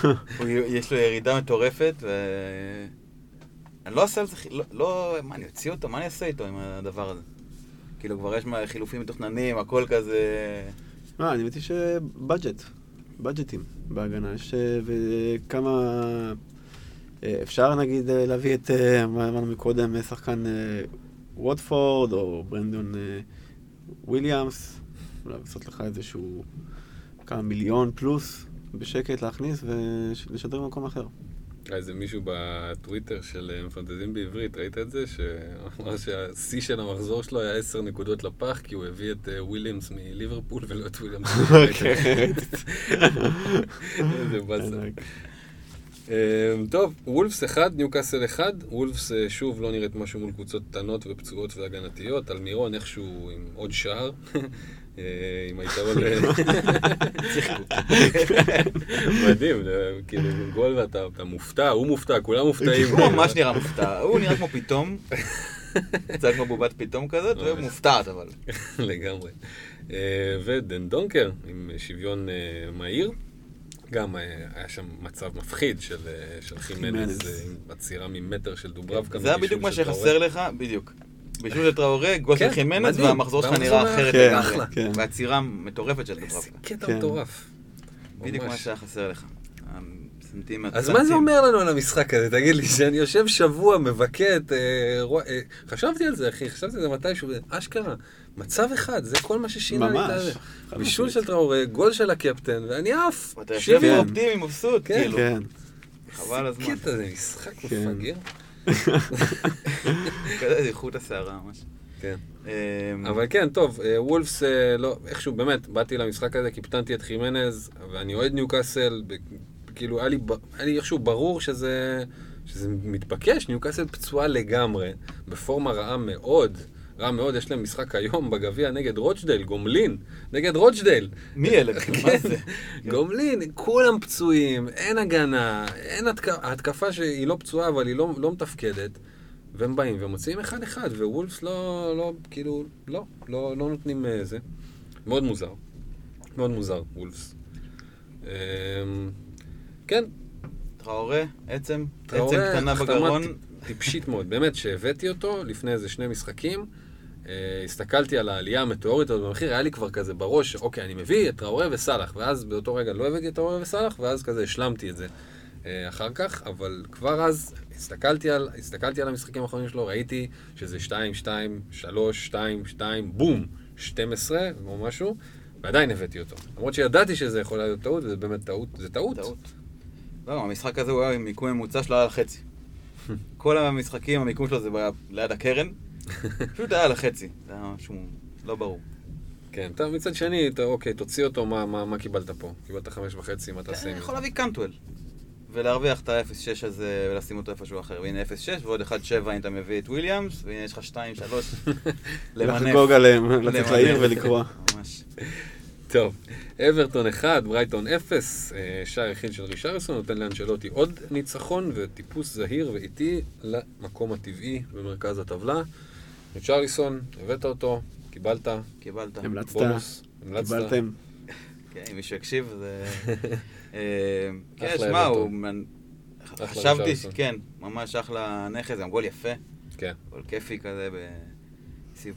יש 0.68 0.92
לו 0.92 0.98
ירידה 0.98 1.38
מטורפת, 1.38 1.94
ו... 2.00 2.08
אני 3.86 3.94
לא 3.94 4.02
אעשה 4.02 4.20
על 4.20 4.26
זה, 4.26 4.36
לא- 4.50 4.64
לא, 4.72 5.16
מה, 5.22 5.34
אני 5.34 5.44
אוציא 5.44 5.70
אותו? 5.70 5.88
מה 5.88 5.98
אני 5.98 6.04
אעשה 6.04 6.26
איתו 6.26 6.46
עם 6.46 6.56
הדבר 6.56 7.10
הזה? 7.10 7.20
כאילו, 8.00 8.18
כבר 8.18 8.36
יש 8.36 8.44
חילופים 8.66 9.00
מתוכננים, 9.00 9.58
הכל 9.58 9.84
כזה... 9.88 10.18
אה, 11.20 11.32
אני 11.32 11.42
מבין 11.44 11.62
שבאג'ט, 11.62 12.62
באג'טים 13.18 13.64
בהגנה. 13.88 14.32
יש 14.34 14.54
אה, 14.54 14.78
וכמה... 14.84 15.70
אה, 15.70 16.51
אפשר 17.42 17.74
נגיד 17.74 18.10
אה, 18.10 18.26
להביא 18.26 18.54
את, 18.54 18.70
אה, 18.70 19.06
מה 19.06 19.28
אמרנו 19.28 19.46
מקודם, 19.46 19.96
אה, 19.96 20.02
שחקן 20.02 20.46
אה, 20.46 20.82
ווטפורד 21.36 22.12
או 22.12 22.44
ברנדון 22.48 22.94
אה, 22.94 23.20
וויליאמס, 24.04 24.80
לעשות 25.26 25.68
לך 25.68 25.80
איזשהו 25.80 26.44
כמה 27.26 27.42
מיליון 27.42 27.90
פלוס 27.94 28.46
בשקט 28.74 29.22
להכניס 29.22 29.64
ולשדר 29.64 30.60
במקום 30.60 30.84
אחר. 30.84 31.06
איזה 31.70 31.94
מישהו 31.94 32.20
בטוויטר 32.24 33.20
של 33.22 33.50
אה, 33.54 33.66
מפנטזים 33.66 34.14
בעברית, 34.14 34.56
ראית 34.56 34.78
את 34.78 34.90
זה? 34.90 35.04
שאמר 35.06 35.96
שהשיא 35.96 36.60
של 36.60 36.80
המחזור 36.80 37.22
שלו 37.22 37.40
היה 37.40 37.56
עשר 37.56 37.82
נקודות 37.82 38.24
לפח, 38.24 38.60
כי 38.64 38.74
הוא 38.74 38.84
הביא 38.86 39.12
את 39.12 39.28
אה, 39.28 39.44
וויליאמס 39.44 39.90
מליברפול 39.90 40.64
ולא 40.68 40.86
את 40.86 40.96
וויליאמס. 40.96 41.28
איזה 43.98 44.40
באסה. 44.46 44.76
אה, 46.10 46.14
טוב, 46.70 46.94
וולפס 47.06 47.44
1, 47.44 47.72
ניוקאסל 47.76 48.24
1. 48.24 48.44
וולפס 48.68 49.12
אה, 49.12 49.30
שוב 49.30 49.62
לא 49.62 49.72
נראית 49.72 49.94
משהו 49.94 50.20
מול 50.20 50.32
קבוצות 50.32 50.62
קטנות 50.70 51.06
ופצועות 51.06 51.56
והגנתיות. 51.56 52.30
אלמירון 52.30 52.74
איכשהו 52.74 53.30
עם 53.34 53.44
עוד 53.54 53.72
שער. 53.72 54.10
אה, 54.98 55.04
עם 55.50 55.60
היתרון. 55.60 55.96
מדהים, 59.28 59.64
זה 59.64 59.92
כאילו 60.08 60.28
גול 60.54 60.78
ואתה 60.78 61.06
אתה 61.14 61.24
מופתע, 61.24 61.68
הוא 61.68 61.86
מופתע, 61.86 62.20
כולם 62.20 62.46
מופתעים. 62.46 62.86
הוא 62.88 63.10
ממש 63.12 63.34
נראה 63.34 63.52
מופתע, 63.52 63.98
הוא 63.98 64.18
נראה 64.18 64.36
כמו 64.36 64.48
פתאום. 64.48 64.96
קצת 66.14 66.34
כמו 66.34 66.46
בובת 66.46 66.72
פתאום 66.76 67.08
כזאת, 67.08 67.36
ומופתעת 67.40 68.08
אבל. 68.08 68.26
לגמרי. 68.78 69.30
אה, 69.92 70.36
ודן 70.44 70.88
דונקר 70.88 71.30
עם 71.48 71.70
שוויון 71.78 72.28
אה, 72.28 72.34
מהיר. 72.72 73.10
גם 73.92 74.16
אה, 74.16 74.22
היה 74.54 74.68
שם 74.68 74.84
מצב 75.00 75.38
מפחיד 75.38 75.80
של, 75.80 75.96
אה, 76.06 76.38
של 76.40 76.58
חימנז. 76.58 77.20
אה, 77.26 77.42
עם 77.44 77.56
עצירה 77.68 78.08
ממטר 78.08 78.54
של 78.54 78.72
דוברבקה. 78.72 79.18
זה 79.18 79.28
היה 79.28 79.38
בדיוק 79.38 79.62
מה 79.62 79.72
שחסר 79.72 80.18
לך, 80.18 80.40
בדיוק. 80.56 80.92
בישול 81.42 81.70
של 81.70 81.74
טראורה, 81.74 82.18
גול 82.18 82.36
של 82.36 82.48
כן, 82.48 82.54
חימנז. 82.54 83.00
והמחזור 83.00 83.42
שלך 83.42 83.52
נראה 83.52 83.82
אחרת 83.82 84.12
כן, 84.12 84.36
לגמרי. 84.36 84.66
כן. 84.70 84.92
והעצירה 84.94 85.40
מטורפת 85.40 86.06
של 86.06 86.18
איזה 86.18 86.26
דוברבקה. 86.28 86.58
קטע 86.62 86.86
כן. 86.86 86.98
מטורף. 86.98 87.44
בדיוק 88.18 88.44
מה. 88.44 88.56
שהיה 88.56 88.76
חסר 88.76 89.08
לך. 89.08 89.24
הסנטימטר. 90.32 90.78
אז 90.78 90.90
מה 90.90 91.04
זה 91.04 91.14
אומר 91.14 91.40
לנו 91.40 91.58
על 91.58 91.68
המשחק 91.68 92.14
הזה? 92.14 92.30
תגיד 92.30 92.56
לי, 92.56 92.66
שאני 92.66 92.96
יושב 92.96 93.26
שבוע, 93.26 93.78
מבכה 93.78 94.36
את... 94.36 94.52
אה, 94.52 94.58
אה, 95.28 95.40
חשבתי 95.68 96.04
על 96.04 96.16
זה, 96.16 96.28
אחי, 96.28 96.50
חשבתי 96.50 96.76
על 96.76 96.82
זה 96.82 96.88
מתישהו, 96.88 97.28
אשכרה. 97.48 97.94
מצב 98.36 98.68
אחד, 98.74 99.04
זה 99.04 99.16
כל 99.22 99.38
מה 99.38 99.48
ששינה 99.48 99.90
לי 99.90 99.98
את 99.98 100.04
ממש. 100.04 100.10
הזה. 100.10 100.32
חד 100.70 100.78
בישול. 100.78 101.10
של 101.10 101.24
טראורה, 101.24 101.64
גול 101.64 101.92
של 101.92 102.10
הקפטן, 102.10 102.64
ואני 102.68 102.92
עף. 102.92 103.34
ואתה 103.38 103.54
יושב 103.54 103.72
שוויון. 103.72 103.98
אופטימי, 103.98 104.44
מבסוט, 104.44 104.82
כן, 104.84 105.00
כאילו. 105.00 105.16
כן. 105.16 105.42
חבל 106.12 106.46
הזמן. 106.46 106.64
קטע, 106.64 106.96
זה 106.96 107.08
משחק 107.12 107.54
כן. 107.54 107.88
מפגר. 107.88 108.14
כזה 110.40 110.56
איכות 110.58 110.94
הסערה 110.94 111.40
ממש. 111.44 111.64
כן. 112.00 112.16
אמ, 112.46 113.06
אבל 113.06 113.26
כן, 113.30 113.48
טוב, 113.48 113.80
אה, 113.80 114.02
וולפס, 114.02 114.42
לא, 114.78 114.98
איכשהו, 115.06 115.32
באמת, 115.32 115.66
באתי 115.66 115.96
למשחק 115.96 116.36
הזה, 116.36 116.50
קיפטנתי 116.50 116.94
את 116.94 117.02
חימנז, 117.02 117.70
ואני 117.92 118.14
אוהד 118.14 118.34
ניוקאסל, 118.34 119.02
כאילו, 119.74 120.00
היה 120.00 120.08
לי, 120.08 120.18
היה 120.56 120.64
לי 120.64 120.76
איכשהו 120.76 120.98
ברור 120.98 121.40
שזה, 121.40 122.04
שזה 122.46 122.68
מתבקש, 122.82 123.48
ניוקאסל 123.48 123.86
פצועה 123.86 124.26
לגמרי, 124.26 124.92
בפורמה 125.28 125.72
רעה 125.72 125.96
מאוד, 125.96 126.58
רעה 126.98 127.12
מאוד, 127.12 127.34
יש 127.34 127.50
להם 127.50 127.62
משחק 127.62 127.94
היום 127.94 128.30
בגביע 128.30 128.70
נגד 128.70 128.98
רוצ'דייל, 128.98 129.42
גומלין, 129.42 129.96
נגד 130.32 130.56
רוצ'דייל. 130.56 131.08
מי 131.36 131.48
אלה? 131.50 131.72
מה 132.02 132.18
זה? 132.18 132.36
גומלין, 132.90 133.42
כולם 133.54 134.00
פצועים, 134.00 134.68
אין 134.68 134.98
הגנה, 134.98 135.66
אין 135.74 136.06
התקפה, 136.06 136.32
ההתקפה 136.42 136.92
שהיא 136.92 137.26
לא 137.26 137.36
פצועה, 137.40 137.68
אבל 137.68 137.86
היא 137.86 137.96
לא, 137.96 138.10
לא 138.16 138.32
מתפקדת, 138.32 138.90
והם 139.54 139.76
באים 139.76 139.96
ומוציאים 140.00 140.40
אחד-אחד, 140.40 140.90
ווולפס 140.92 141.42
לא, 141.42 141.94
לא, 141.96 142.12
כאילו, 142.30 142.64
לא, 142.88 143.04
לא, 143.28 143.54
לא 143.56 143.68
נותנים 143.68 144.06
אה, 144.06 144.24
זה. 144.24 144.38
מאוד 145.06 145.22
מוזר. 145.22 145.52
מאוד 146.36 146.50
מוזר, 146.50 146.82
וולפס. 146.96 147.34
כן, 149.92 150.04
טראורה, 150.76 151.24
עצם, 151.48 151.84
עצם 152.08 152.36
קטנה 152.52 152.74
בגרון. 152.74 153.22
טיפ- 153.22 153.66
טיפשית 153.66 154.08
מאוד. 154.08 154.30
באמת, 154.30 154.54
שהבאתי 154.54 155.08
אותו 155.08 155.44
לפני 155.44 155.72
איזה 155.72 155.88
שני 155.88 156.06
משחקים, 156.06 156.66
אה, 157.28 157.32
הסתכלתי 157.64 158.18
על 158.18 158.28
העלייה 158.28 158.62
המטאורית 158.62 159.10
הזאת 159.10 159.26
במחיר, 159.26 159.50
היה 159.50 159.62
לי 159.62 159.70
כבר 159.70 159.90
כזה 159.90 160.14
בראש, 160.14 160.56
אוקיי, 160.56 160.84
אני 160.84 160.94
מביא 160.94 161.28
את 161.28 161.36
טראורה 161.36 161.68
וסאלח, 161.70 162.16
ואז 162.16 162.44
באותו 162.44 162.74
רגע 162.74 162.92
לא 162.92 163.06
הבאתי 163.08 163.28
את 163.28 163.34
טראורה 163.34 163.56
וסאלח, 163.60 163.98
ואז 164.00 164.22
כזה 164.22 164.42
השלמתי 164.42 164.90
את 164.90 164.96
זה 164.96 165.06
אה, 165.66 165.88
אחר 165.88 166.08
כך, 166.14 166.42
אבל 166.46 166.84
כבר 166.92 167.22
אז 167.24 167.54
הסתכלתי 167.76 168.30
על, 168.30 168.48
הסתכלתי 168.58 169.02
על 169.02 169.08
המשחקים 169.08 169.42
האחרונים 169.42 169.68
שלו, 169.68 169.86
ראיתי 169.86 170.28
שזה 170.56 170.80
2, 170.80 171.14
2, 171.14 171.60
3, 171.70 172.26
2, 172.26 172.66
2, 172.66 173.12
בום, 173.12 173.46
12 173.76 174.50
או 174.66 174.78
משהו, 174.78 175.16
ועדיין 175.62 175.90
הבאתי 175.90 176.20
אותו. 176.20 176.36
למרות 176.56 176.74
שידעתי 176.74 177.16
שזה 177.16 177.40
יכול 177.40 177.58
להיות 177.58 177.80
טעות, 177.80 178.04
וזה 178.04 178.16
באמת 178.16 178.44
טעות, 178.44 178.68
זה 178.76 178.88
טעות. 178.88 179.16
טעות. 179.16 179.52
לא, 180.26 180.40
המשחק 180.44 180.78
הזה 180.78 180.90
הוא 180.90 181.02
היה 181.02 181.12
עם 181.12 181.24
מיקום 181.24 181.48
ממוצע 181.50 181.82
שלו 181.82 181.94
היה 181.96 182.02
על 182.02 182.08
החצי. 182.08 182.38
כל 183.36 183.58
המשחקים, 183.58 184.20
המיקום 184.20 184.48
שלו 184.48 184.60
זה 184.60 184.70
ב- 184.70 184.90
ליד 185.10 185.32
הקרן. 185.32 185.68
פשוט 186.54 186.72
היה 186.72 186.84
על 186.84 186.92
החצי. 186.92 187.28
זה 187.46 187.52
היה 187.52 187.74
משהו 187.78 187.94
לא 188.44 188.54
ברור. 188.54 188.80
כן, 189.52 189.72
טוב, 189.76 189.94
מצד 189.94 190.14
שני, 190.14 190.48
אתה, 190.48 190.62
אוקיי, 190.64 190.94
תוציא 190.94 191.24
אותו, 191.24 191.46
מה, 191.46 191.66
מה, 191.66 191.84
מה 191.84 191.98
קיבלת 191.98 192.30
פה? 192.30 192.52
קיבלת 192.66 192.88
חמש 192.88 193.14
וחצי, 193.14 193.52
מה 193.52 193.62
תעשה 193.62 193.80
אתה 193.82 193.90
עם 193.90 193.96
יכול 193.96 194.14
זה? 194.14 194.20
להביא 194.20 194.30
קנטואל. 194.30 194.70
ולהרוויח 195.52 196.00
את 196.00 196.08
ה-0.6 196.08 196.66
הזה 196.66 197.08
ולשים 197.12 197.36
אותו 197.36 197.52
איפשהו 197.52 197.80
אחר. 197.80 198.00
והנה 198.02 198.22
0.6 198.22 198.26
ועוד 198.62 198.80
1.7 198.80 198.86
אם 199.32 199.40
אתה 199.40 199.50
מביא 199.50 199.78
את 199.80 199.88
וויליאמס, 199.88 200.42
והנה 200.44 200.64
יש 200.64 200.72
לך 200.72 200.84
2, 200.84 201.14
3, 201.14 201.54
למנף. 202.36 202.62
לחגוג 202.62 202.92
עליהם, 202.92 203.30
לצאת. 203.30 203.70
לעיר 203.70 203.96
ולקרוע. 204.00 204.44
ממש. 204.74 205.04
טוב, 205.92 206.16
אברטון 206.68 207.06
1, 207.06 207.42
ברייטון 207.42 207.86
0, 207.86 208.52
אה, 208.52 208.82
שער 208.84 209.10
יחיד 209.10 209.32
של 209.32 209.42
רישרסון, 209.42 209.96
נותן 209.96 210.18
לאנשלוטי 210.18 210.68
עוד 210.68 211.00
ניצחון 211.10 211.70
וטיפוס 211.74 212.34
זהיר 212.34 212.70
ואיטי 212.72 213.20
למקום 213.42 214.12
הטבעי 214.12 214.62
במרכז 214.72 215.18
הטבלה. 215.18 215.62
ריצ'רליסון, 216.34 217.00
הבאת 217.22 217.44
אותו, 217.44 217.82
קיבלת, 218.10 218.48
קיבלת. 218.80 219.18
המלצת, 219.18 219.52
בונוס, 219.52 220.02
המלצת. 220.26 220.54
קיבלתם. 220.54 220.90
כן, 221.70 221.84
אם 221.90 221.96
מישהו 221.96 222.16
יקשיב, 222.16 222.54
זה... 222.58 222.84
אה, 223.74 223.80
כן, 224.56 224.74
שמע, 224.78 225.04
הוא... 225.04 225.30
חשבתי. 226.44 226.92
כן, 227.14 227.34
ממש 227.60 227.96
אחלה 227.96 228.48
נכס, 228.48 228.78
גם 228.78 228.90
גול 228.90 229.04
יפה, 229.04 229.32
כן. 229.76 229.92
גול 230.10 230.22
כיפי 230.28 230.58
כזה, 230.58 230.88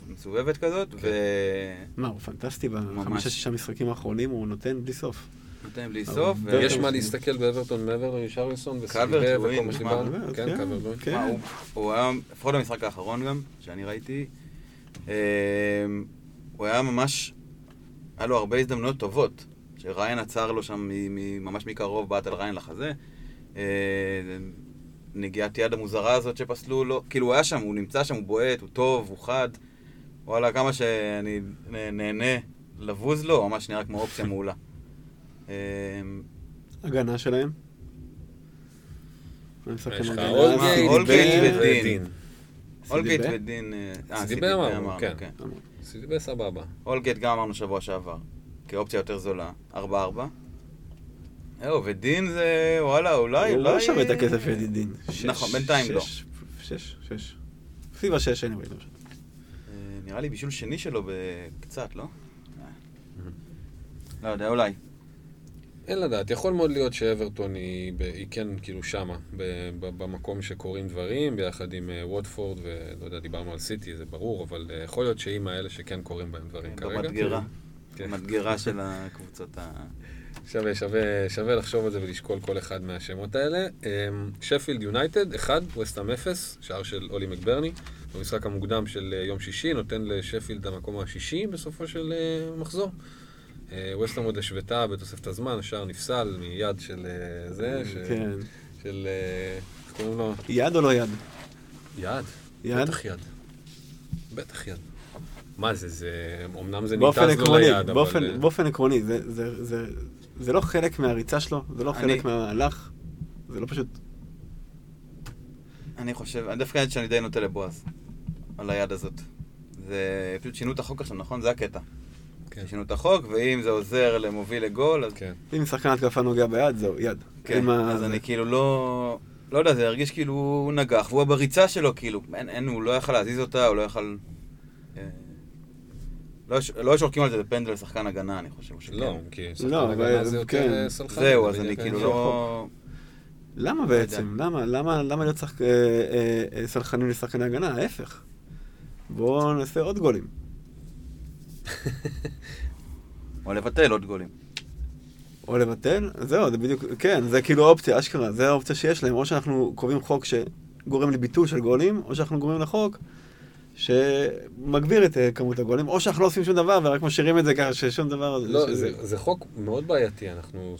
מסובבת 0.09 0.57
כזאת, 0.57 0.87
כן. 1.01 1.07
מה, 1.97 2.07
הוא 2.07 2.19
פנטסטי 2.19 2.69
בחמישה 2.69 3.29
שישה 3.29 3.49
משחקים 3.49 3.89
האחרונים, 3.89 4.29
הוא 4.29 4.47
נותן 4.47 4.81
בלי 4.83 4.93
סוף. 4.93 5.27
ונותן 5.63 5.89
בלי 5.89 6.05
סוף. 6.05 6.37
ו- 6.43 6.55
יש. 6.55 6.77
מה 6.77 6.91
להסתכל 6.91 7.37
באברטון 7.37 7.85
מעבר 7.85 8.11
לרישרליסון 8.15 8.79
וסליבה 8.81 9.17
וכל 9.39 9.65
מה 9.65 9.73
שדיברנו? 9.73 10.11
כן, 10.33 10.45
כן. 10.45 10.57
קלברט. 10.57 10.95
כן. 10.99 11.13
מה, 11.13 11.27
הוא- 11.73 11.93
היה, 11.93 12.11
לפחות 12.31 12.55
במשחק 12.55 12.83
האחרון 12.83 13.25
גם, 13.25 13.41
שאני 13.59 13.83
ראיתי, 13.83 14.25
אה, 15.07 15.13
הוא 16.57 16.65
היה 16.65 16.81
ממש, 16.81 17.33
היה 18.17 18.27
לו 18.27 18.37
הרבה 18.37 18.57
הזדמנויות 18.57 18.97
טובות, 18.97 19.45
שריין 19.77 20.19
עצר 20.19 20.51
לו 20.51 20.63
שם 20.63 20.79
מ- 20.89 21.15
מ- 21.15 21.45
ממש 21.45 21.65
מקרוב, 21.65 22.09
בעט 22.09 22.27
על 22.27 22.33
ריין 22.33 22.55
לחזה. 22.55 22.91
אה, 23.57 23.61
נגיעת 25.15 25.57
יד 25.57 25.73
המוזרה 25.73 26.13
הזאת 26.13 26.37
שפסלו 26.37 26.85
לו, 26.85 27.03
כאילו 27.09 27.25
הוא 27.25 27.33
היה 27.33 27.43
שם, 27.43 27.61
הוא 27.61 27.75
נמצא 27.75 28.03
שם, 28.03 28.15
הוא 28.15 28.23
בועט, 28.23 28.61
הוא 28.61 28.69
טוב, 28.73 29.09
הוא 29.09 29.17
חד. 29.17 29.49
וואלה, 30.25 30.51
כמה 30.51 30.73
שאני 30.73 31.39
נה- 31.69 31.91
נהנה 31.91 32.39
לבוז 32.79 33.25
לו, 33.25 33.49
ממש 33.49 33.69
נראה 33.69 33.83
כמו 33.85 34.01
אופציה 34.01 34.25
מעולה. 34.31 34.53
אה, 35.49 35.53
הגנה 36.83 37.17
שלהם. 37.17 37.51
אולגייט, 40.87 41.53
ודין. 41.59 42.03
אולגייט? 42.89 43.21
ודין... 43.33 43.73
אה, 43.73 43.79
אה, 44.11 44.17
סידיבה 44.17 44.27
סידיבה 44.27 44.53
אמרנו, 44.77 44.99
כן. 44.99 45.13
כן. 45.17 45.29
סיליבה 45.83 46.19
סבבה. 46.19 46.63
אולגייט 46.85 47.17
גם 47.17 47.31
אמרנו 47.37 47.53
שבוע 47.53 47.81
שעבר, 47.81 48.17
כאופציה 48.67 48.97
יותר 48.97 49.17
זולה, 49.17 49.51
4-4. 49.73 49.77
זהו, 51.61 51.85
ודין 51.85 52.27
זה, 52.27 52.77
וואלה, 52.81 53.15
אולי, 53.15 53.49
הוא 53.51 53.57
אולי... 53.59 53.73
לא 53.73 53.79
שווה 53.79 54.01
את 54.01 54.09
הכסף 54.09 54.47
ידידין. 54.47 54.93
נכון, 55.25 55.49
בינתיים 55.51 55.91
לא. 55.91 55.99
שש, 56.01 56.23
שש, 56.61 56.95
שש. 57.09 57.35
סביב 57.99 58.13
השש, 58.13 58.43
אני 58.43 58.55
רואה. 58.55 58.65
אה, 58.71 58.75
נראה 60.05 60.21
לי 60.21 60.29
בישול 60.29 60.49
שני 60.49 60.77
שלו 60.77 61.03
בקצת, 61.05 61.95
לא? 61.95 62.07
לא 64.23 64.29
יודע, 64.29 64.47
אולי. 64.47 64.73
אין 65.87 65.99
לדעת, 65.99 66.29
יכול 66.29 66.53
מאוד 66.53 66.71
להיות 66.71 66.93
שאברטון 66.93 67.55
היא, 67.55 67.93
היא 67.99 68.27
כן 68.31 68.47
כאילו 68.61 68.83
שמה, 68.83 69.17
במקום 69.79 70.41
שקורים 70.41 70.87
דברים, 70.87 71.35
ביחד 71.35 71.73
עם 71.73 71.89
אה, 71.89 72.07
ווטפורד, 72.07 72.59
ולא 72.63 73.05
יודע, 73.05 73.19
דיברנו 73.19 73.51
על 73.51 73.59
סיטי, 73.59 73.97
זה 73.97 74.05
ברור, 74.05 74.43
אבל 74.43 74.67
אה, 74.69 74.83
יכול 74.83 75.03
להיות 75.03 75.19
שהיא 75.19 75.39
מהאלה 75.39 75.69
שכן 75.69 76.01
קורים 76.01 76.31
בהם 76.31 76.47
דברים 76.47 76.75
כרגע. 76.75 77.01
במדגרה. 77.01 77.41
כן. 77.95 78.11
במדגרה 78.11 78.57
של 78.57 78.79
הקבוצות 78.79 79.57
ה... 79.57 79.71
שווה, 80.47 80.75
שווה, 80.75 81.29
שווה 81.29 81.55
לחשוב 81.55 81.85
על 81.85 81.91
זה 81.91 82.01
ולשקול 82.01 82.39
כל 82.39 82.57
אחד 82.57 82.83
מהשמות 82.83 83.35
האלה. 83.35 83.67
אמ, 83.83 84.31
שפילד 84.41 84.83
יונייטד, 84.83 85.33
1, 85.33 85.77
וסטאם 85.77 86.11
0, 86.11 86.57
שער 86.61 86.83
של 86.83 87.07
אולי 87.11 87.27
מקברני. 87.27 87.71
במשחק 88.17 88.45
המוקדם 88.45 88.87
של 88.87 89.13
אה, 89.17 89.23
יום 89.25 89.39
שישי, 89.39 89.73
נותן 89.73 90.01
לשפילד 90.01 90.67
המקום 90.67 90.99
השישי 90.99 91.47
בסופו 91.47 91.87
של 91.87 92.13
אה, 92.15 92.55
מחזור. 92.57 92.91
אה, 93.71 93.93
וסטאם 94.03 94.23
עוד 94.23 94.37
השוותה 94.37 94.87
בתוספת 94.87 95.27
הזמן, 95.27 95.57
השער 95.59 95.85
נפסל 95.85 96.37
מיד 96.39 96.79
של 96.79 97.05
אה, 97.05 97.53
זה. 97.53 97.83
כן. 98.07 98.31
של... 98.83 99.07
אה, 99.07 99.57
איך 99.87 99.97
קוראים 99.97 100.17
לו? 100.17 100.33
יד 100.49 100.75
או 100.75 100.81
לא 100.81 100.93
יד? 100.93 101.09
יד. 101.97 102.25
יד? 102.63 102.77
בטח 102.77 103.05
יד. 103.05 103.19
בטח 104.35 104.67
יד. 104.67 104.77
מה 105.57 105.73
זה, 105.73 105.89
זה... 105.89 106.11
אמנם 106.59 106.87
זה 106.87 106.97
ניתז 106.97 107.17
לו 107.39 107.57
ליד, 107.57 107.73
אבל... 107.75 107.93
באופן- 107.93 108.23
אה, 108.23 108.37
באופן 108.37 108.65
עקרוני, 108.65 109.01
זה- 109.03 109.31
זה- 109.33 109.63
זה- 109.63 109.87
זה 110.39 110.53
לא 110.53 110.61
חלק 110.61 110.99
מהריצה 110.99 111.39
שלו, 111.39 111.63
זה 111.77 111.83
לא 111.83 111.91
אני- 111.91 111.99
חלק 111.99 112.25
מהמהלך, 112.25 112.89
זה 113.49 113.59
לא 113.59 113.65
פשוט... 113.69 113.87
אני 115.97 116.13
חושב, 116.13 116.45
אני 116.49 116.59
דווקא 116.59 116.89
שאני 116.89 117.07
די 117.07 117.19
נוטה 117.19 117.39
לבועז, 117.39 117.83
על 118.57 118.69
היד 118.69 118.91
הזאת. 118.91 119.13
זה 119.87 119.97
פשוט 120.41 120.55
שינו 120.55 120.71
את 120.71 120.79
החוק 120.79 121.01
עכשיו, 121.01 121.17
נכון? 121.17 121.41
זה 121.41 121.49
הקטע. 121.49 121.79
כן. 122.51 122.67
שינו 122.67 122.81
את 122.81 122.91
החוק, 122.91 123.25
ואם 123.29 123.61
זה 123.61 123.69
עוזר 123.69 124.17
למוביל 124.17 124.63
לגול, 124.63 125.05
אז 125.05 125.13
כן. 125.13 125.33
אם 125.57 125.65
שחקן 125.65 125.89
התקפה 125.89 126.21
נוגע 126.21 126.45
ביד, 126.47 126.77
זהו, 126.77 126.99
יד. 126.99 127.17
כן, 127.43 127.69
אז 127.69 127.99
זה- 127.99 128.05
אני 128.05 128.19
כאילו 128.19 128.45
לא... 128.45 129.19
לא 129.51 129.59
יודע, 129.59 129.73
זה 129.73 129.87
הרגיש 129.87 130.11
כאילו 130.11 130.33
הוא 130.33 130.73
נגח, 130.73 131.07
והוא 131.11 131.23
בריצה 131.23 131.67
שלו, 131.67 131.95
כאילו, 131.95 132.21
אין, 132.33 132.49
אין, 132.49 132.67
הוא 132.67 132.83
לא 132.83 132.91
יכל 132.91 133.11
להזיז 133.13 133.39
אותה, 133.39 133.67
הוא 133.67 133.75
לא 133.75 133.81
יכל... 133.81 134.15
אה, 134.97 135.03
לא, 136.49 136.55
יש- 136.55 136.71
לא 136.71 136.97
שורקים 136.97 137.23
על 137.23 137.29
זה 137.29 137.43
בפנדל 137.43 137.71
לשחקן 137.71 138.07
הגנה, 138.07 138.39
אני 138.39 138.49
חושב. 138.49 138.75
שכן. 138.79 138.93
לא, 138.93 139.17
כי 139.31 139.55
שחקן 139.55 139.69
לא, 139.69 139.91
הגנה 139.91 140.15
אבל- 140.15 140.23
זה 140.25 140.37
יותר 140.37 140.47
כן. 140.57 140.73
אה, 140.73 140.89
סלחני. 140.89 141.23
זהו, 141.25 141.49
אז 141.49 141.59
אני 141.59 141.75
כן. 141.75 141.81
כאילו 141.83 141.99
לא... 141.99 142.67
למה 143.55 143.81
לא. 143.81 143.87
בעצם? 143.87 144.35
למה? 144.39 144.65
למה 144.65 145.03
למה 145.03 145.23
להיות 145.23 145.43
אה, 145.61 146.67
סלחנים 146.67 147.09
לשחקני 147.09 147.45
הגנה? 147.45 147.67
ההפך. 147.69 148.21
בואו 149.09 149.53
נעשה 149.53 149.81
עוד 149.81 149.99
גולים. 149.99 150.27
או 153.45 153.53
לבטל 153.53 153.91
עוד 153.91 154.05
גולים. 154.05 154.27
או 155.47 155.57
לבטל, 155.57 156.09
זהו, 156.19 156.51
זה 156.51 156.57
בדיוק, 156.57 156.83
כן, 156.99 157.23
זה 157.27 157.41
כאילו 157.41 157.65
אופציה, 157.65 157.99
אשכרה, 157.99 158.31
זה 158.31 158.47
האופציה 158.47 158.75
שיש 158.75 159.03
להם, 159.03 159.13
או 159.13 159.25
שאנחנו 159.25 159.71
קובעים 159.75 160.01
חוק 160.01 160.25
שגורם 160.25 161.11
לביטול 161.11 161.47
של 161.47 161.59
גולים, 161.59 162.01
או 162.05 162.15
שאנחנו 162.15 162.39
גורמים 162.39 162.61
לחוק 162.61 162.97
שמגביר 163.75 165.05
את 165.05 165.17
אה, 165.17 165.31
כמות 165.31 165.59
הגולים, 165.59 165.87
או 165.87 165.99
שאנחנו 165.99 166.21
לא 166.21 166.27
עושים 166.27 166.43
שום 166.43 166.55
דבר 166.55 166.79
ורק 166.83 167.01
משאירים 167.01 167.37
את 167.39 167.45
זה 167.45 167.53
ככה 167.53 167.73
ששום 167.73 168.09
דבר... 168.09 168.37
לא, 168.37 168.67
ש- 168.67 168.71
זה, 168.71 169.05
זה 169.05 169.17
חוק 169.17 169.45
מאוד 169.57 169.87
בעייתי, 169.87 170.29
אנחנו 170.29 170.75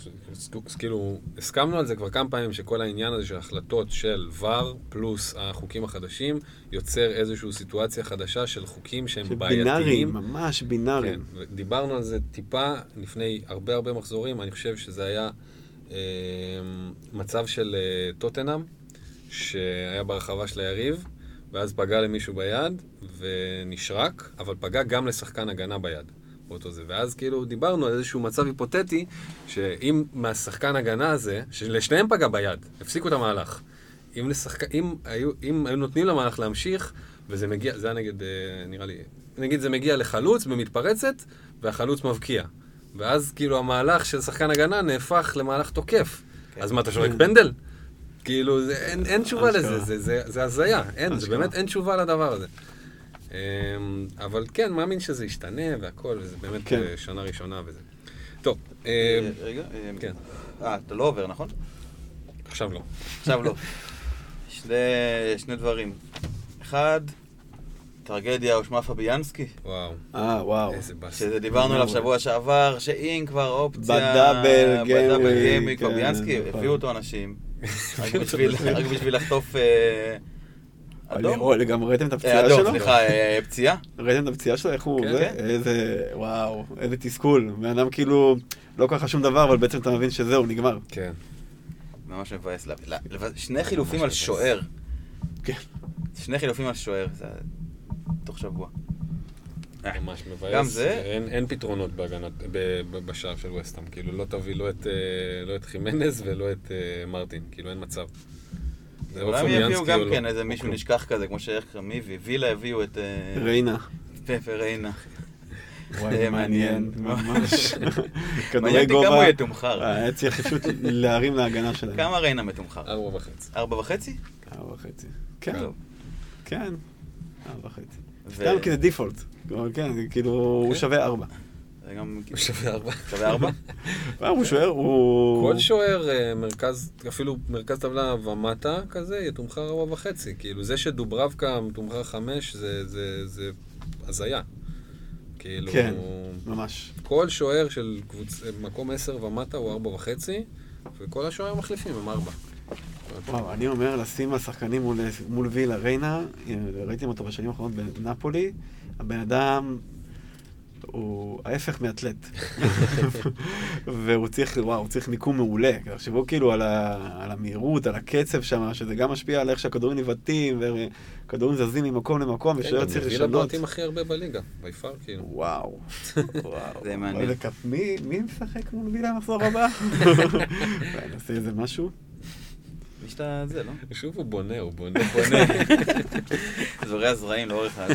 כאילו 0.79 1.19
הסכמנו 1.37 1.77
על 1.77 1.85
זה 1.85 1.95
כבר 1.95 2.09
כמה 2.09 2.29
פעמים 2.29 2.53
שכל 2.53 2.81
העניין 2.81 3.13
הזה 3.13 3.25
של 3.25 3.35
החלטות 3.35 3.91
של 3.91 4.27
ור 4.39 4.79
פלוס 4.89 5.33
החוקים 5.37 5.83
החדשים 5.83 6.39
יוצר 6.71 7.11
איזושהי 7.11 7.51
סיטואציה 7.53 8.03
חדשה 8.03 8.47
של 8.47 8.65
חוקים 8.65 9.07
שהם 9.07 9.39
בעייתיים. 9.39 10.13
ממש 10.13 10.59
כן, 10.59 10.67
בינאריים. 10.69 11.23
דיברנו 11.55 11.93
על 11.95 12.01
זה 12.01 12.17
טיפה 12.31 12.73
לפני 12.97 13.41
הרבה 13.47 13.75
הרבה 13.75 13.93
מחזורים, 13.93 14.41
אני 14.41 14.51
חושב 14.51 14.77
שזה 14.77 15.03
היה 15.03 15.29
אה, 15.91 15.97
מצב 17.13 17.47
של 17.47 17.75
אה, 17.75 18.11
טוטנאם, 18.17 18.61
שהיה 19.29 20.03
ברחבה 20.03 20.47
של 20.47 20.59
היריב, 20.59 21.05
ואז 21.55 21.73
פגע 21.73 22.01
למישהו 22.01 22.33
ביד 22.33 22.81
ונשרק, 23.17 24.31
אבל 24.39 24.55
פגע 24.59 24.83
גם 24.83 25.07
לשחקן 25.07 25.49
הגנה 25.49 25.77
ביד. 25.77 26.11
באותו 26.47 26.71
זה. 26.71 26.83
ואז 26.87 27.15
כאילו 27.15 27.45
דיברנו 27.45 27.85
על 27.85 27.93
איזשהו 27.93 28.19
מצב 28.19 28.45
היפותטי, 28.45 29.05
שאם 29.47 30.03
מהשחקן 30.13 30.75
הגנה 30.75 31.09
הזה, 31.09 31.43
שלשניהם 31.51 32.07
פגע 32.09 32.27
ביד, 32.27 32.65
הפסיקו 32.81 33.07
את 33.07 33.13
המהלך. 33.13 33.61
אם, 34.19 34.29
לשחק... 34.29 34.73
אם, 34.73 34.95
היו... 35.05 35.31
אם 35.43 35.67
היו 35.67 35.75
נותנים 35.75 36.05
למהלך 36.05 36.39
להמשיך, 36.39 36.93
וזה 37.29 37.47
מגיע, 37.47 37.77
זה 37.77 37.87
היה 37.87 37.93
נגד, 37.93 38.21
אה, 38.21 38.27
נראה 38.67 38.85
לי, 38.85 38.97
נגיד 39.37 39.59
זה 39.59 39.69
מגיע 39.69 39.97
לחלוץ 39.97 40.45
במתפרצת, 40.45 41.15
והחלוץ 41.61 42.03
מבקיע. 42.03 42.43
ואז 42.95 43.31
כאילו 43.35 43.57
המהלך 43.57 44.05
של 44.05 44.21
שחקן 44.21 44.51
הגנה 44.51 44.81
נהפך 44.81 45.33
למהלך 45.39 45.69
תוקף. 45.69 46.21
כן. 46.55 46.61
אז 46.61 46.71
מה, 46.71 46.81
אתה 46.81 46.91
שורק 46.91 47.11
כן. 47.11 47.17
פנדל? 47.17 47.51
כאילו, 48.25 48.65
זה, 48.65 48.77
אין, 48.85 49.05
אין 49.05 49.23
תשובה 49.23 49.51
לזה. 49.51 49.79
זה, 49.79 49.99
זה, 49.99 50.21
זה 50.25 50.43
הזיה, 50.43 50.83
אין, 50.95 51.19
זה. 51.19 51.29
באמת 51.29 51.53
אין 51.53 51.65
תשובה 51.65 51.95
לדבר 51.95 52.33
הזה. 52.33 52.47
אמ, 53.31 53.37
אבל 54.17 54.45
כן, 54.53 54.73
מאמין 54.73 54.99
שזה 54.99 55.25
ישתנה 55.25 55.61
והכל, 55.81 56.17
וזה 56.21 56.37
באמת 56.41 56.61
כן. 56.65 56.81
אה, 56.83 56.97
שנה 56.97 57.21
ראשונה 57.21 57.61
וזה. 57.65 57.79
טוב, 58.41 58.57
אמ, 58.85 58.89
אה, 58.89 59.29
רגע. 59.41 59.61
אה, 59.61 59.91
כן. 59.99 60.13
אה, 60.61 60.75
אתה 60.85 60.95
לא 60.95 61.03
עובר, 61.03 61.27
נכון? 61.27 61.47
עכשיו 62.45 62.73
לא. 62.73 62.81
עכשיו 63.19 63.43
לא. 63.43 63.53
שני, 64.49 64.75
שני 65.37 65.55
דברים. 65.55 65.93
אחד, 66.61 67.01
טרגדיה 68.03 68.59
ושמה 68.59 68.81
פביאנסקי, 68.81 69.45
וואו, 69.65 69.91
אה, 70.15 70.41
וואו. 70.45 70.73
איזה 70.73 70.95
באסה. 70.95 71.17
שזה 71.17 71.39
דיברנו 71.39 71.73
עליו. 71.73 71.87
שבוע 71.87 72.19
שעבר, 72.19 72.79
שאם 72.79 73.25
כבר 73.27 73.49
אופציה... 73.49 73.81
ב 73.81 73.96
double 73.96 74.83
ב 74.83 74.84
double 74.84 74.85
gameweek, 74.85 75.19
gameweek, 75.41 75.79
כן, 75.79 75.91
פביאנסקי, 75.91 76.39
נכון. 76.39 76.59
הביאו 76.59 76.71
אותו 76.71 76.91
אנשים, 76.91 77.35
רק 77.99 78.15
בשביל- 78.15 78.55
רק 78.75 78.85
בשביל 78.85 79.15
לחטוף 79.15 79.55
אה, 79.55 80.17
אדום. 81.07 81.53
גם 81.67 81.83
ראיתם 81.83 82.07
את 82.07 82.11
אה, 82.11 82.17
הפציעה 82.17 82.45
אדום, 82.45 82.59
שלו? 82.59 82.69
סליחה, 82.69 82.99
אה, 82.99 83.39
פציעה. 83.43 83.75
ראיתם 83.99 84.23
את 84.27 84.33
הפציעה 84.33 84.57
שלו? 84.57 84.71
איך 84.71 84.83
הוא... 84.83 85.01
כן, 85.01 85.11
זה? 85.11 85.29
כן. 85.37 85.45
איזה... 85.45 86.03
וואו, 86.13 86.65
איזה 86.79 86.97
תסכול. 86.97 87.51
בן 87.59 87.65
אדם 87.79 87.89
כאילו 87.89 88.35
לא 88.77 88.87
קרה 88.87 89.07
שום 89.07 89.21
דבר, 89.21 89.43
אבל 89.43 89.57
בעצם 89.57 89.77
אתה 89.77 89.91
מבין 89.91 90.09
שזהו, 90.09 90.45
נגמר. 90.45 90.77
כן. 90.87 91.11
ממש 92.07 92.33
מבאס. 92.33 92.67
שני 93.35 93.63
חילופים 93.63 94.03
על. 94.03 94.09
שוער. 94.09 94.59
כן. 95.43 95.53
שני 96.23 96.39
חילופים 96.39 96.67
על 96.67 96.73
שוער, 96.73 97.07
זה 97.13 97.25
תוך 98.23 98.39
שבוע. 98.39 98.67
אה, 99.85 99.99
ממש 99.99 100.23
מבאס. 100.31 100.53
גם 100.53 100.65
זה- 100.65 101.01
אין, 101.05 101.27
אין 101.29 101.47
פתרונות 101.47 101.91
בהגנת, 101.91 102.31
ב, 102.51 102.57
ב, 102.91 102.97
בשער 102.97 103.35
של 103.35 103.51
וסטאם. 103.51 103.83
כאילו, 103.91 104.11
לא 104.17 104.25
תביא 104.25 104.55
לא 104.55 104.69
את, 104.69 104.87
אה, 104.87 104.91
לא 105.45 105.55
את 105.55 105.65
חימנז 105.65 106.23
ולא 106.25 106.51
את 106.51 106.71
אה, 106.71 107.05
מרטין. 107.05 107.43
כאילו, 107.51 107.69
אין 107.69 107.77
מצב. 107.81 108.05
אולי 109.21 109.39
הם 109.39 109.63
יביאו 109.63 109.85
גם 109.85 109.99
לא. 109.99 110.09
כן 110.11 110.25
איזה 110.25 110.39
או 110.41 110.45
מישהו 110.45 110.61
כלום. 110.63 110.73
נשכח 110.73 111.05
כזה, 111.09 111.27
כמו 111.27 111.39
שאיך 111.39 111.75
מי 111.83 111.97
הביא? 111.97 112.17
וילה 112.23 112.51
הביאו 112.51 112.83
את 112.83 112.97
ריינה. 113.43 113.77
פפה 114.25 114.51
ריינה. 114.53 114.91
וואי, 115.99 116.17
זה 116.17 116.29
מעניין. 116.29 116.91
ממש. 116.97 117.73
מעניין 118.61 118.81
אותי 118.83 118.87
כמה 118.87 119.07
הוא 119.07 119.15
גובה. 119.15 119.29
יתומחר. 119.29 119.83
היה 119.83 120.11
צריך 120.11 120.41
פשוט 120.47 120.61
להרים 120.81 121.35
להגנה 121.35 121.73
שלהם. 121.73 121.97
כמה 121.97 122.19
ריינה 122.19 122.43
מתומחר? 122.43 122.81
ארבע 122.87 123.15
וחצי. 123.17 123.49
ארבע 123.55 123.75
וחצי? 123.75 124.17
ארבע 124.57 124.73
וחצי. 124.73 125.07
כן. 125.41 125.55
כן. 126.45 126.73
ארבע 127.49 127.67
וחצי. 127.67 127.97
סתם 128.35 128.55
כי 128.61 128.71
זה 128.71 128.77
דיפולט. 128.77 129.13
כן, 129.73 130.09
כאילו, 130.09 130.31
הוא 130.31 130.73
כן. 130.73 130.79
שווה 130.79 131.03
ארבע. 131.05 131.25
גם 131.97 132.21
הוא 132.29 132.37
שווה 132.37 132.71
ארבע. 132.71 132.91
שווה 133.09 133.29
ארבע? 133.29 133.49
אה, 134.21 134.29
הוא 134.29 134.43
שוער, 134.43 134.67
הוא... 134.67 135.51
כל 135.51 135.59
שוער, 135.59 136.09
אה, 136.09 136.35
מרכז, 136.35 136.91
אפילו 137.07 137.37
מרכז 137.49 137.79
טבלה 137.79 138.13
ומטה 138.13 138.81
כזה, 138.89 139.17
יתומחר 139.17 139.69
ארבע 139.69 139.93
וחצי. 139.93 140.35
כאילו, 140.39 140.63
זה 140.63 140.77
שדוברבקה 140.77 141.61
מתומחר 141.61 142.03
חמש, 142.03 142.55
זה, 142.55 142.87
זה, 142.87 143.27
זה 143.27 143.51
הזיה. 144.07 144.41
כאילו, 145.39 145.71
כן. 145.71 145.93
ממש. 146.45 146.93
כל 147.03 147.29
שוער 147.29 147.69
של 147.69 147.99
קבוצ... 148.07 148.41
מקום 148.61 148.91
עשר 148.91 149.23
ומטה 149.23 149.57
הוא 149.57 149.71
ארבע 149.71 149.89
וחצי, 149.89 150.43
וכל 150.97 151.25
השוערים 151.25 151.55
המחליפים 151.55 151.95
הם 151.95 152.09
ארבע. 152.09 152.31
וואו, 153.27 153.53
אני 153.53 153.67
אומר 153.67 153.95
לשים 153.95 154.33
השחקנים 154.33 154.81
מול, 154.81 154.97
מול 155.29 155.47
וילה 155.47 155.75
ריינה, 155.75 156.21
ראיתם 156.87 157.07
אותו 157.07 157.23
בשנים 157.23 157.49
האחרונות 157.49 157.75
בנפולי, 157.75 158.51
הבן 158.99 159.19
אדם 159.19 159.77
הוא 160.81 161.41
ההפך 161.45 161.81
מאתלט. 161.81 162.15
והוא 164.05 164.27
צריך, 164.27 164.57
וואו, 164.57 164.79
הוא 164.79 164.87
צריך 164.87 165.07
מיקום 165.07 165.37
מעולה. 165.37 165.71
תחשבו 165.95 166.27
כאילו 166.27 166.51
על, 166.51 166.61
ה, 166.61 166.95
על 167.23 167.31
המהירות, 167.31 167.87
על 167.87 167.95
הקצב 167.95 168.41
שם, 168.41 168.73
שזה 168.73 168.95
גם 168.95 169.11
משפיע 169.11 169.41
על 169.41 169.49
איך 169.49 169.59
שהכדורים 169.59 169.97
ניבטים, 169.97 170.59
וכדורים 171.25 171.57
זזים 171.57 171.83
ממקום 171.83 172.21
למקום, 172.21 172.53
כן, 172.53 172.59
ושוער 172.59 172.81
גם 172.81 172.87
צריך 172.87 173.05
מביא 173.05 173.15
לשנות. 173.15 173.29
לבועטים 173.29 173.63
הכי 173.63 173.81
הרבה 173.81 174.03
בליגה, 174.03 174.41
ביפר 174.61 174.93
כאילו. 175.03 175.23
וואו. 175.27 175.79
וואו. 176.43 176.83
זה 176.83 176.97
מעניין. 176.97 177.29
מי, 177.65 177.95
מי 178.05 178.19
משחק 178.19 178.73
מול 178.73 178.87
וילה 178.93 179.13
במחזור 179.13 179.43
הבא? 179.43 179.67
נעשה 181.13 181.33
איזה 181.33 181.51
משהו? 181.51 182.04
יש 183.05 183.13
את 183.19 183.49
זה, 183.49 183.63
לא? 183.63 183.71
שוב 183.91 184.15
הוא 184.17 184.25
בונה, 184.25 184.59
הוא 184.59 184.71
בונה. 184.71 184.99
בונה. 185.13 185.45
זורע 186.87 187.15
זרעים 187.15 187.49
לאורך 187.49 187.79
ה... 187.79 187.87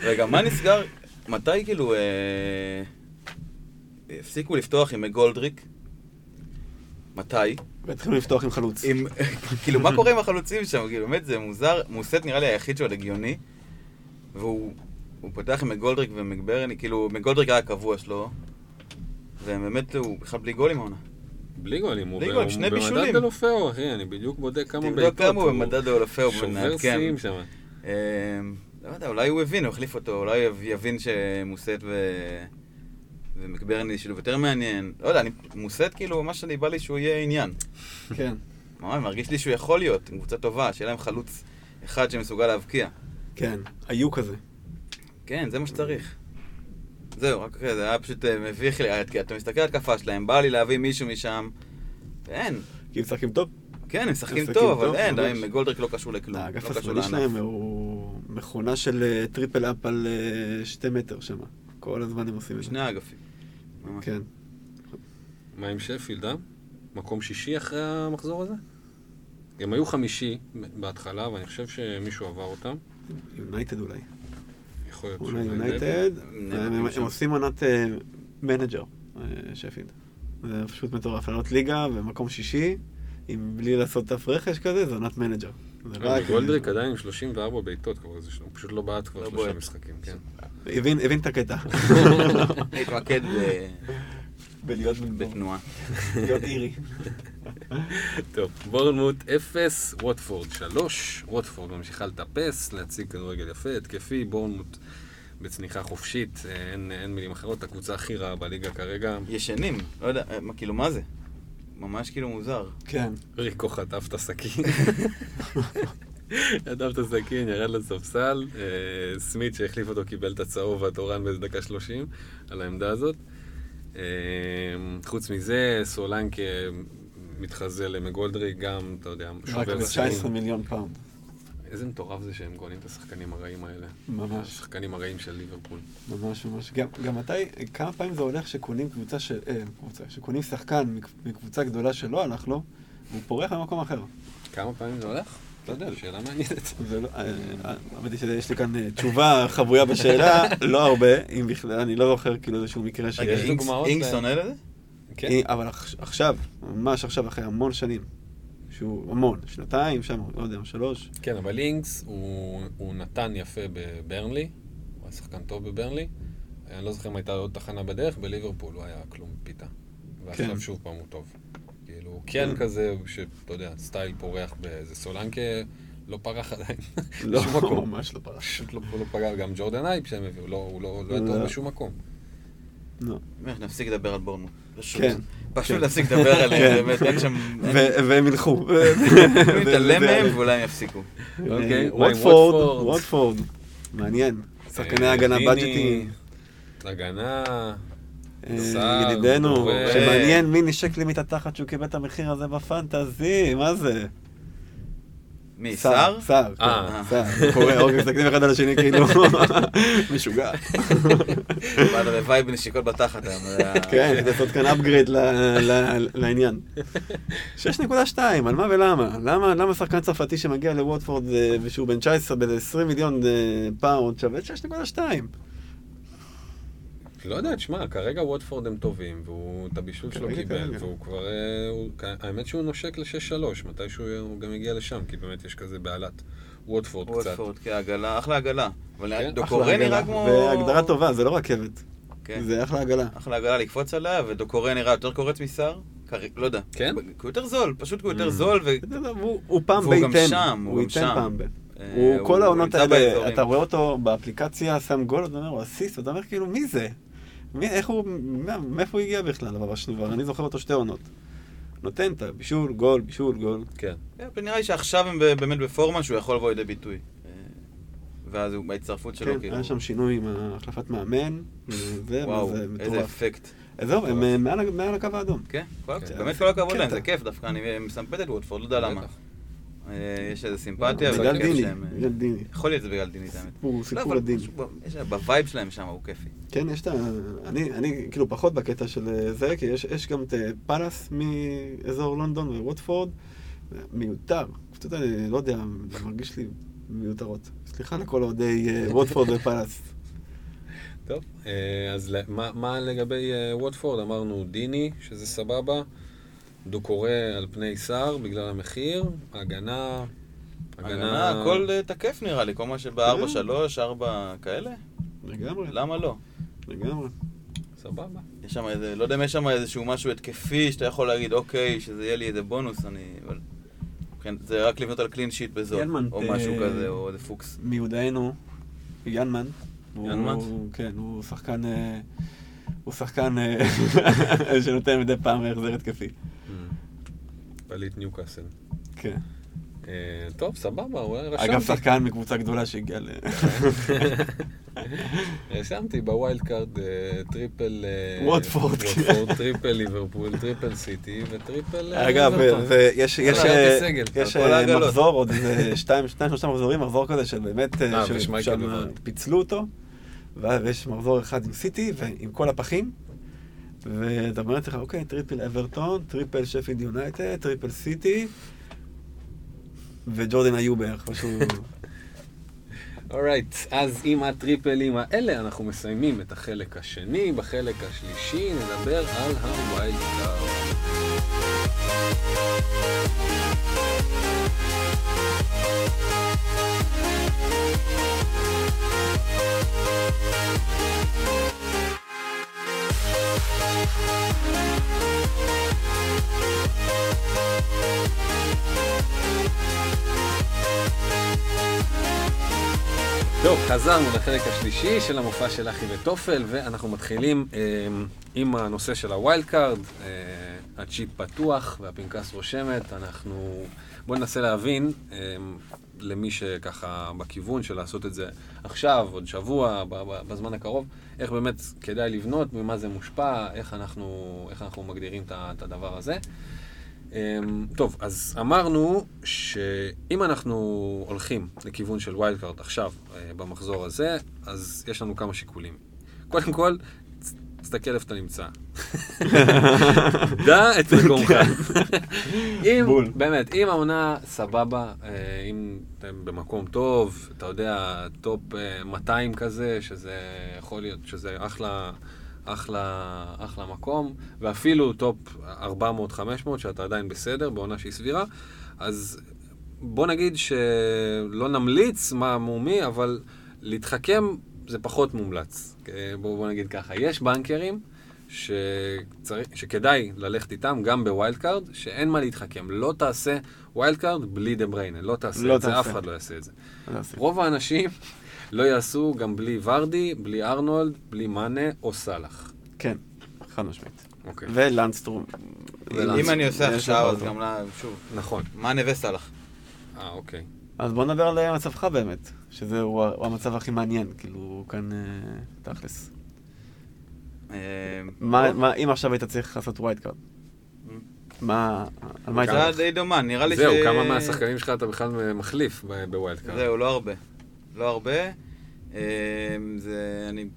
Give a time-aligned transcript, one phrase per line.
[0.00, 0.82] רגע, מה נסגר?
[1.28, 2.82] מתי כאילו אה,
[4.10, 5.62] הפסיקו לפתוח עם גולדריק?
[7.16, 7.56] מתי?
[7.84, 8.84] והתחילו לפתוח עם חלוץ.
[8.84, 9.06] עם,
[9.64, 10.88] כאילו, מה קורה עם החלוצים שם?
[10.88, 11.82] כאילו, באמת, זה מוזר.
[11.88, 13.36] מוסט נראה לי היחיד שעוד הגיוני.
[14.34, 14.72] והוא
[15.20, 18.30] הוא פותח עם מגולדריק ומגברני, כאילו, מגולדריק היה הקבוע שלו.
[19.44, 20.96] ובאמת, הוא בכלל בלי גולים העונה.
[21.66, 23.12] בלי גולים, הוא במדד בישולים.
[23.12, 24.98] דלופאו, אחי, אני בדיוק בודק כמה בעיטות.
[24.98, 26.78] תבדוק כמה הוא במדד האולפאו, הוא שובר.
[26.78, 27.34] שיאים שם.
[27.84, 27.92] אה,
[28.84, 32.10] לא יודע, אולי הוא הבין, הוא החליף אותו, אולי הוא יבין שמוסט ו...
[33.36, 34.92] ומקברני שילוב יותר מעניין.
[35.00, 37.54] לא יודע, אני, מוסט כאילו, מה שאני בא לי שהוא יהיה עניין.
[38.16, 38.34] כן.
[38.80, 41.44] ממש, מרגיש לי שהוא יכול להיות עם קבוצה טובה, שיהיה להם חלוץ
[41.84, 42.88] אחד שמסוגל להבקיע.
[43.36, 44.36] כן, היו כזה.
[45.26, 46.14] כן, זה מה שצריך.
[47.16, 50.26] זהו, רק כזה, זה היה פשוט אה, מביך לי, כי אתה מסתכל על התקפה שלהם,
[50.26, 51.48] בא לי להביא מישהו משם,
[52.28, 52.60] ואין.
[52.92, 53.48] כי הם משחקים טוב.
[53.88, 55.16] כן, הם משחקים טוב, אבל אין.
[55.16, 56.36] די, גולדריק לא קשור לכלום.
[56.36, 57.02] האגף לא השמאלי.
[57.02, 61.38] שלהם הוא מכונה של אה, טריפל אפ על אה, שתי מטר שם.
[61.80, 62.68] כל הזמן הם עושים את זה.
[62.68, 63.18] שני האגפים.
[64.00, 64.18] כן.
[65.56, 66.34] מה עם שפילד, אה?
[66.94, 68.54] מקום שישי אחרי המחזור הזה?
[69.60, 72.76] הם היו חמישי בהתחלה, ואני חושב שמישהו עבר אותם.
[73.36, 73.98] יונייטד אולי.
[74.96, 75.44] יכול להיות אולי.
[75.44, 76.10] יונייטד,
[76.52, 77.02] הם-.
[77.02, 77.86] עושים עונת אה,
[78.42, 78.82] manager,
[79.16, 79.22] אה,
[79.54, 79.92] שפילד.
[80.42, 82.76] זה פשוט מטורף, לעלות ליגה במקום שישי,
[83.28, 85.50] עם בלי לעשות אף רכש כזה, זה עונת manager.
[86.04, 88.20] אה, גולדריק עדיין עם 34 בעיטות כבר, הוא
[88.52, 89.52] פשוט לא בעט כבר לא שלושה.
[89.52, 90.16] משחקים, כן.
[90.66, 91.56] הבין את הקטע.
[92.72, 93.66] להתמקד ב-
[94.64, 95.58] בלהיות בתנועה.
[96.16, 96.72] להיות אירי.
[98.34, 104.76] טוב, בורנמוט 0, ווטפורד 3, ווטפורד ממשיכה לטפס, להציג כדורגל יפה, התקפי, בורנמוט
[105.40, 109.18] בצניחה חופשית, אה, אין, אין מילים אחרות, הקבוצה הכי רעה בליגה כרגע.
[109.28, 111.00] ישנים, לא יודע, מה, כאילו, מה זה?
[111.76, 112.68] ממש כאילו מוזר.
[112.84, 113.12] כן.
[113.38, 114.64] ריקו חטף את הסכין.
[116.68, 121.62] חטף את הסכין, ירד לספסל, אה, סמית שהחליף אותו קיבל את הצהוב והתורן באיזה דקה
[121.62, 122.06] 30
[122.50, 123.16] על העמדה הזאת.
[123.96, 124.02] אה,
[125.04, 126.42] חוץ מזה, סולנקה
[127.40, 130.32] מתחזה למקגולדריק, גם, אתה יודע, רק שובר ב-19 שיאים.
[130.32, 130.98] מיליון פאונד.
[131.70, 133.86] איזה מטורף זה שהם גולים את השחקנים הרעים האלה.
[134.08, 134.48] ממש.
[134.48, 135.78] השחקנים הרעים של ליברפול.
[136.08, 136.72] ממש ממש.
[136.74, 137.32] גם, גם מתי,
[137.74, 142.22] כמה פעמים זה הולך שקונים קבוצה של, אה, קבוצה, שקונים שחקן מק- מקבוצה גדולה שלא
[142.24, 142.62] הלך לו,
[143.10, 144.00] והוא פורח למקום אחר.
[144.52, 145.26] כמה פעמים זה הולך?
[145.68, 146.74] לא יודע, זו שאלה מעניינת.
[146.88, 147.24] זה לא, אה,
[147.64, 151.96] אה, האמת היא שיש לי כאן אה, תשובה חבויה בשאלה, לא הרבה, אם בכלל, אני
[151.96, 153.20] לא זוכר כאילו איזשהו מקרה ש...
[153.20, 154.52] רגע, אינגס- עונה לזה?
[155.16, 155.28] כן.
[155.44, 156.36] אבל עכ- עכשיו,
[156.74, 158.00] ממש עכשיו, אחרי המון שנים,
[158.76, 164.48] שהוא המון, שנתיים, שם, לא יודע, שלוש, כן, אבל לינקס הוא, הוא נתן יפה בברנלי,
[164.94, 166.08] הוא היה שחקן טוב בברנלי.
[166.70, 169.66] אני לא זוכר אם הייתה עוד תחנה בדרך, בליברפול הוא היה כלום פיתה.
[170.24, 170.58] ועכשיו כן.
[170.58, 171.36] שוב פעם הוא טוב.
[171.86, 172.56] כאילו, הוא כן כן.
[172.56, 175.40] כזה, שאתה יודע, סטייל פורח באיזה סולנקה,
[176.08, 176.78] לא פרח עדיין.
[177.24, 177.90] לא, מקום.
[177.90, 178.44] ממש לא פרח.
[178.44, 181.36] פשוט לא, לא פגע, גם ג'ורדן אייב שהם הביאו, לא, הוא לא, לא היה טוב
[181.36, 181.44] לא.
[181.44, 181.90] בשום מקום.
[183.00, 183.18] לא.
[183.60, 184.50] נפסיק לדבר על בורנמוט.
[184.78, 185.00] פשוט.
[185.00, 185.16] כן.
[185.54, 185.80] פשוט כן.
[185.80, 186.86] להפסיק לדבר עליהם, כן.
[186.86, 187.34] באמת, אין שם...
[188.08, 188.66] והם ילכו.
[189.54, 191.02] להתעלם מהם ואולי הם יפסיקו.
[191.50, 193.36] אוקיי, אה, ווטפורד, ווטפורד?
[193.94, 194.40] מעניין.
[194.74, 196.06] שחקני אה, הגנה בדג'טי,
[196.84, 197.44] הגנה,
[198.50, 199.70] אה, ידידנו.
[199.92, 204.06] שמעניין מי נשק לי מתחת שהוא קיבל את המחיר הזה בפנטזי, מה זה?
[205.58, 206.20] מי, סער?
[206.20, 207.02] סער, אה.
[207.10, 207.22] כן.
[207.40, 209.06] הוא קורא, אוקיי, מסתכלים אחד על השני כאילו,
[210.14, 210.50] משוגע.
[211.76, 213.42] בעד הלוואי בנשיקות בתחת היום.
[213.90, 215.10] כן, כדי לעשות כאן upgrade
[216.14, 216.60] לעניין.
[217.58, 219.16] 6.2, על מה ולמה?
[219.22, 224.18] למה למה שחקן צרפתי שמגיע לווטפורד אה, ושהוא בן 19 באיזה 20 מיליון אה, פאונד
[224.18, 224.40] שווה
[224.94, 224.98] 6.2?
[227.28, 230.70] לא יודע, תשמע, כרגע ווטפורד הם טובים, והוא את הבישול שלו קיבל.
[230.78, 231.26] והוא כבר...
[231.26, 231.32] אה,
[231.70, 231.88] הוא-
[232.20, 233.34] האמת שהוא נושק ל-6-3,
[233.68, 236.22] מתישהו הוא גם יגיע לשם, כי באמת יש כזה בעלת
[236.68, 237.26] ווטפורד קצת.
[237.26, 238.68] וולפורד, כן, עגלה, אחלה עגלה.
[238.98, 240.02] אבל כן, דוקורן אחלה נראה.
[240.02, 240.26] כמו...
[240.28, 241.82] והגדרה טובה, זה לא רכבת.
[242.24, 242.40] כן.
[242.44, 243.06] זה אחלה עגלה.
[243.14, 245.38] אחלה עגלה לקפוץ עליה, ודוקורן נראה יותר קורץ.
[246.08, 246.60] כרי- לא יודע.
[246.72, 246.94] כן?
[246.96, 248.30] כי הוא יותר זול, פשוט כי הוא יותר Mm.
[248.30, 248.70] זול, ו...
[249.20, 250.12] הוא- פעם והוא גם.
[250.28, 251.36] שם, הוא גם שם.
[251.80, 253.28] אה, הוא כל העונות האלה.
[253.28, 256.88] אתה רואה אותו באפליקציה, שם גול, אתה אומר, הוא אסיסט, ואתה אומר כאילו, מי זה?
[257.56, 258.04] מי, איך הוא,
[258.46, 259.56] מה- מאיפה הוא הגיע בכלל?
[259.56, 261.00] אבל השנובר, אני זוכר אותו שתי עונות.
[261.82, 263.64] נותן את הבישול, גול, בישול, גול.
[263.78, 263.94] כן.
[264.18, 266.94] כן, אבל נראה לי שעכשיו הם ב- באמת בפורמה שהוא יכול לבוא לידי ביטוי.
[266.94, 267.30] אה,
[268.30, 269.54] ואז הוא בהצטרפות שלו, כן, כאילו...
[269.54, 273.04] היה שם שינוי עם החלפת מאמן, וזה, וואו, וזה איזה מטורף.
[273.04, 273.48] אפקט.
[273.82, 275.42] זהו, הם מעל ה- מעל הקו האדום.
[275.48, 276.18] כן, כל- כן.
[276.18, 276.94] באמת כל הכבוד להם, קטע.
[276.96, 279.00] זה כיף דווקא, אני מסמפט את ווטפורד, לא יודע למה.
[279.90, 279.94] אה,
[280.32, 282.38] יש איזה סימפתיה, בגלל דיני, אה, בגלל דיני.
[282.52, 283.84] יכול להיות שזה בגלל דיני, האמת.
[283.84, 284.38] סיפור, לא, הדין.
[285.08, 286.28] בווייב שלהם שם הוא כיפי.
[286.50, 286.92] כן, יש את ה...
[287.46, 290.34] אני, אני כאילו פחות בקטע של אה, זה, כי יש, גם את
[290.66, 293.10] פאלאס מאזור לונדון וווטפורד.
[293.92, 294.44] מיותר.
[294.74, 295.56] קצת, אני לא יודע,
[295.92, 296.46] זה מרגיש לי
[296.90, 297.50] מיותרות.
[297.66, 299.82] סליחה לכל אוהדי ווטפורד ופאלאס.
[301.06, 301.24] טוב,
[301.94, 304.00] אז מה- מה לגבי ווטפורד?
[304.00, 305.82] אמרנו דיני, שזה סבבה.
[306.66, 309.04] דוקורא על פני סער בגלל המחיר.
[309.32, 310.04] הגנה...
[310.78, 313.28] הגנה, הכל אה, תקף נראה לי, כל מה שבארבע כן.
[313.28, 314.70] שלוש, ארבע כאלה,
[315.24, 316.16] לגמרי, למה לא?
[316.68, 317.08] לגמרי.
[317.76, 318.20] סבבה.
[318.44, 321.80] יש שם איזה, לא יודע אם יש שם איזשהו משהו התקפי שאתה יכול להגיד, אוקיי,
[321.80, 323.04] שזה יהיה לי איזה בונוס, אני...
[323.26, 323.38] אבל...
[324.22, 327.18] כן, זה רק לבנות על קלין שיט בזול, ילמן, או אה, משהו כזה, או איזה
[327.18, 327.58] פוקס.
[327.62, 328.34] מיודענו,
[329.06, 329.46] יאנמט.
[329.96, 330.36] יאנמט?
[330.72, 331.64] כן, הוא שחקן...
[331.64, 332.00] אה,
[332.84, 333.36] הוא שחקן
[334.64, 336.08] שנותן מדי פעם החזר התקפי.
[337.68, 338.42] פליט ניוקאסל.
[338.96, 339.16] כן.
[339.88, 339.92] אה,
[340.36, 341.50] טוב, סבבה, אולי רשמתי.
[341.50, 343.08] אגב, שחקן מקבוצה גדולה שהגיע ל...
[345.50, 346.84] רשמתי ב wild card אה,
[347.32, 347.84] triple...
[347.84, 349.34] אה, ווטפורד, כן.
[349.36, 351.94] triple ליברפול, triple סיטי ו triple...
[351.94, 352.32] אגב.
[352.68, 353.38] ויש יש.
[354.80, 355.30] מחזור, עוד
[355.74, 357.76] שתיים, שלושה מחזורים, מחזור כזה של באמת.
[359.02, 359.66] פיצלו אותו,
[360.36, 362.90] ואז יש מחזור אחד עם סיטי ועם כל הפחים,
[363.94, 368.26] ואתה אומר לעצמך, אוקיי, triple אברטון, triple שפילד יונייטד, triple סיטי,
[370.08, 371.30] וג'ורדן היו בערך, משהו...
[373.10, 377.32] alright, אז עם ה triple ים האלה אנחנו מסיימים את החלק השני.
[377.32, 380.66] בחלק השלישי נדבר על ה wild card.
[403.42, 407.58] טוב, חזרנו לחלק השלישי של המופע של אחי וטופל, ואנחנו מתחילים אה,
[408.34, 409.78] עם הנושא של ה wild card.
[410.04, 410.36] אה,
[410.78, 412.92] הצ'יפ פתוח והפנקס רושמת.
[412.92, 413.64] אנחנו...
[414.06, 415.36] בואו ננסה להבין, אה,
[416.00, 418.28] למי שככה בכיוון של לעשות את זה
[418.64, 419.84] עכשיו, עוד שבוע,
[420.28, 420.86] בזמן הקרוב,
[421.18, 426.18] איך באמת כדאי לבנות, ממה זה מושפע, איך אנחנו, איך אנחנו מגדירים את הדבר הזה.
[427.12, 430.54] אמ, טוב, אז אמרנו שאם אנחנו
[431.08, 435.76] הולכים לכיוון של wild card עכשיו, אה, במחזור הזה, אז יש לנו כמה שיקולים.
[436.28, 436.76] קודם כל,
[437.66, 438.46] תסתכל איפה אתה נמצא.
[440.46, 441.30] דע את מקומך.
[442.64, 445.10] אם, באמת, אם העונה סבבה, אה,
[445.50, 448.40] אם אתם במקום טוב, אתה יודע, top
[448.84, 450.18] 200 אה, כזה, שזה
[450.58, 451.92] יכול להיות, שזה אחלה...
[452.48, 455.16] אחלה, אחלה מקום, ואפילו top
[456.46, 458.24] 400-500, שאתה עדיין בסדר, בעונה שהיא סבירה,
[458.78, 459.20] אז
[459.80, 463.20] בוא נגיד שלא נמליץ מה מומי, אבל
[463.62, 464.24] להתחכם
[464.68, 465.76] זה פחות מומלץ.
[466.20, 467.80] בוא, בוא נגיד ככה, יש בנקרים
[468.28, 472.70] שצריך, שכדאי ללכת איתם גם ב wild card, שאין מה להתחכם.
[472.70, 473.38] לא תעשה
[473.76, 475.72] wild card בלי דה בריינה, לא תעשה לא את תעשה.
[475.72, 476.52] זה, אף אחד לא יעשה את זה.
[476.94, 477.90] לא רוב האנשים
[478.52, 482.52] לא יעשו גם בלי ורדי, בלי ארנולד, בלי מאנה או סאלח.
[482.78, 482.96] כן,
[483.54, 484.06] חד משמעית.
[484.26, 484.48] אוקיי.
[484.52, 485.24] ולונדסטראם.
[485.92, 487.40] אם אני עושה עכשיו, אז גם,
[487.80, 488.42] שוב, נכון.
[488.54, 489.30] מאנה וסאלח.
[489.98, 490.44] אה, אוקיי.
[490.78, 494.98] אז בוא נדבר על מצבך באמת, שזה הוא המצב הכי מעניין, כאילו, כאן אה,
[495.62, 496.10] תכלס.
[497.50, 497.56] אה,
[498.20, 500.14] מה, אם עכשיו היית צריך לעשות wild card?
[501.40, 501.86] מה,
[502.24, 502.74] על מה היית...
[502.74, 503.58] זה די דומה, נראה לי ש...
[503.58, 506.56] זהו, כמה מהשחקנים שלך אתה בכלל מחליף ב wild card?
[506.56, 507.12] זהו, לא הרבה.
[507.74, 508.30] לא הרבה.
[508.94, 510.48] אה, זה, אני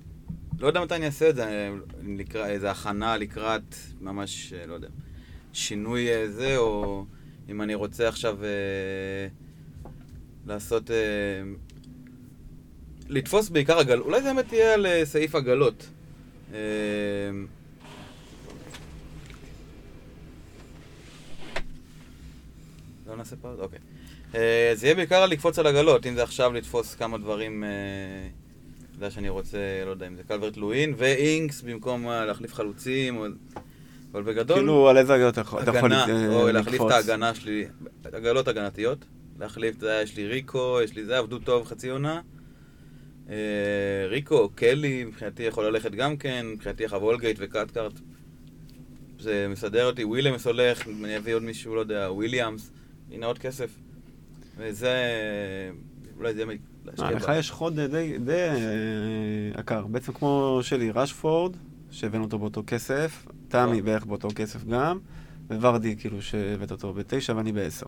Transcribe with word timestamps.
לא 0.60 0.68
יודע 0.68 0.82
מתי 0.82 0.95
אני 0.95 1.06
אעשה 1.06 1.30
את 1.30 1.36
זה, 1.36 1.70
לקרא, 2.08 2.45
איזה 2.45 2.72
הכנה 2.72 3.18
לקראת 3.18 3.76
ממש, 4.02 4.54
לא 4.68 4.74
יודע, 4.74 4.89
שינוי 5.54 6.08
זה, 6.28 6.58
או 6.58 7.06
אם 7.50 7.62
אני 7.62 7.76
רוצה 7.76 8.08
עכשיו 8.08 8.38
אה, 8.43 9.28
לעשות... 10.45 10.91
אה, 10.91 10.95
לתפוס 13.10 13.49
בעיקר 13.49 13.80
עגלות, 13.80 14.05
אולי 14.05 14.22
זה 14.22 14.34
באמת 14.34 14.53
יהיה 14.53 14.74
על 14.74 14.86
אה, 14.86 15.05
סעיף 15.05 15.36
עגלות. 15.36 15.88
אה, 16.53 16.60
לא 23.07 23.16
נעשה 23.16 23.36
פאוז? 23.41 23.60
אוקיי. 23.60 23.80
אה, 24.36 24.72
זה 24.76 24.86
יהיה 24.86 24.95
בעיקר 24.95 25.26
לקפוץ 25.26 25.60
על 25.60 25.68
עגלות, 25.68 26.05
אם 26.05 26.16
זה 26.16 26.24
עכשיו 26.24 26.53
לתפוס 26.53 26.95
כמה 26.95 27.18
דברים, 27.18 27.64
אתה 27.64 28.97
יודע 28.97 29.12
שאני 29.12 29.30
רוצה, 29.30 29.57
לא 29.86 29.89
יודע, 29.89 30.07
אם 30.07 30.16
זה 30.16 30.24
קלברט 30.24 30.57
לואין 30.57 30.93
ואינקס 30.97 31.62
במקום 31.62 32.07
להחליף 32.07 32.53
חלוצים, 32.53 33.24
אבל 34.12 34.24
בגדול... 34.24 34.57
כאילו, 34.57 34.89
על 34.89 34.97
איזה 34.97 35.14
עגלות 35.14 35.34
אתה 35.34 35.41
יכול 35.41 35.62
לקפוץ? 35.62 36.10
או 36.30 36.51
להחליף 36.51 36.82
את 36.82 36.91
ההגנה 36.91 37.36
שלי, 37.36 37.68
עגלות 38.14 38.47
הגנתיות. 38.47 39.05
להחליף, 39.39 39.78
אתה 39.78 39.86
יודע, 39.86 40.01
יש 40.03 40.18
לי 40.18 40.28
ריקו, 40.28 40.80
יש 40.84 40.95
לי 40.95 41.05
זה, 41.05 41.18
עבדו 41.18 41.39
טוב 41.39 41.66
חצי 41.66 41.89
עונה. 41.89 42.22
ריקו, 44.09 44.49
קלי, 44.55 45.03
מבחינתי 45.03 45.43
יכול 45.43 45.65
ללכת 45.65 45.91
גם 45.91 46.17
כן, 46.17 46.45
מבחינתי 46.53 46.84
איך 46.84 46.93
הולגייט 46.93 47.38
וקאטקארט. 47.39 47.93
זה 49.19 49.47
מסדר 49.49 49.86
אותי, 49.86 50.03
וויליאמס 50.03 50.47
הולך, 50.47 50.88
אני 50.88 51.17
אביא 51.17 51.36
עוד 51.36 51.43
מישהו, 51.43 51.75
לא 51.75 51.80
יודע, 51.80 52.11
וויליאמס, 52.11 52.71
הנה 53.11 53.25
עוד 53.25 53.38
כסף. 53.38 53.69
וזה, 54.57 54.95
אולי 56.17 56.34
זה... 56.34 56.43
אה, 56.99 57.11
לך 57.11 57.32
יש 57.39 57.51
חוד 57.51 57.80
די 57.80 58.17
יקר, 59.59 59.88
בעצם 59.88 60.13
כמו 60.13 60.59
שלי, 60.61 60.91
רשפורד, 60.91 61.57
שהבאנו 61.91 62.23
אותו 62.23 62.39
באותו 62.39 62.63
כסף, 62.67 63.27
תמי. 63.47 63.82
בערך 63.82 64.05
באותו 64.05 64.27
כסף 64.36 64.65
גם, 64.65 64.99
וורדי 65.47 65.95
כאילו 65.95 66.21
שהבאת 66.21 66.71
אותו 66.71 66.93
בתשע 66.93 67.34
ואני 67.36 67.51
בעשר. 67.51 67.86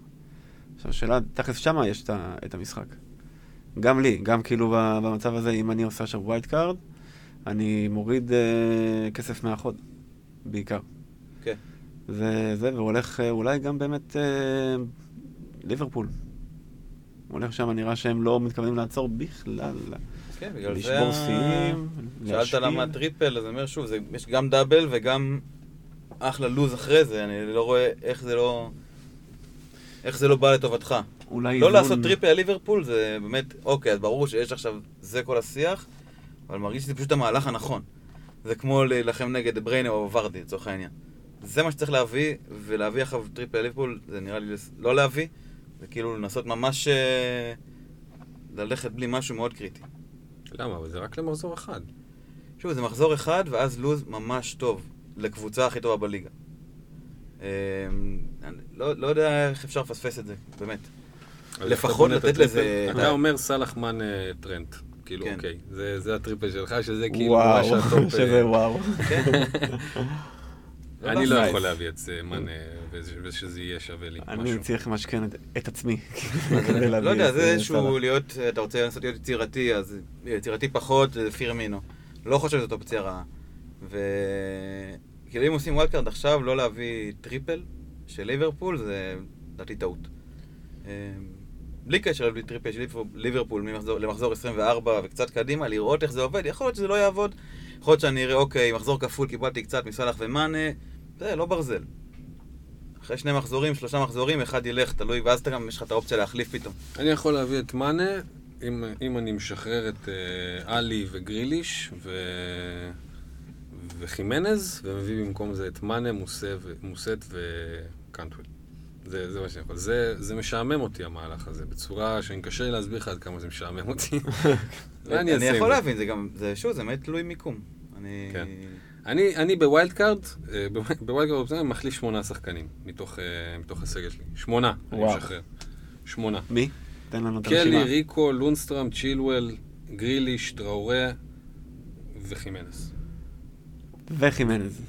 עכשיו 0.75 0.89
השאלה, 0.89 1.19
תכף 1.33 1.57
שמה 1.57 1.87
יש 1.87 2.03
את 2.45 2.53
המשחק. 2.53 2.85
גם 3.79 3.99
לי, 3.99 4.17
גם 4.23 4.41
כאילו 4.41 4.73
במצב 5.03 5.35
הזה, 5.35 5.49
אם 5.49 5.71
אני 5.71 5.83
עושה 5.83 6.03
עכשיו 6.03 6.21
wild 6.23 6.45
card, 6.45 6.75
אני 7.47 7.87
מוריד 7.87 8.31
uh, 8.31 9.13
כסף 9.13 9.43
מהחוד, 9.43 9.81
בעיקר. 10.45 10.79
כן. 11.43 11.55
וזה, 12.09 12.71
והוא 12.73 12.85
הולך 12.85 13.19
uh, 13.19 13.23
אולי 13.29 13.59
גם 13.59 13.79
באמת 13.79 14.15
uh, 14.15 14.19
ליברפול. 15.63 16.07
הולך 17.27 17.53
שם, 17.53 17.69
נראה 17.69 17.95
שהם 17.95 18.23
לא 18.23 18.39
מתכוונים 18.39 18.75
לעצור 18.75 19.09
בכלל. 19.09 19.75
כן, 20.39 20.51
בגלל 20.55 20.73
זה... 20.73 20.79
לשבור 20.79 21.11
שיאים, 21.11 21.89
שאלת 22.27 22.53
למה 22.53 22.87
triple, 22.87 23.37
אז 23.37 23.43
אני 23.43 23.49
אומר 23.49 23.65
שוב, 23.65 23.85
זה, 23.85 23.97
יש 24.13 24.27
גם 24.27 24.49
double 24.49 24.87
וגם 24.91 25.39
אחלה 26.19 26.47
לוז 26.47 26.73
אחרי 26.73 27.05
זה, 27.05 27.23
אני 27.23 27.53
לא 27.53 27.63
רואה 27.63 27.91
איך 28.03 28.21
זה 28.21 28.35
לא... 28.35 28.69
איך 30.03 30.17
זה 30.17 30.27
לא 30.27 30.35
בא 30.35 30.53
לטובתך. 30.53 30.95
אולי... 31.31 31.59
לא 31.59 31.71
לעשות 31.71 31.99
triple 32.03 32.27
על 32.27 32.35
ליברפול 32.35 32.83
זה 32.83 33.17
באמת, 33.21 33.45
אוקיי, 33.65 33.91
אז 33.91 33.99
ברור 33.99 34.27
שיש 34.27 34.51
עכשיו, 34.51 34.75
זה 35.01 35.23
כל 35.23 35.37
השיח, 35.37 35.85
אבל 36.49 36.57
מרגיש 36.57 36.83
שזה 36.83 36.95
פשוט 36.95 37.11
המהלך 37.11 37.47
הנכון. 37.47 37.81
זה 38.43 38.55
כמו 38.55 38.83
להילחם 38.83 39.31
נגד 39.31 39.48
דה 39.48 39.59
בריינה 39.59 39.89
או 39.89 40.11
ורדי, 40.11 40.41
לצורך 40.41 40.67
העניין. 40.67 40.89
זה 41.43 41.63
מה 41.63 41.71
שצריך 41.71 41.91
להביא, 41.91 42.35
ולהביא 42.65 43.03
אחריו 43.03 43.25
triple 43.33 43.57
על 43.57 43.63
ליברפול, 43.63 43.99
זה 44.07 44.19
נראה 44.19 44.39
לי 44.39 44.55
לא 44.77 44.95
להביא. 44.95 45.27
זה 45.79 45.87
כאילו 45.87 46.17
לנסות 46.17 46.45
ממש 46.45 46.87
אה, 46.87 47.53
ללכת 48.55 48.91
בלי 48.91 49.07
משהו 49.09 49.35
מאוד 49.35 49.53
קריטי. 49.53 49.81
למה? 50.51 50.77
אבל 50.77 50.89
זה 50.89 50.99
רק 50.99 51.17
למחזור 51.17 51.53
אחד. 51.53 51.81
שוב, 52.59 52.73
זה 52.73 52.81
מחזור 52.81 53.13
אחד, 53.13 53.43
ואז 53.49 53.79
לוז 53.79 54.03
ממש 54.07 54.53
טוב, 54.53 54.89
לקבוצה 55.17 55.65
הכי 55.65 55.79
טובה 55.79 55.97
בליגה. 55.97 56.29
אה, 57.41 57.47
אני 58.43 58.57
לא, 58.75 58.95
לא 58.95 59.07
יודע 59.07 59.49
איך 59.49 59.65
אפשר 59.65 59.81
לפספס 59.81 60.19
את 60.19 60.25
זה, 60.25 60.35
באמת. 60.59 60.79
לפחות 61.65 62.11
לתת 62.11 62.37
לזה... 62.37 62.87
אתה 62.91 63.09
אומר 63.09 63.37
סאלח, 63.37 64.01
מאנה, 64.01 64.31
טרנט. 64.39 64.75
כאילו, 65.05 65.25
כן. 65.25 65.33
אוקיי, 65.35 65.57
זה, 65.71 65.99
זה 65.99 66.15
ה 66.15 66.20
triple 66.20 66.51
שלך, 66.51 66.75
שזה 66.81 67.09
כאילו 67.09 67.35
ממש 67.37 67.67
ה 67.71 67.79
top. 67.79 68.09
שזה 68.17 68.45
וואו. 68.45 68.79
אני 71.05 71.25
לא 71.25 71.35
יכול 71.35 71.59
להביא 71.59 71.89
את 71.89 71.97
זה, 71.97 72.19
מאנה 72.23 72.51
ושזה 73.23 73.61
יהיה 73.61 73.79
שווה 73.79 74.09
לי 74.09 74.19
אני 74.27 74.43
משהו. 74.43 74.61
צריך 74.63 74.87
למשכן 74.87 75.23
את- 75.23 75.35
את 75.57 75.67
עצמי. 75.67 75.97
לא 77.01 77.09
יודע, 77.09 77.31
זה 77.31 77.39
אה, 77.41 77.51
איזשהו 77.51 77.75
סאלח. 77.75 78.01
להיות, 78.01 78.37
אתה 78.49 78.61
רוצה 78.61 78.83
לנסות 78.85 79.03
להיות 79.03 79.15
יצירתי, 79.15 79.75
אז 79.75 79.97
יצירתי 80.25 80.67
פחות, 80.69 81.13
זה 81.13 81.31
פירמינו. 81.31 81.81
לא 82.25 82.37
חושב 82.37 82.57
שזאת 82.57 82.71
אופציה 82.71 83.01
רעה. 83.01 83.23
וכאילו 83.87 85.47
אם 85.47 85.51
עושים 85.53 85.75
wild 85.75 85.91
card 85.91 86.07
עכשיו, 86.07 86.43
לא 86.43 86.57
להביא 86.57 87.13
triple 87.21 87.61
של 88.07 88.23
ליברפול, 88.23 88.77
זה 88.77 89.15
לדעתי 89.55 89.75
טעות. 89.75 90.07
אה, 91.81 91.87
בלי 91.87 91.99
קשר 91.99 92.27
לבלי 92.27 92.43
triple 92.43 92.71
של 92.71 92.85
ליברפול- 93.15 93.61
ממחזור- 93.61 93.99
למחזור 93.99 94.31
24 94.33 95.01
וקצת 95.03 95.29
קדימה, 95.29 95.67
לראות 95.67 96.03
איך 96.03 96.11
זה 96.11 96.21
עובד, 96.21 96.45
יכול 96.45 96.67
להיות 96.67 96.75
שזה 96.75 96.87
לא 96.87 96.93
יעבוד. 96.93 97.35
יכול 97.81 97.91
להיות 97.91 98.01
שאני 98.01 98.23
אראה, 98.23 98.35
אוקיי, 98.35 98.71
מחזור 98.71 98.99
כפול 98.99 99.27
קיבלתי 99.27 99.63
קצת 99.63 99.85
מסלאח 99.85 100.15
ומאנה, 100.19 100.57
זה 101.19 101.35
לא 101.35 101.45
ברזל. 101.45 101.83
אחרי 103.01 103.17
שני 103.17 103.33
מחזורים, 103.33 103.75
שלושה 103.75 103.99
מחזורים, 104.03 104.41
אחד 104.41 104.65
ילך, 104.65 104.93
תלוי, 104.93 105.19
ואז 105.19 105.39
אתה 105.39 105.49
גם, 105.49 105.67
יש 105.67 105.77
לך 105.77 105.83
את 105.83 105.91
האופציה 105.91 106.17
להחליף 106.17 106.49
פתאום. 106.51 106.73
אני 106.99 107.09
יכול 107.09 107.33
להביא 107.33 107.59
את 107.59 107.73
מאנה, 107.73 108.09
אם, 108.67 108.83
אם 109.01 109.17
אני 109.17 109.31
משחרר 109.31 109.89
את 109.89 110.09
אה, 110.09 110.77
עלי 110.77 111.05
וגריליש 111.11 111.89
ו... 112.03 112.11
וחימנז, 113.99 114.81
ומביא 114.83 115.25
במקום 115.25 115.53
זה 115.53 115.67
את 115.67 115.83
מאנה. 115.83 116.11
מוסט 116.81 117.25
וקנטוול. 117.29 118.45
זה, 119.05 119.31
זה 119.31 119.41
מה 119.41 119.49
שאני 119.49 119.63
יכול. 119.63 119.75
זה, 119.75 120.15
זה 120.17 120.35
משעמם 120.35 120.81
אותי, 120.81 121.03
המהלך 121.03 121.47
הזה, 121.47 121.65
בצורה 121.65 122.21
שאני 122.21 122.41
קשה 122.41 122.63
לי 122.63 122.71
להסביר 122.71 122.97
לך 122.97 123.07
עד 123.07 123.17
כמה 123.19 123.39
זה 123.39 123.47
משעמם 123.47 123.87
אותי. 123.87 124.19
אני 125.11 125.35
אני 125.35 125.45
יכול 125.45 125.67
זה? 125.67 125.73
להבין, 125.75 125.97
זה 125.97 126.05
גם, 126.05 126.29
זה 126.35 126.55
שוב, 126.55 126.71
זה 126.71 126.83
באמת 126.83 127.03
תלוי 127.03 127.23
מיקום. 127.23 127.59
אני... 127.97 128.29
כן. 128.33 128.47
אני, 129.05 129.35
אני 129.35 129.55
ב 129.55 129.63
wild 129.63 129.93
card, 129.93 130.19
אה, 130.53 130.67
ב 130.99 131.05
wild 131.05 131.29
card 131.29 131.39
אופציה, 131.39 131.63
מחליף 131.63 131.93
שמונה 131.93 132.23
שחקנים 132.23 132.67
מתוך, 132.85 133.19
אה, 133.19 133.23
מתוך 133.59 133.83
הסגל 133.83 134.09
שלי. 134.09 134.23
שמונה, 134.35 134.73
אני 134.91 135.01
וואו. 135.01 135.17
משחרר. 135.17 135.41
שמונה. 136.05 136.39
מי? 136.49 136.69
תן 137.09 137.23
לנו 137.23 137.39
את 137.39 137.45
קלי, 137.45 137.57
הרשימה. 137.57 137.83
ריקו, 137.83 138.31
לונסטרם, 138.31 138.89
צ'ילואל, 138.89 139.55
גריליש, 139.95 140.51
טראורה 140.51 141.11
וחימנס. 142.27 142.91
וחימנז. 144.17 144.81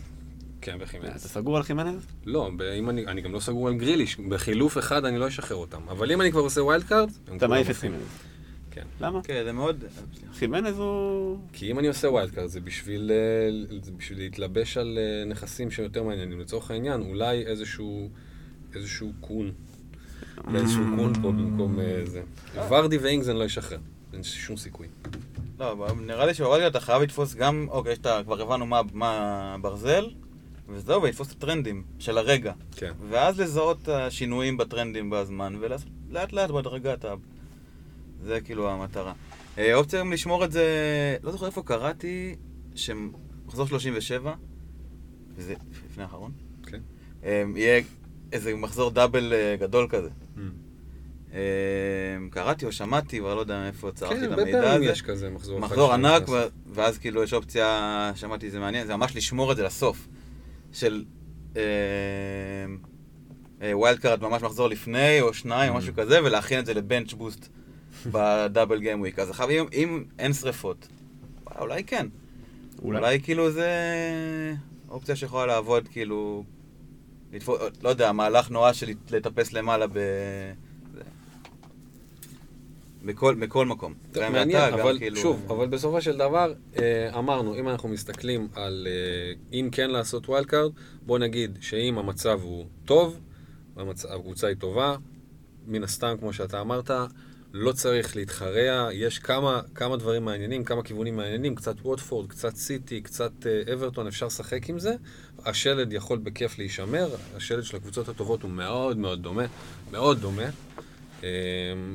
כן, 0.62 0.76
אתה 0.76 0.84
וחימנס. 0.84 1.26
סגור 1.26 1.56
על 1.56 1.62
חימנז? 1.62 2.06
לא, 2.26 2.50
אם 2.78 2.90
אני, 2.90 3.06
אני 3.06 3.20
גם 3.20 3.32
לא 3.32 3.40
סגור 3.40 3.68
על 3.68 3.74
גריליש, 3.74 4.16
בחילוף 4.16 4.78
אחד 4.78 5.04
אני 5.04 5.18
לא 5.18 5.28
אשחרר 5.28 5.56
אותם. 5.56 5.88
אבל 5.88 6.12
אם 6.12 6.20
אני 6.20 6.30
כבר 6.30 6.40
עושה 6.40 6.62
wild 6.62 6.84
card, 6.84 7.10
הם 7.28 7.36
אתה 7.36 7.48
מעיף 7.48 7.70
את. 7.70 7.74
חימנז. 7.74 8.02
כן. 8.70 8.84
למה? 9.00 9.22
כן, 9.22 9.42
זה 9.44 9.52
מאוד... 9.52 9.84
חימנז 10.34 10.78
הוא... 10.78 11.38
כי 11.52 11.70
אם 11.70 11.78
אני 11.78 11.88
עושה 11.88 12.08
wild 12.08 12.30
card 12.30 12.46
זה 12.46 12.60
בשביל, 12.60 13.10
אה, 13.10 13.76
זה 13.82 13.92
בשביל 13.92 14.18
להתלבש 14.18 14.76
על 14.76 14.98
אה, 14.98 15.24
נכסים 15.24 15.70
שיותר 15.70 16.02
מעניינים. 16.02 16.40
לצורך 16.40 16.70
העניין, 16.70 17.00
אולי 17.02 17.46
איזשהו, 17.46 18.08
איזשהו 18.74 19.12
קון. 19.20 19.52
איזשהו 20.54 20.84
קון 20.96 21.14
פה 21.22 21.32
במקום 21.32 21.80
אה, 21.80 22.02
זה. 22.04 22.22
ורדי 22.68 22.98
ואינגס 22.98 23.28
אני 23.28 23.38
לא 23.38 23.46
אשחרר. 23.46 23.78
אין 24.12 24.22
שום 24.22 24.56
סיכוי. 24.56 24.86
לא, 25.58 25.72
אבל 25.72 25.86
נראה 26.00 26.26
לי 26.26 26.34
שבוולגר 26.34 26.66
אתה 26.66 26.80
חייב 26.80 27.02
לתפוס 27.02 27.34
גם, 27.34 27.66
אוקיי, 27.70 27.96
שאתה 27.96 28.20
כבר 28.24 28.42
הבנו 28.42 28.66
מה, 28.66 28.80
מה 28.92 29.56
ברזל, 29.60 30.04
וזהו, 30.74 31.02
ולתפוס 31.02 31.28
את 31.28 31.32
הטרנדים 31.32 31.82
של 31.98 32.18
הרגע. 32.18 32.52
כן. 32.76 32.92
ואז 33.08 33.40
לזהות 33.40 33.82
את 33.82 33.88
השינויים 33.88 34.56
בטרנדים 34.56 35.10
בזמן, 35.10 35.56
ולאט 35.60 36.32
לאט 36.32 36.50
בהדרגה 36.50 36.94
אתה... 36.94 37.14
זה 38.24 38.40
כאילו 38.40 38.70
המטרה. 38.70 39.12
אה, 39.58 39.74
אופציה 39.74 40.00
גם 40.00 40.12
לשמור 40.12 40.44
את 40.44 40.52
זה, 40.52 40.66
לא 41.22 41.32
זוכר 41.32 41.46
איפה 41.46 41.62
קראתי, 41.62 42.36
שמחזור 42.74 43.66
37, 43.66 44.34
וזה 45.34 45.54
לפני 45.90 46.02
האחרון, 46.02 46.32
כן. 46.66 46.80
אה, 47.24 47.44
יהיה 47.56 47.82
איזה 48.32 48.54
מחזור 48.54 48.90
double 48.90 49.32
אה, 49.32 49.56
גדול 49.60 49.86
כזה. 49.88 50.08
אה, 51.34 51.38
קראתי 52.30 52.66
או 52.66 52.72
שמעתי, 52.72 53.20
אבל 53.20 53.34
לא 53.34 53.40
יודע 53.40 53.66
איפה 53.66 53.90
צרכתי 53.94 54.16
כן, 54.16 54.24
את 54.24 54.30
הרבה 54.30 54.42
המידע 54.42 54.62
פעמים 54.62 54.82
הזה. 54.82 54.92
יש 54.92 55.02
כזה 55.02 55.30
מחזור 55.30 55.60
מחזור 55.60 55.92
ענק, 55.92 56.22
ואז 56.72 56.98
כאילו 56.98 57.22
יש 57.22 57.34
אופציה, 57.34 58.12
שמעתי, 58.14 58.50
זה 58.50 58.60
מעניין, 58.60 58.86
זה 58.86 58.96
ממש 58.96 59.16
לשמור 59.16 59.52
את 59.52 59.56
זה 59.56 59.62
לסוף. 59.62 60.08
של 60.72 61.04
wild 63.72 63.98
card 63.98 64.22
ממש 64.22 64.42
מחזור 64.42 64.68
לפני, 64.68 65.20
או 65.20 65.34
שניים, 65.34 65.72
או 65.72 65.76
Mm. 65.76 65.78
משהו 65.78 65.94
כזה, 65.94 66.24
ולהכין 66.24 66.58
את 66.58 66.66
זה 66.66 66.74
ל 66.74 66.81
bench 66.81 67.12
boost 67.12 67.48
ב 68.12 68.22
double 68.22 68.80
game 68.80 69.00
week. 69.00 69.18
אז 69.18 69.30
עכשיו, 69.30 69.50
אם, 69.50 69.64
אם 69.72 70.04
אין 70.18 70.32
שריפות, 70.32 70.88
אולי 71.60 71.84
כן. 71.84 72.06
אולי. 72.82 72.98
אולי 72.98 73.20
כאילו 73.20 73.50
זה 73.50 73.70
אופציה 74.88 75.16
שיכולה 75.16 75.46
לעבוד, 75.46 75.88
כאילו, 75.88 76.44
לתפוס, 77.32 77.58
לא 77.82 77.88
יודע, 77.88 78.12
מהלך 78.12 78.50
נורא 78.50 78.72
של 78.72 78.90
לטפס 79.10 79.52
למעלה 79.52 79.86
ב... 79.86 79.98
זה. 83.02 83.12
בכל, 83.12 83.34
בכל 83.34 83.66
מקום. 83.66 83.94
גם 84.12 84.32
מעניין, 84.32 84.68
אתה, 84.68 84.70
גם 84.70 84.80
אבל 84.80 84.98
כאילו- 84.98 85.16
שוב, 85.16 85.46
אבל 85.50 85.68
בסופו 85.68 86.00
של 86.00 86.16
דבר, 86.16 86.52
אה, 86.78 87.18
אמרנו, 87.18 87.54
אם 87.54 87.68
אנחנו 87.68 87.88
מסתכלים 87.88 88.48
על 88.54 88.86
אה, 88.90 89.32
אם 89.58 89.68
כן 89.72 89.90
לעשות 89.90 90.28
wild 90.28 90.46
card, 90.46 90.72
בוא 91.02 91.18
נגיד 91.18 91.58
שאם 91.60 91.98
המצב 91.98 92.40
הוא 92.42 92.66
טוב. 92.84 93.20
הקבוצה 94.08 94.46
היא 94.46 94.56
טובה, 94.56 94.96
מן 95.66 95.84
הסתם, 95.84 96.14
כמו 96.20 96.32
שאתה 96.32 96.60
אמרת, 96.60 96.90
לא 97.52 97.72
צריך 97.72 98.16
להתחרע, 98.16 98.88
יש 98.92 99.18
כמה, 99.18 99.60
כמה 99.74 99.96
דברים 99.96 100.24
מעניינים, 100.24 100.64
כמה 100.64 100.82
כיוונים 100.82 101.16
מעניינים, 101.16 101.54
קצת 101.54 101.74
ווטפורד, 101.82 102.30
קצת 102.30 102.56
סיטי, 102.56 103.00
קצת 103.00 103.32
אה, 103.46 103.72
אברטון, 103.72 104.06
אפשר 104.06 104.26
לשחק 104.26 104.68
עם 104.68 104.78
זה. 104.78 104.94
השלד 105.44 105.92
יכול 105.92 106.18
בכיף 106.18 106.58
להישמר, 106.58 107.08
השלד 107.36 107.64
של 107.64 107.76
הקבוצות 107.76 108.08
הטובות 108.08 108.42
הוא 108.42 108.50
מאוד 108.50 108.96
מאוד 108.96 109.22
דומה, 109.22 109.44
מאוד 109.90 110.20
דומה. 110.20 110.46
אה, 111.24 111.28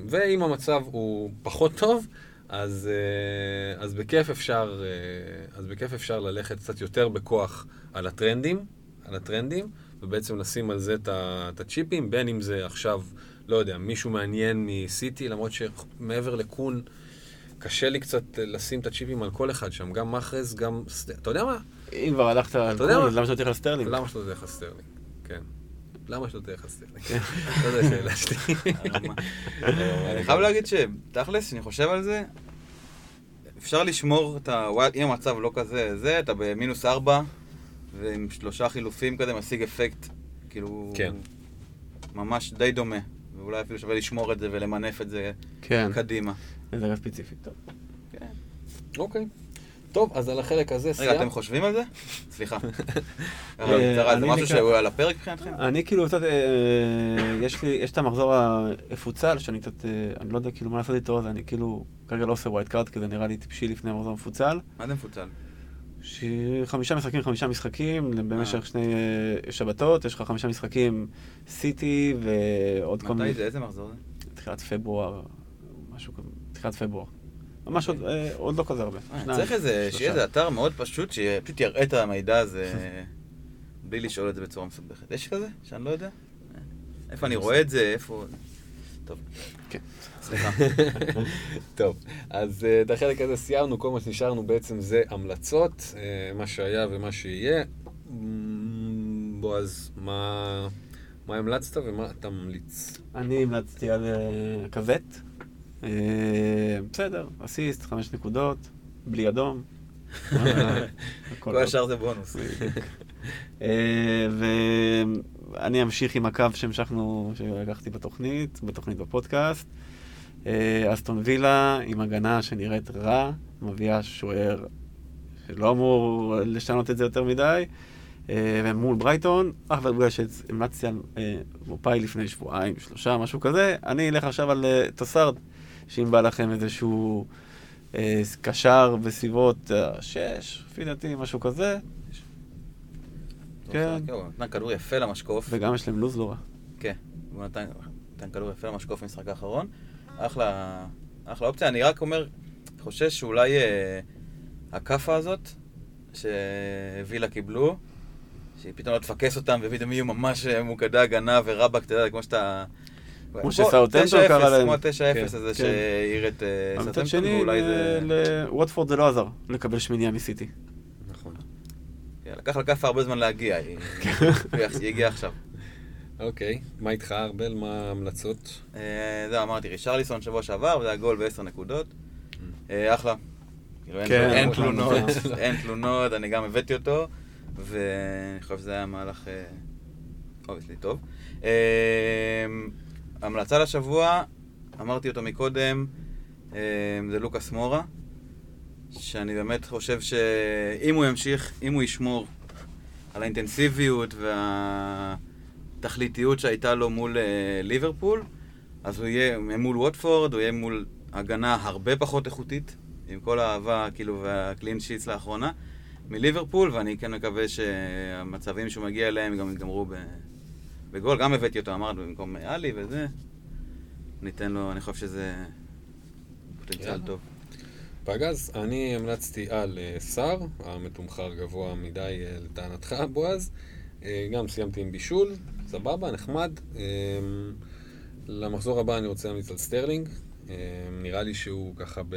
ואם 0.07 0.43
המצב 0.43 0.81
הוא 0.85 1.31
פחות 1.43 1.71
טוב, 1.75 2.07
אז, 2.49 2.89
אה, 2.91 3.83
אז, 3.83 3.93
בכיף 3.93 4.29
אפשר, 4.29 4.83
אה, 4.83 5.57
אז 5.57 5.65
בכיף 5.65 5.93
אפשר 5.93 6.19
ללכת 6.19 6.57
קצת 6.57 6.81
יותר 6.81 7.07
בכוח 7.07 7.67
על 7.93 8.07
הטרנדים, 8.07 8.65
על 9.05 9.15
הטרנדים, 9.15 9.69
ובעצם 10.01 10.37
לשים 10.37 10.69
על 10.69 10.79
זה 10.79 10.95
את 11.09 11.59
הצ'יפים, 11.59 12.11
בין 12.11 12.27
אם 12.27 12.41
זה 12.41 12.65
עכשיו, 12.65 13.01
לא 13.47 13.55
יודע, 13.55 13.77
מישהו 13.77 14.09
מעניין 14.09 14.65
מסיטי, 14.69 15.29
למרות 15.29 15.51
שמעבר 15.51 16.35
לקון, 16.35 16.81
קשה 17.59 17.89
לי 17.89 17.99
קצת 17.99 18.23
לשים 18.37 18.79
את 18.79 18.87
הצ'יפים 18.87 19.23
על 19.23 19.31
כל 19.31 19.51
אחד 19.51 19.71
שם, 19.71 19.93
גם 19.93 20.11
מחרז, 20.11 20.55
גם... 20.55 20.83
אתה 21.21 21.29
יודע 21.29 21.43
מה? 21.43 21.57
אם 21.93 22.11
כבר 22.13 22.27
הלכת 22.27 22.55
על? 22.55 22.61
אז 22.61 23.15
למה 23.15 23.25
שלא 23.25 23.35
תלך 23.35 23.47
על 23.47 23.53
סטרלינג? 23.53 23.89
למה 23.89 24.09
שלא 24.09 24.23
תלך 24.23 24.41
על 24.41 24.47
סטרלינג? 24.47 24.81
כן. 25.23 25.41
למה 26.09 26.29
שלא 26.29 26.39
תלך 26.39 26.63
על 26.63 26.69
סטרלינג? 26.69 26.99
זאת 27.61 27.83
השאלה 27.83 28.15
שלי. 28.15 28.35
הרמה. 28.65 29.13
אני 30.11 30.23
חייב 30.23 30.39
להגיד 30.39 30.65
שתכלס, 30.65 31.53
אני 31.53 31.61
חושב 31.61 31.89
על 31.89 32.03
זה, 32.03 32.23
אפשר 33.57 33.83
לשמור 33.83 34.37
את 34.37 34.49
ה 34.49 34.57
wild, 34.57 34.95
אם 34.95 35.07
המצב 35.07 35.35
לא 35.39 35.51
כזה, 35.55 35.97
זה, 35.97 36.19
אתה 36.19 36.33
במינוס 36.33 36.85
ארבע, 36.85 37.21
ועם 37.99 38.29
שלושה 38.29 38.69
חילופים 38.69 39.17
כזה 39.17 39.33
משיג 39.33 39.63
אפקט, 39.63 40.07
כאילו, 40.49 40.91
כן. 40.95 41.13
ממש 42.15 42.53
די 42.53 42.71
דומה. 42.71 42.99
ואולי 43.37 43.61
אפילו 43.61 43.79
שווה 43.79 43.95
לשמור 43.95 44.33
את 44.33 44.39
זה 44.39 44.49
ולמנף 44.51 45.01
את 45.01 45.09
זה 45.09 45.31
כן, 45.61 45.89
קדימה. 45.93 46.33
איזה 46.73 46.85
רגע 46.85 46.95
ספציפי. 46.95 47.35
טוב. 47.35 47.53
כן. 48.11 48.27
אוקיי. 48.97 49.25
טוב, 49.97 50.11
אז 50.13 50.29
על 50.29 50.39
החלק 50.39 50.71
הזה 50.71 50.91
רגע, 50.99 51.11
אתם 51.11 51.17
סיימת. 51.17 51.31
חושבים 51.31 51.63
על 51.63 51.73
זה? 51.73 51.83
סליחה. 52.35 52.57
אה, 53.59 54.19
זה 54.19 54.25
משהו 54.25 54.47
שהוא 54.47 54.73
על 54.73 54.85
הפרק 54.85 55.15
מבחינתכם? 55.15 55.53
אני 55.59 55.83
כאילו 55.83 56.05
קצת, 56.05 56.23
אה, 56.23 57.37
יש 57.41 57.63
לי, 57.63 57.69
יש 57.69 57.91
את 57.91 57.97
המחזור 57.97 58.33
המפוצל, 58.33 59.37
שאני 59.37 59.59
קצת, 59.59 59.85
אה, 59.85 59.89
אני 60.21 60.29
לא 60.29 60.37
יודע 60.37 60.51
כאילו 60.51 60.69
מה 60.71 60.77
לעשות 60.77 60.95
איתו, 60.95 61.19
אז 61.19 61.25
אני 61.25 61.43
כאילו, 61.43 61.85
כרגע 62.07 62.25
לא 62.25 62.31
עושה 62.31 62.49
wild 62.49 62.67
card, 62.67 62.89
כי 62.89 62.99
זה 62.99 63.07
נראה 63.07 63.27
לי 63.27 63.37
טיפשי 63.37 63.67
לפני 63.67 63.91
המחזור 63.91 64.11
המפוצל. 64.11 64.59
מה 64.79 64.87
זה 64.87 64.93
מפוצל? 64.93 65.27
ש- 66.01 66.23
חמישה 66.65 66.95
משחקים, 66.95 67.21
חמישה 67.21 67.47
משחקים, 67.47 68.11
אה. 68.17 68.23
במשך 68.23 68.65
שני 68.65 68.93
אה, 68.93 69.51
שבתות, 69.51 70.05
יש 70.05 70.13
לך 70.13 70.21
חמישה 70.21 70.47
משחקים 70.47 71.07
סיטי 71.47 72.13
ועוד 72.19 73.03
כל 73.03 73.13
מיני, 73.13 73.29
מתי 73.29 73.37
זה? 73.37 73.45
איזה 73.45 73.59
מחזור 73.59 73.87
זה? 73.87 73.95
תחילת 74.35 74.61
פברואר, 74.61 75.21
משהו 75.95 76.13
כזה, 76.13 76.29
תחילת 76.53 76.75
פברואר. 76.75 77.05
ממש 77.69 77.87
עוד, 77.87 78.03
אה, 78.03 78.35
עוד 78.35 78.57
לא 78.57 78.63
כזה 78.67 78.81
הרבה. 78.81 78.99
אה, 79.13 79.35
צריך 79.35 79.51
איזה. 79.51 79.89
שיהיה 79.91 80.11
איזה 80.11 80.23
אתר 80.23 80.49
מאוד 80.49 80.73
פשוט, 80.77 81.11
שפשוט 81.11 81.59
יראה 81.59 81.83
את 81.83 81.93
המידע 81.93 82.37
הזה 82.37 82.73
בלי 83.89 83.99
לשאול 83.99 84.29
את 84.29 84.35
זה 84.35 84.41
בצורה 84.41 84.65
מסובכת. 84.65 85.11
יש 85.11 85.27
כזה? 85.27 85.47
שאני 85.63 85.83
לא 85.83 85.89
יודע? 85.89 86.05
אה, 86.05 86.59
איפה 87.11 87.27
אני 87.27 87.35
רואה 87.35 87.61
את 87.61 87.69
זה? 87.69 87.81
איפה... 87.81 88.25
טוב. 89.05 89.19
כן. 89.69 89.79
סליחה. 90.21 90.49
טוב, 91.75 91.97
אז 92.29 92.63
אה, 92.63 92.81
את 92.81 92.91
החלק 92.91 93.21
הזה 93.21 93.37
סיימנו, 93.37 93.79
כל 93.79 93.91
מה 93.91 93.99
שנשארנו 93.99 94.47
בעצם 94.47 94.81
זה 94.81 95.01
המלצות, 95.09 95.93
אה, 95.97 96.33
מה 96.35 96.47
שהיה 96.47 96.87
ומה 96.91 97.11
שיהיה. 97.11 97.63
מ, 98.09 99.41
בועז, 99.41 99.91
מה, 99.95 100.67
מה 101.27 101.37
המלצת 101.37 101.77
ומה 101.77 102.11
אתה 102.19 102.29
ממליץ? 102.29 102.97
אני 103.15 103.43
המלצתי 103.43 103.89
על 103.89 104.05
אה. 104.05 104.11
אה, 104.63 104.65
בסדר, 106.91 107.27
אסיסט, 107.39 107.81
חמש 107.83 108.13
נקודות, 108.13 108.57
בלי 109.05 109.29
אדום. 109.29 109.61
אה, 110.33 110.85
כל. 111.39 111.57
השאר 111.57 111.85
זה 111.87 111.95
בונוס. 111.95 112.35
אה, 113.61 114.27
ואני 115.51 115.83
אמשיך 115.83 116.15
עם 116.15 116.25
הקו 116.25 116.45
שהמשכנו, 116.53 117.31
שלקחתי 117.35 117.89
בתוכנית, 117.89 118.59
בתוכנית 118.63 118.97
בפודקאסט. 118.97 119.67
אה, 120.45 120.93
אסטון 120.93 121.21
וילה 121.25 121.79
עם 121.85 122.01
הגנה 122.01 122.41
שנראית 122.41 122.91
רע, 122.91 123.31
מביאה 123.61 124.03
שוער 124.03 124.65
שלא 125.47 125.71
אמור 125.71 126.35
לשנות 126.45 126.89
את 126.89 126.97
זה 126.97 127.03
יותר 127.03 127.23
מדי. 127.23 127.65
אה, 128.29 128.61
ומול 128.63 128.95
ברייטון, 128.95 129.51
אך 129.69 129.79
בגלל 129.79 130.09
שהמלצתי 130.09 130.87
על 130.87 130.99
אה, 131.17 131.37
מופאי 131.67 131.99
לפני 131.99 132.27
שבועיים, 132.27 132.79
שלושה, 132.79 133.17
משהו 133.17 133.39
כזה, 133.39 133.75
אני 133.85 134.09
אלך 134.09 134.23
עכשיו 134.23 134.51
על 134.51 134.65
אה, 134.65 134.85
טרוסארד, 134.95 135.35
שאם 135.87 136.11
בא 136.11 136.21
לכם 136.21 136.51
איזשהו 136.51 137.25
אה, 137.95 138.21
קשר 138.41 138.95
בסביבות 138.95 139.71
אה, 139.71 140.01
שש, 140.01 140.63
לפי 140.69 140.85
דעתי, 140.85 141.15
משהו 141.15 141.39
כזה, 141.39 141.77
כן. 143.71 143.99
הוא 144.09 144.23
נתן 144.27 144.47
כדור 144.47 144.71
יפה 144.71 144.97
למשקוף. 144.97 145.47
וגם 145.49 145.75
יש 145.75 145.87
להם 145.87 145.99
לוז 145.99 146.17
לא 146.17 146.29
רע. 146.29 146.35
כן, 146.79 146.93
הוא 147.33 147.45
נתן 147.45 147.65
נתן 148.15 148.29
כדור 148.29 148.51
יפה 148.51 148.67
למשקוף 148.67 149.01
במשחק 149.01 149.27
האחרון. 149.27 149.67
אחלה, 150.17 150.85
אחלה 151.25 151.47
אופציה. 151.47 151.67
אני 151.67 151.83
רק 151.83 152.01
אומר, 152.01 152.27
חושש 152.79 153.19
שאולי 153.19 153.57
אה, 153.57 153.99
הכאפה 154.71 155.15
הזאת, 155.15 155.49
שווילה 156.13 157.27
קיבלו, 157.27 157.77
שהיא 158.61 158.73
פתאום 158.75 158.95
לא 158.95 158.99
תפקס 158.99 159.37
אותם, 159.37 159.59
ופתאום 159.63 159.91
יהיו 159.91 160.05
ממש 160.05 160.47
אה, 160.47 160.63
מוקדי 160.63 160.97
הגנה 160.97 161.41
ורבאק, 161.45 161.83
אתה 161.83 161.93
יודע, 161.93 162.09
כמו 162.09 162.23
שאתה... 162.23 162.65
כמו 163.41 163.49
9-0, 163.49 164.27
קרא 164.27 164.49
להם. 164.49 164.61
כמו 164.61 164.73
ה-9-0 164.73 165.13
כן, 165.13 165.23
הזה 165.25 165.47
כן. 165.47 165.53
שהעיר 165.53 166.27
את 166.27 166.43
אה, 166.43 166.83
מצד 166.83 167.07
שני, 167.07 167.35
ואולי 167.37 167.61
זה... 167.63 167.99
לווטפורד 168.01 168.87
זה 168.87 168.95
לא 168.95 169.07
עזר 169.07 169.25
לקבל 169.49 169.79
שמיניה 169.79 170.11
מסיטי. 170.11 170.47
נכון. 171.09 171.33
כן, 172.23 172.33
לקח 172.37 172.57
לכאפה 172.57 172.87
הרבה 172.87 173.03
זמן 173.03 173.17
להגיע, 173.17 173.55
היא 173.55 173.77
היא 174.79 174.87
הגיעה 174.87 175.09
עכשיו. 175.09 175.31
אוקיי, 176.19 176.61
מה 176.79 176.91
איתך, 176.91 177.11
ארבל? 177.11 177.53
מה 177.53 177.81
ההמלצות? 177.87 178.61
אה, 178.75 178.81
זהו, 179.31 179.43
אמרתי, 179.43 179.67
רישרליסון 179.69 180.21
שבוע 180.21 180.43
שעבר, 180.43 180.77
וזה 180.79 180.87
היה 180.87 180.97
גול 180.97 181.17
בעשר 181.17 181.43
נקודות. 181.43 181.87
אה, 182.69 182.93
אחלה. 182.93 183.15
כאילו, 183.85 183.99
אין- 183.99 184.07
כן, 184.07 184.29
אין. 184.29 184.51
תלונות, 184.53 184.93
אין 185.37 185.55
תלונות, 185.61 186.13
אני 186.13 186.29
גם 186.29 186.43
הבאתי 186.43 186.73
אותו, 186.73 187.07
ואני 187.55 187.81
חושב 188.41 188.57
שזה 188.57 188.71
היה 188.71 188.85
מהלך, 188.85 189.27
obviously, 190.49 190.75
טוב. 190.75 190.99
המלצה 193.21 193.59
לשבוע, 193.59 194.23
אמרתי 194.81 195.09
אותו 195.09 195.21
מקודם, 195.21 195.85
אה, 196.55 196.59
זה 197.11 197.19
לוקאס 197.19 197.51
מורה, 197.51 197.81
שאני 198.91 199.33
באמת 199.33 199.65
חושב 199.65 200.01
שאם 200.01 200.95
הוא 200.95 201.05
ימשיך, 201.05 201.51
אם 201.61 201.73
הוא 201.73 201.83
ישמור 201.83 202.27
על 203.13 203.21
האינטנסיביות 203.21 204.13
והתכליתיות 205.79 206.39
שהייתה 206.39 206.75
לו 206.75 206.89
מול 206.89 207.17
אה, 207.17 207.61
ליברפול, 207.63 208.23
אז 208.83 208.99
הוא 208.99 209.07
יהיה 209.07 209.37
מול 209.39 209.77
ווטפורד, 209.77 210.33
הוא 210.33 210.41
יהיה 210.41 210.51
מול 210.51 210.85
הגנה 211.13 211.57
הרבה 211.61 211.95
פחות 211.95 212.25
איכותית, 212.25 212.77
עם 213.09 213.19
כל 213.19 213.39
האהבה, 213.39 213.87
כאילו, 213.95 214.19
והקלין 214.23 214.79
שיטס 214.79 215.07
לאחרונה, 215.07 215.51
מליברפול, 216.09 216.71
ואני 216.71 216.97
כן 216.97 217.13
מקווה 217.13 217.47
שהמצבים 217.47 218.69
שהוא 218.69 218.85
מגיע 218.85 219.07
אליהם 219.07 219.37
גם 219.37 219.51
יגמרו 219.51 219.85
ב... 219.85 219.93
בגול. 220.97 221.17
גם 221.19 221.33
הבאתי 221.33 221.59
אותו, 221.59 221.73
אמרנו, 221.73 222.01
במקום 222.01 222.35
עלי 222.35 222.71
וזה. 222.75 223.07
ניתן 224.21 224.51
לו, 224.51 224.71
אני 224.71 224.81
חושב 224.81 224.93
שזה 224.93 225.35
פוטנציאל. 226.59 227.01
טוב. 227.05 227.19
פגז, 228.03 228.51
אני 228.55 228.95
המלצתי 228.95 229.49
על 229.49 229.77
אה, 229.77 229.95
סער, 229.99 230.39
המתומחר 230.65 231.33
גבוה 231.35 231.75
מדי 231.75 231.99
אה, 232.25 232.37
לטענתך, 232.43 232.95
בועז. 233.13 233.51
אה, 234.03 234.27
גם 234.31 234.47
סיימתי 234.47 234.81
עם 234.81 234.91
בישול, 234.91 235.35
סבבה, 235.67 236.11
נחמד. 236.11 236.51
אה, 236.75 236.83
למחזור 238.27 238.79
הבא 238.79 238.97
אני 238.97 239.07
רוצה 239.07 239.27
להמליץ 239.27 239.51
על 239.51 239.57
סטרלינג. 239.57 240.09
אה, 240.49 240.55
נראה 240.91 241.23
לי 241.23 241.33
שהוא 241.33 241.75
ככה 241.75 242.03
ב... 242.09 242.15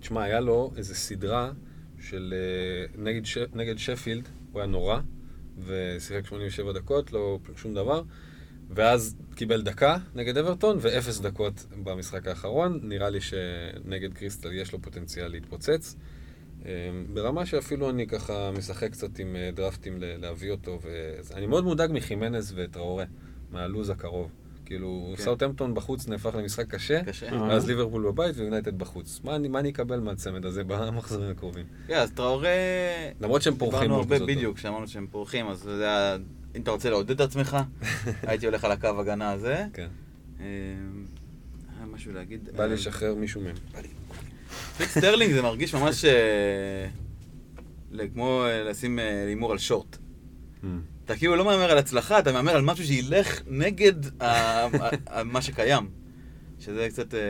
תשמע, 0.00 0.22
היה 0.22 0.40
לו 0.40 0.72
איזו 0.76 0.94
סדרה 0.94 1.52
של... 2.00 2.34
אה, 2.36 3.02
נגד, 3.02 3.24
ש... 3.24 3.38
נגד 3.54 3.78
שפילד, 3.78 4.28
הוא 4.52 4.60
היה 4.60 4.70
נורא, 4.70 5.00
ושיחק 5.58 6.26
87 6.26 6.72
דקות, 6.72 7.12
לא 7.12 7.38
שום 7.56 7.74
דבר. 7.74 8.02
ואז 8.70 9.16
קיבל 9.34 9.62
דקה 9.62 9.96
נגד 10.14 10.38
אברטון 10.38 10.76
ואפס 10.80 11.20
דקות 11.20 11.66
במשחק 11.84 12.26
האחרון. 12.26 12.80
נראה 12.82 13.10
לי 13.10 13.20
שנגד 13.20 14.14
קריסטל 14.14 14.52
יש 14.52 14.72
לו 14.72 14.82
פוטנציאל 14.82 15.28
להתפוצץ. 15.28 15.96
אה, 16.66 16.70
ברמה 17.12 17.46
שאפילו 17.46 17.90
אני 17.90 18.06
ככה 18.06 18.50
משחק 18.50 18.90
קצת 18.92 19.18
עם 19.18 19.36
אה, 19.36 19.50
דרפטים 19.54 19.96
להביא 20.00 20.50
אותו. 20.50 20.78
ואני 20.82 21.46
מאוד 21.46 21.64
מודאג 21.64 21.90
מחימנז 21.92 22.52
וטראורה, 22.56 23.04
מהלוז 23.50 23.90
הקרוב. 23.90 24.30
כאילו, 24.72 25.14
כן. 25.16 25.22
סאוטהמפטון 25.22 25.74
בחוץ 25.74 26.08
נהפך 26.08 26.34
למשחק 26.34 26.66
קשה, 26.68 27.04
קשה. 27.04 27.32
אה. 27.32 27.42
ואז 27.42 27.68
ליברפול 27.68 28.06
בבית 28.06 28.36
ויונייטד 28.36 28.78
בחוץ. 28.78 29.20
מה 29.24 29.36
אני, 29.36 29.48
מה 29.48 29.58
אני 29.58 29.70
אקבל 29.70 30.00
מהצמד 30.00 30.46
הזה 30.46 30.64
במחזורים 30.64 31.30
הקרובים? 31.30 31.66
כן, 31.86 31.94
אז 31.94 32.12
טראורה... 32.12 32.48
למרות 33.20 33.42
שהם 33.42 33.56
פורחים 33.56 33.80
דיברנו 33.80 34.02
הרבה. 34.02 34.18
בדיוק, 34.18 34.56
כשאמרנו 34.56 34.88
שהם 34.88 35.06
פורחים, 35.10 35.48
אז 35.48 35.58
זה 35.58 35.84
היה... 35.84 36.16
אם 36.56 36.62
אתה 36.62 36.70
רוצה 36.70 36.90
לעודד 36.90 37.10
את 37.10 37.20
עצמך, 37.20 37.56
הייתי 38.28 38.46
הולך 38.46 38.64
על 38.64 38.72
הקו 38.72 39.00
הגנה 39.00 39.30
הזה. 39.32 39.64
כן. 39.72 39.88
אה, 40.40 40.46
היה 41.76 41.86
משהו 41.86 42.12
להגיד. 42.12 42.48
בא 42.56 42.64
לי 42.64 42.70
אה, 42.70 42.74
לשחרר 42.74 43.14
מישהו 43.14 43.40
מהם. 43.40 43.56
pick 44.76 44.88
סטרלינג 44.88 45.32
זה 45.32 45.42
מרגיש 45.42 45.74
ממש 45.74 46.04
אה, 46.04 46.88
כמו 48.14 48.44
אה, 48.44 48.64
לשים 48.64 48.98
אה, 48.98 49.26
הימור 49.26 49.52
על 49.52 49.58
short. 49.58 49.98
אתה 51.12 51.18
כאילו 51.18 51.36
לא 51.36 51.44
מהמר 51.44 51.70
על 51.70 51.78
הצלחה, 51.78 52.18
אתה 52.18 52.32
מהמר 52.32 52.56
על 52.56 52.62
משהו 52.62 52.84
שילך 52.84 53.40
נגד 53.46 53.92
מה 55.24 55.42
שקיים. 55.42 55.88
שזה 56.58 56.88
קצת... 56.90 57.14
אה, 57.14 57.20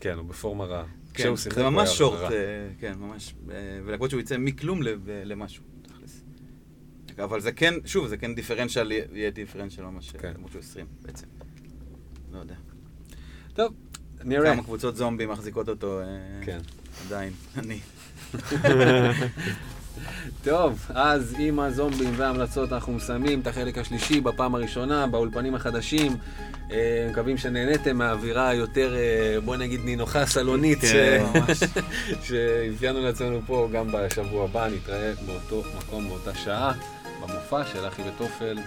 כן, 0.00 0.18
הוא 0.18 0.24
בפורמה 0.26 0.64
רעה. 0.64 0.84
כן, 1.14 1.36
זה 1.36 1.62
ממש 1.62 1.98
short. 1.98 2.32
אה, 2.32 2.36
כן, 2.80 2.94
ממש. 2.98 3.34
אה, 3.50 3.54
ולקוות 3.84 4.10
שהוא 4.10 4.20
יצא 4.20 4.36
מכלום 4.38 4.80
למשהו, 5.06 5.64
תכלס. 5.82 6.22
אבל 7.24 7.40
זה 7.40 7.52
כן, 7.52 7.74
שוב, 7.84 8.06
זה 8.06 8.16
כן 8.16 8.34
דיפרנציאל, 8.34 8.92
יהיה 8.92 9.30
דיפרנציאל 9.30 9.86
ממש, 9.86 10.10
כן. 10.10 10.32
למרות 10.34 10.50
שהוא 10.50 10.60
20 10.60 10.86
בעצם. 11.02 11.26
לא 12.32 12.38
יודע. 12.38 12.54
טוב, 13.54 13.72
נראה. 14.24 14.54
כמה 14.54 14.62
קבוצות 14.62 14.96
זומבי 14.96 15.26
מחזיקות 15.26 15.68
אותו 15.68 16.00
כן. 16.42 16.58
עדיין, 17.06 17.32
אני. 17.56 17.78
טוב, 20.44 20.86
אז 20.94 21.34
עם 21.38 21.60
הזומבים 21.60 22.12
וההמלצות 22.16 22.72
אנחנו 22.72 22.92
מסיימים 22.92 23.40
את 23.40 23.46
החלק 23.46 23.78
השלישי 23.78 24.20
בפעם 24.20 24.54
הראשונה, 24.54 25.06
באולפנים 25.06 25.54
החדשים. 25.54 26.16
אה, 26.70 27.08
מקווים 27.10 27.36
שנהניתם 27.36 27.96
מהאווירה 27.96 28.48
היותר, 28.48 28.94
אה, 28.96 29.40
בוא 29.40 29.56
נגיד, 29.56 29.80
נינוחה 29.84 30.26
סלונית, 30.26 30.80
כן. 30.80 31.24
שאפיינו 32.22 33.00
לעצמנו 33.04 33.40
פה 33.46 33.68
גם 33.72 33.86
בשבוע 33.92 34.44
הבא, 34.44 34.68
נתראה 34.68 35.12
באותו 35.26 35.62
מקום, 35.78 36.08
באותה 36.08 36.34
שעה, 36.34 36.72
במופע 37.20 37.64
של 37.64 37.88
אחי 37.88 38.02
וטופל. 38.02 38.58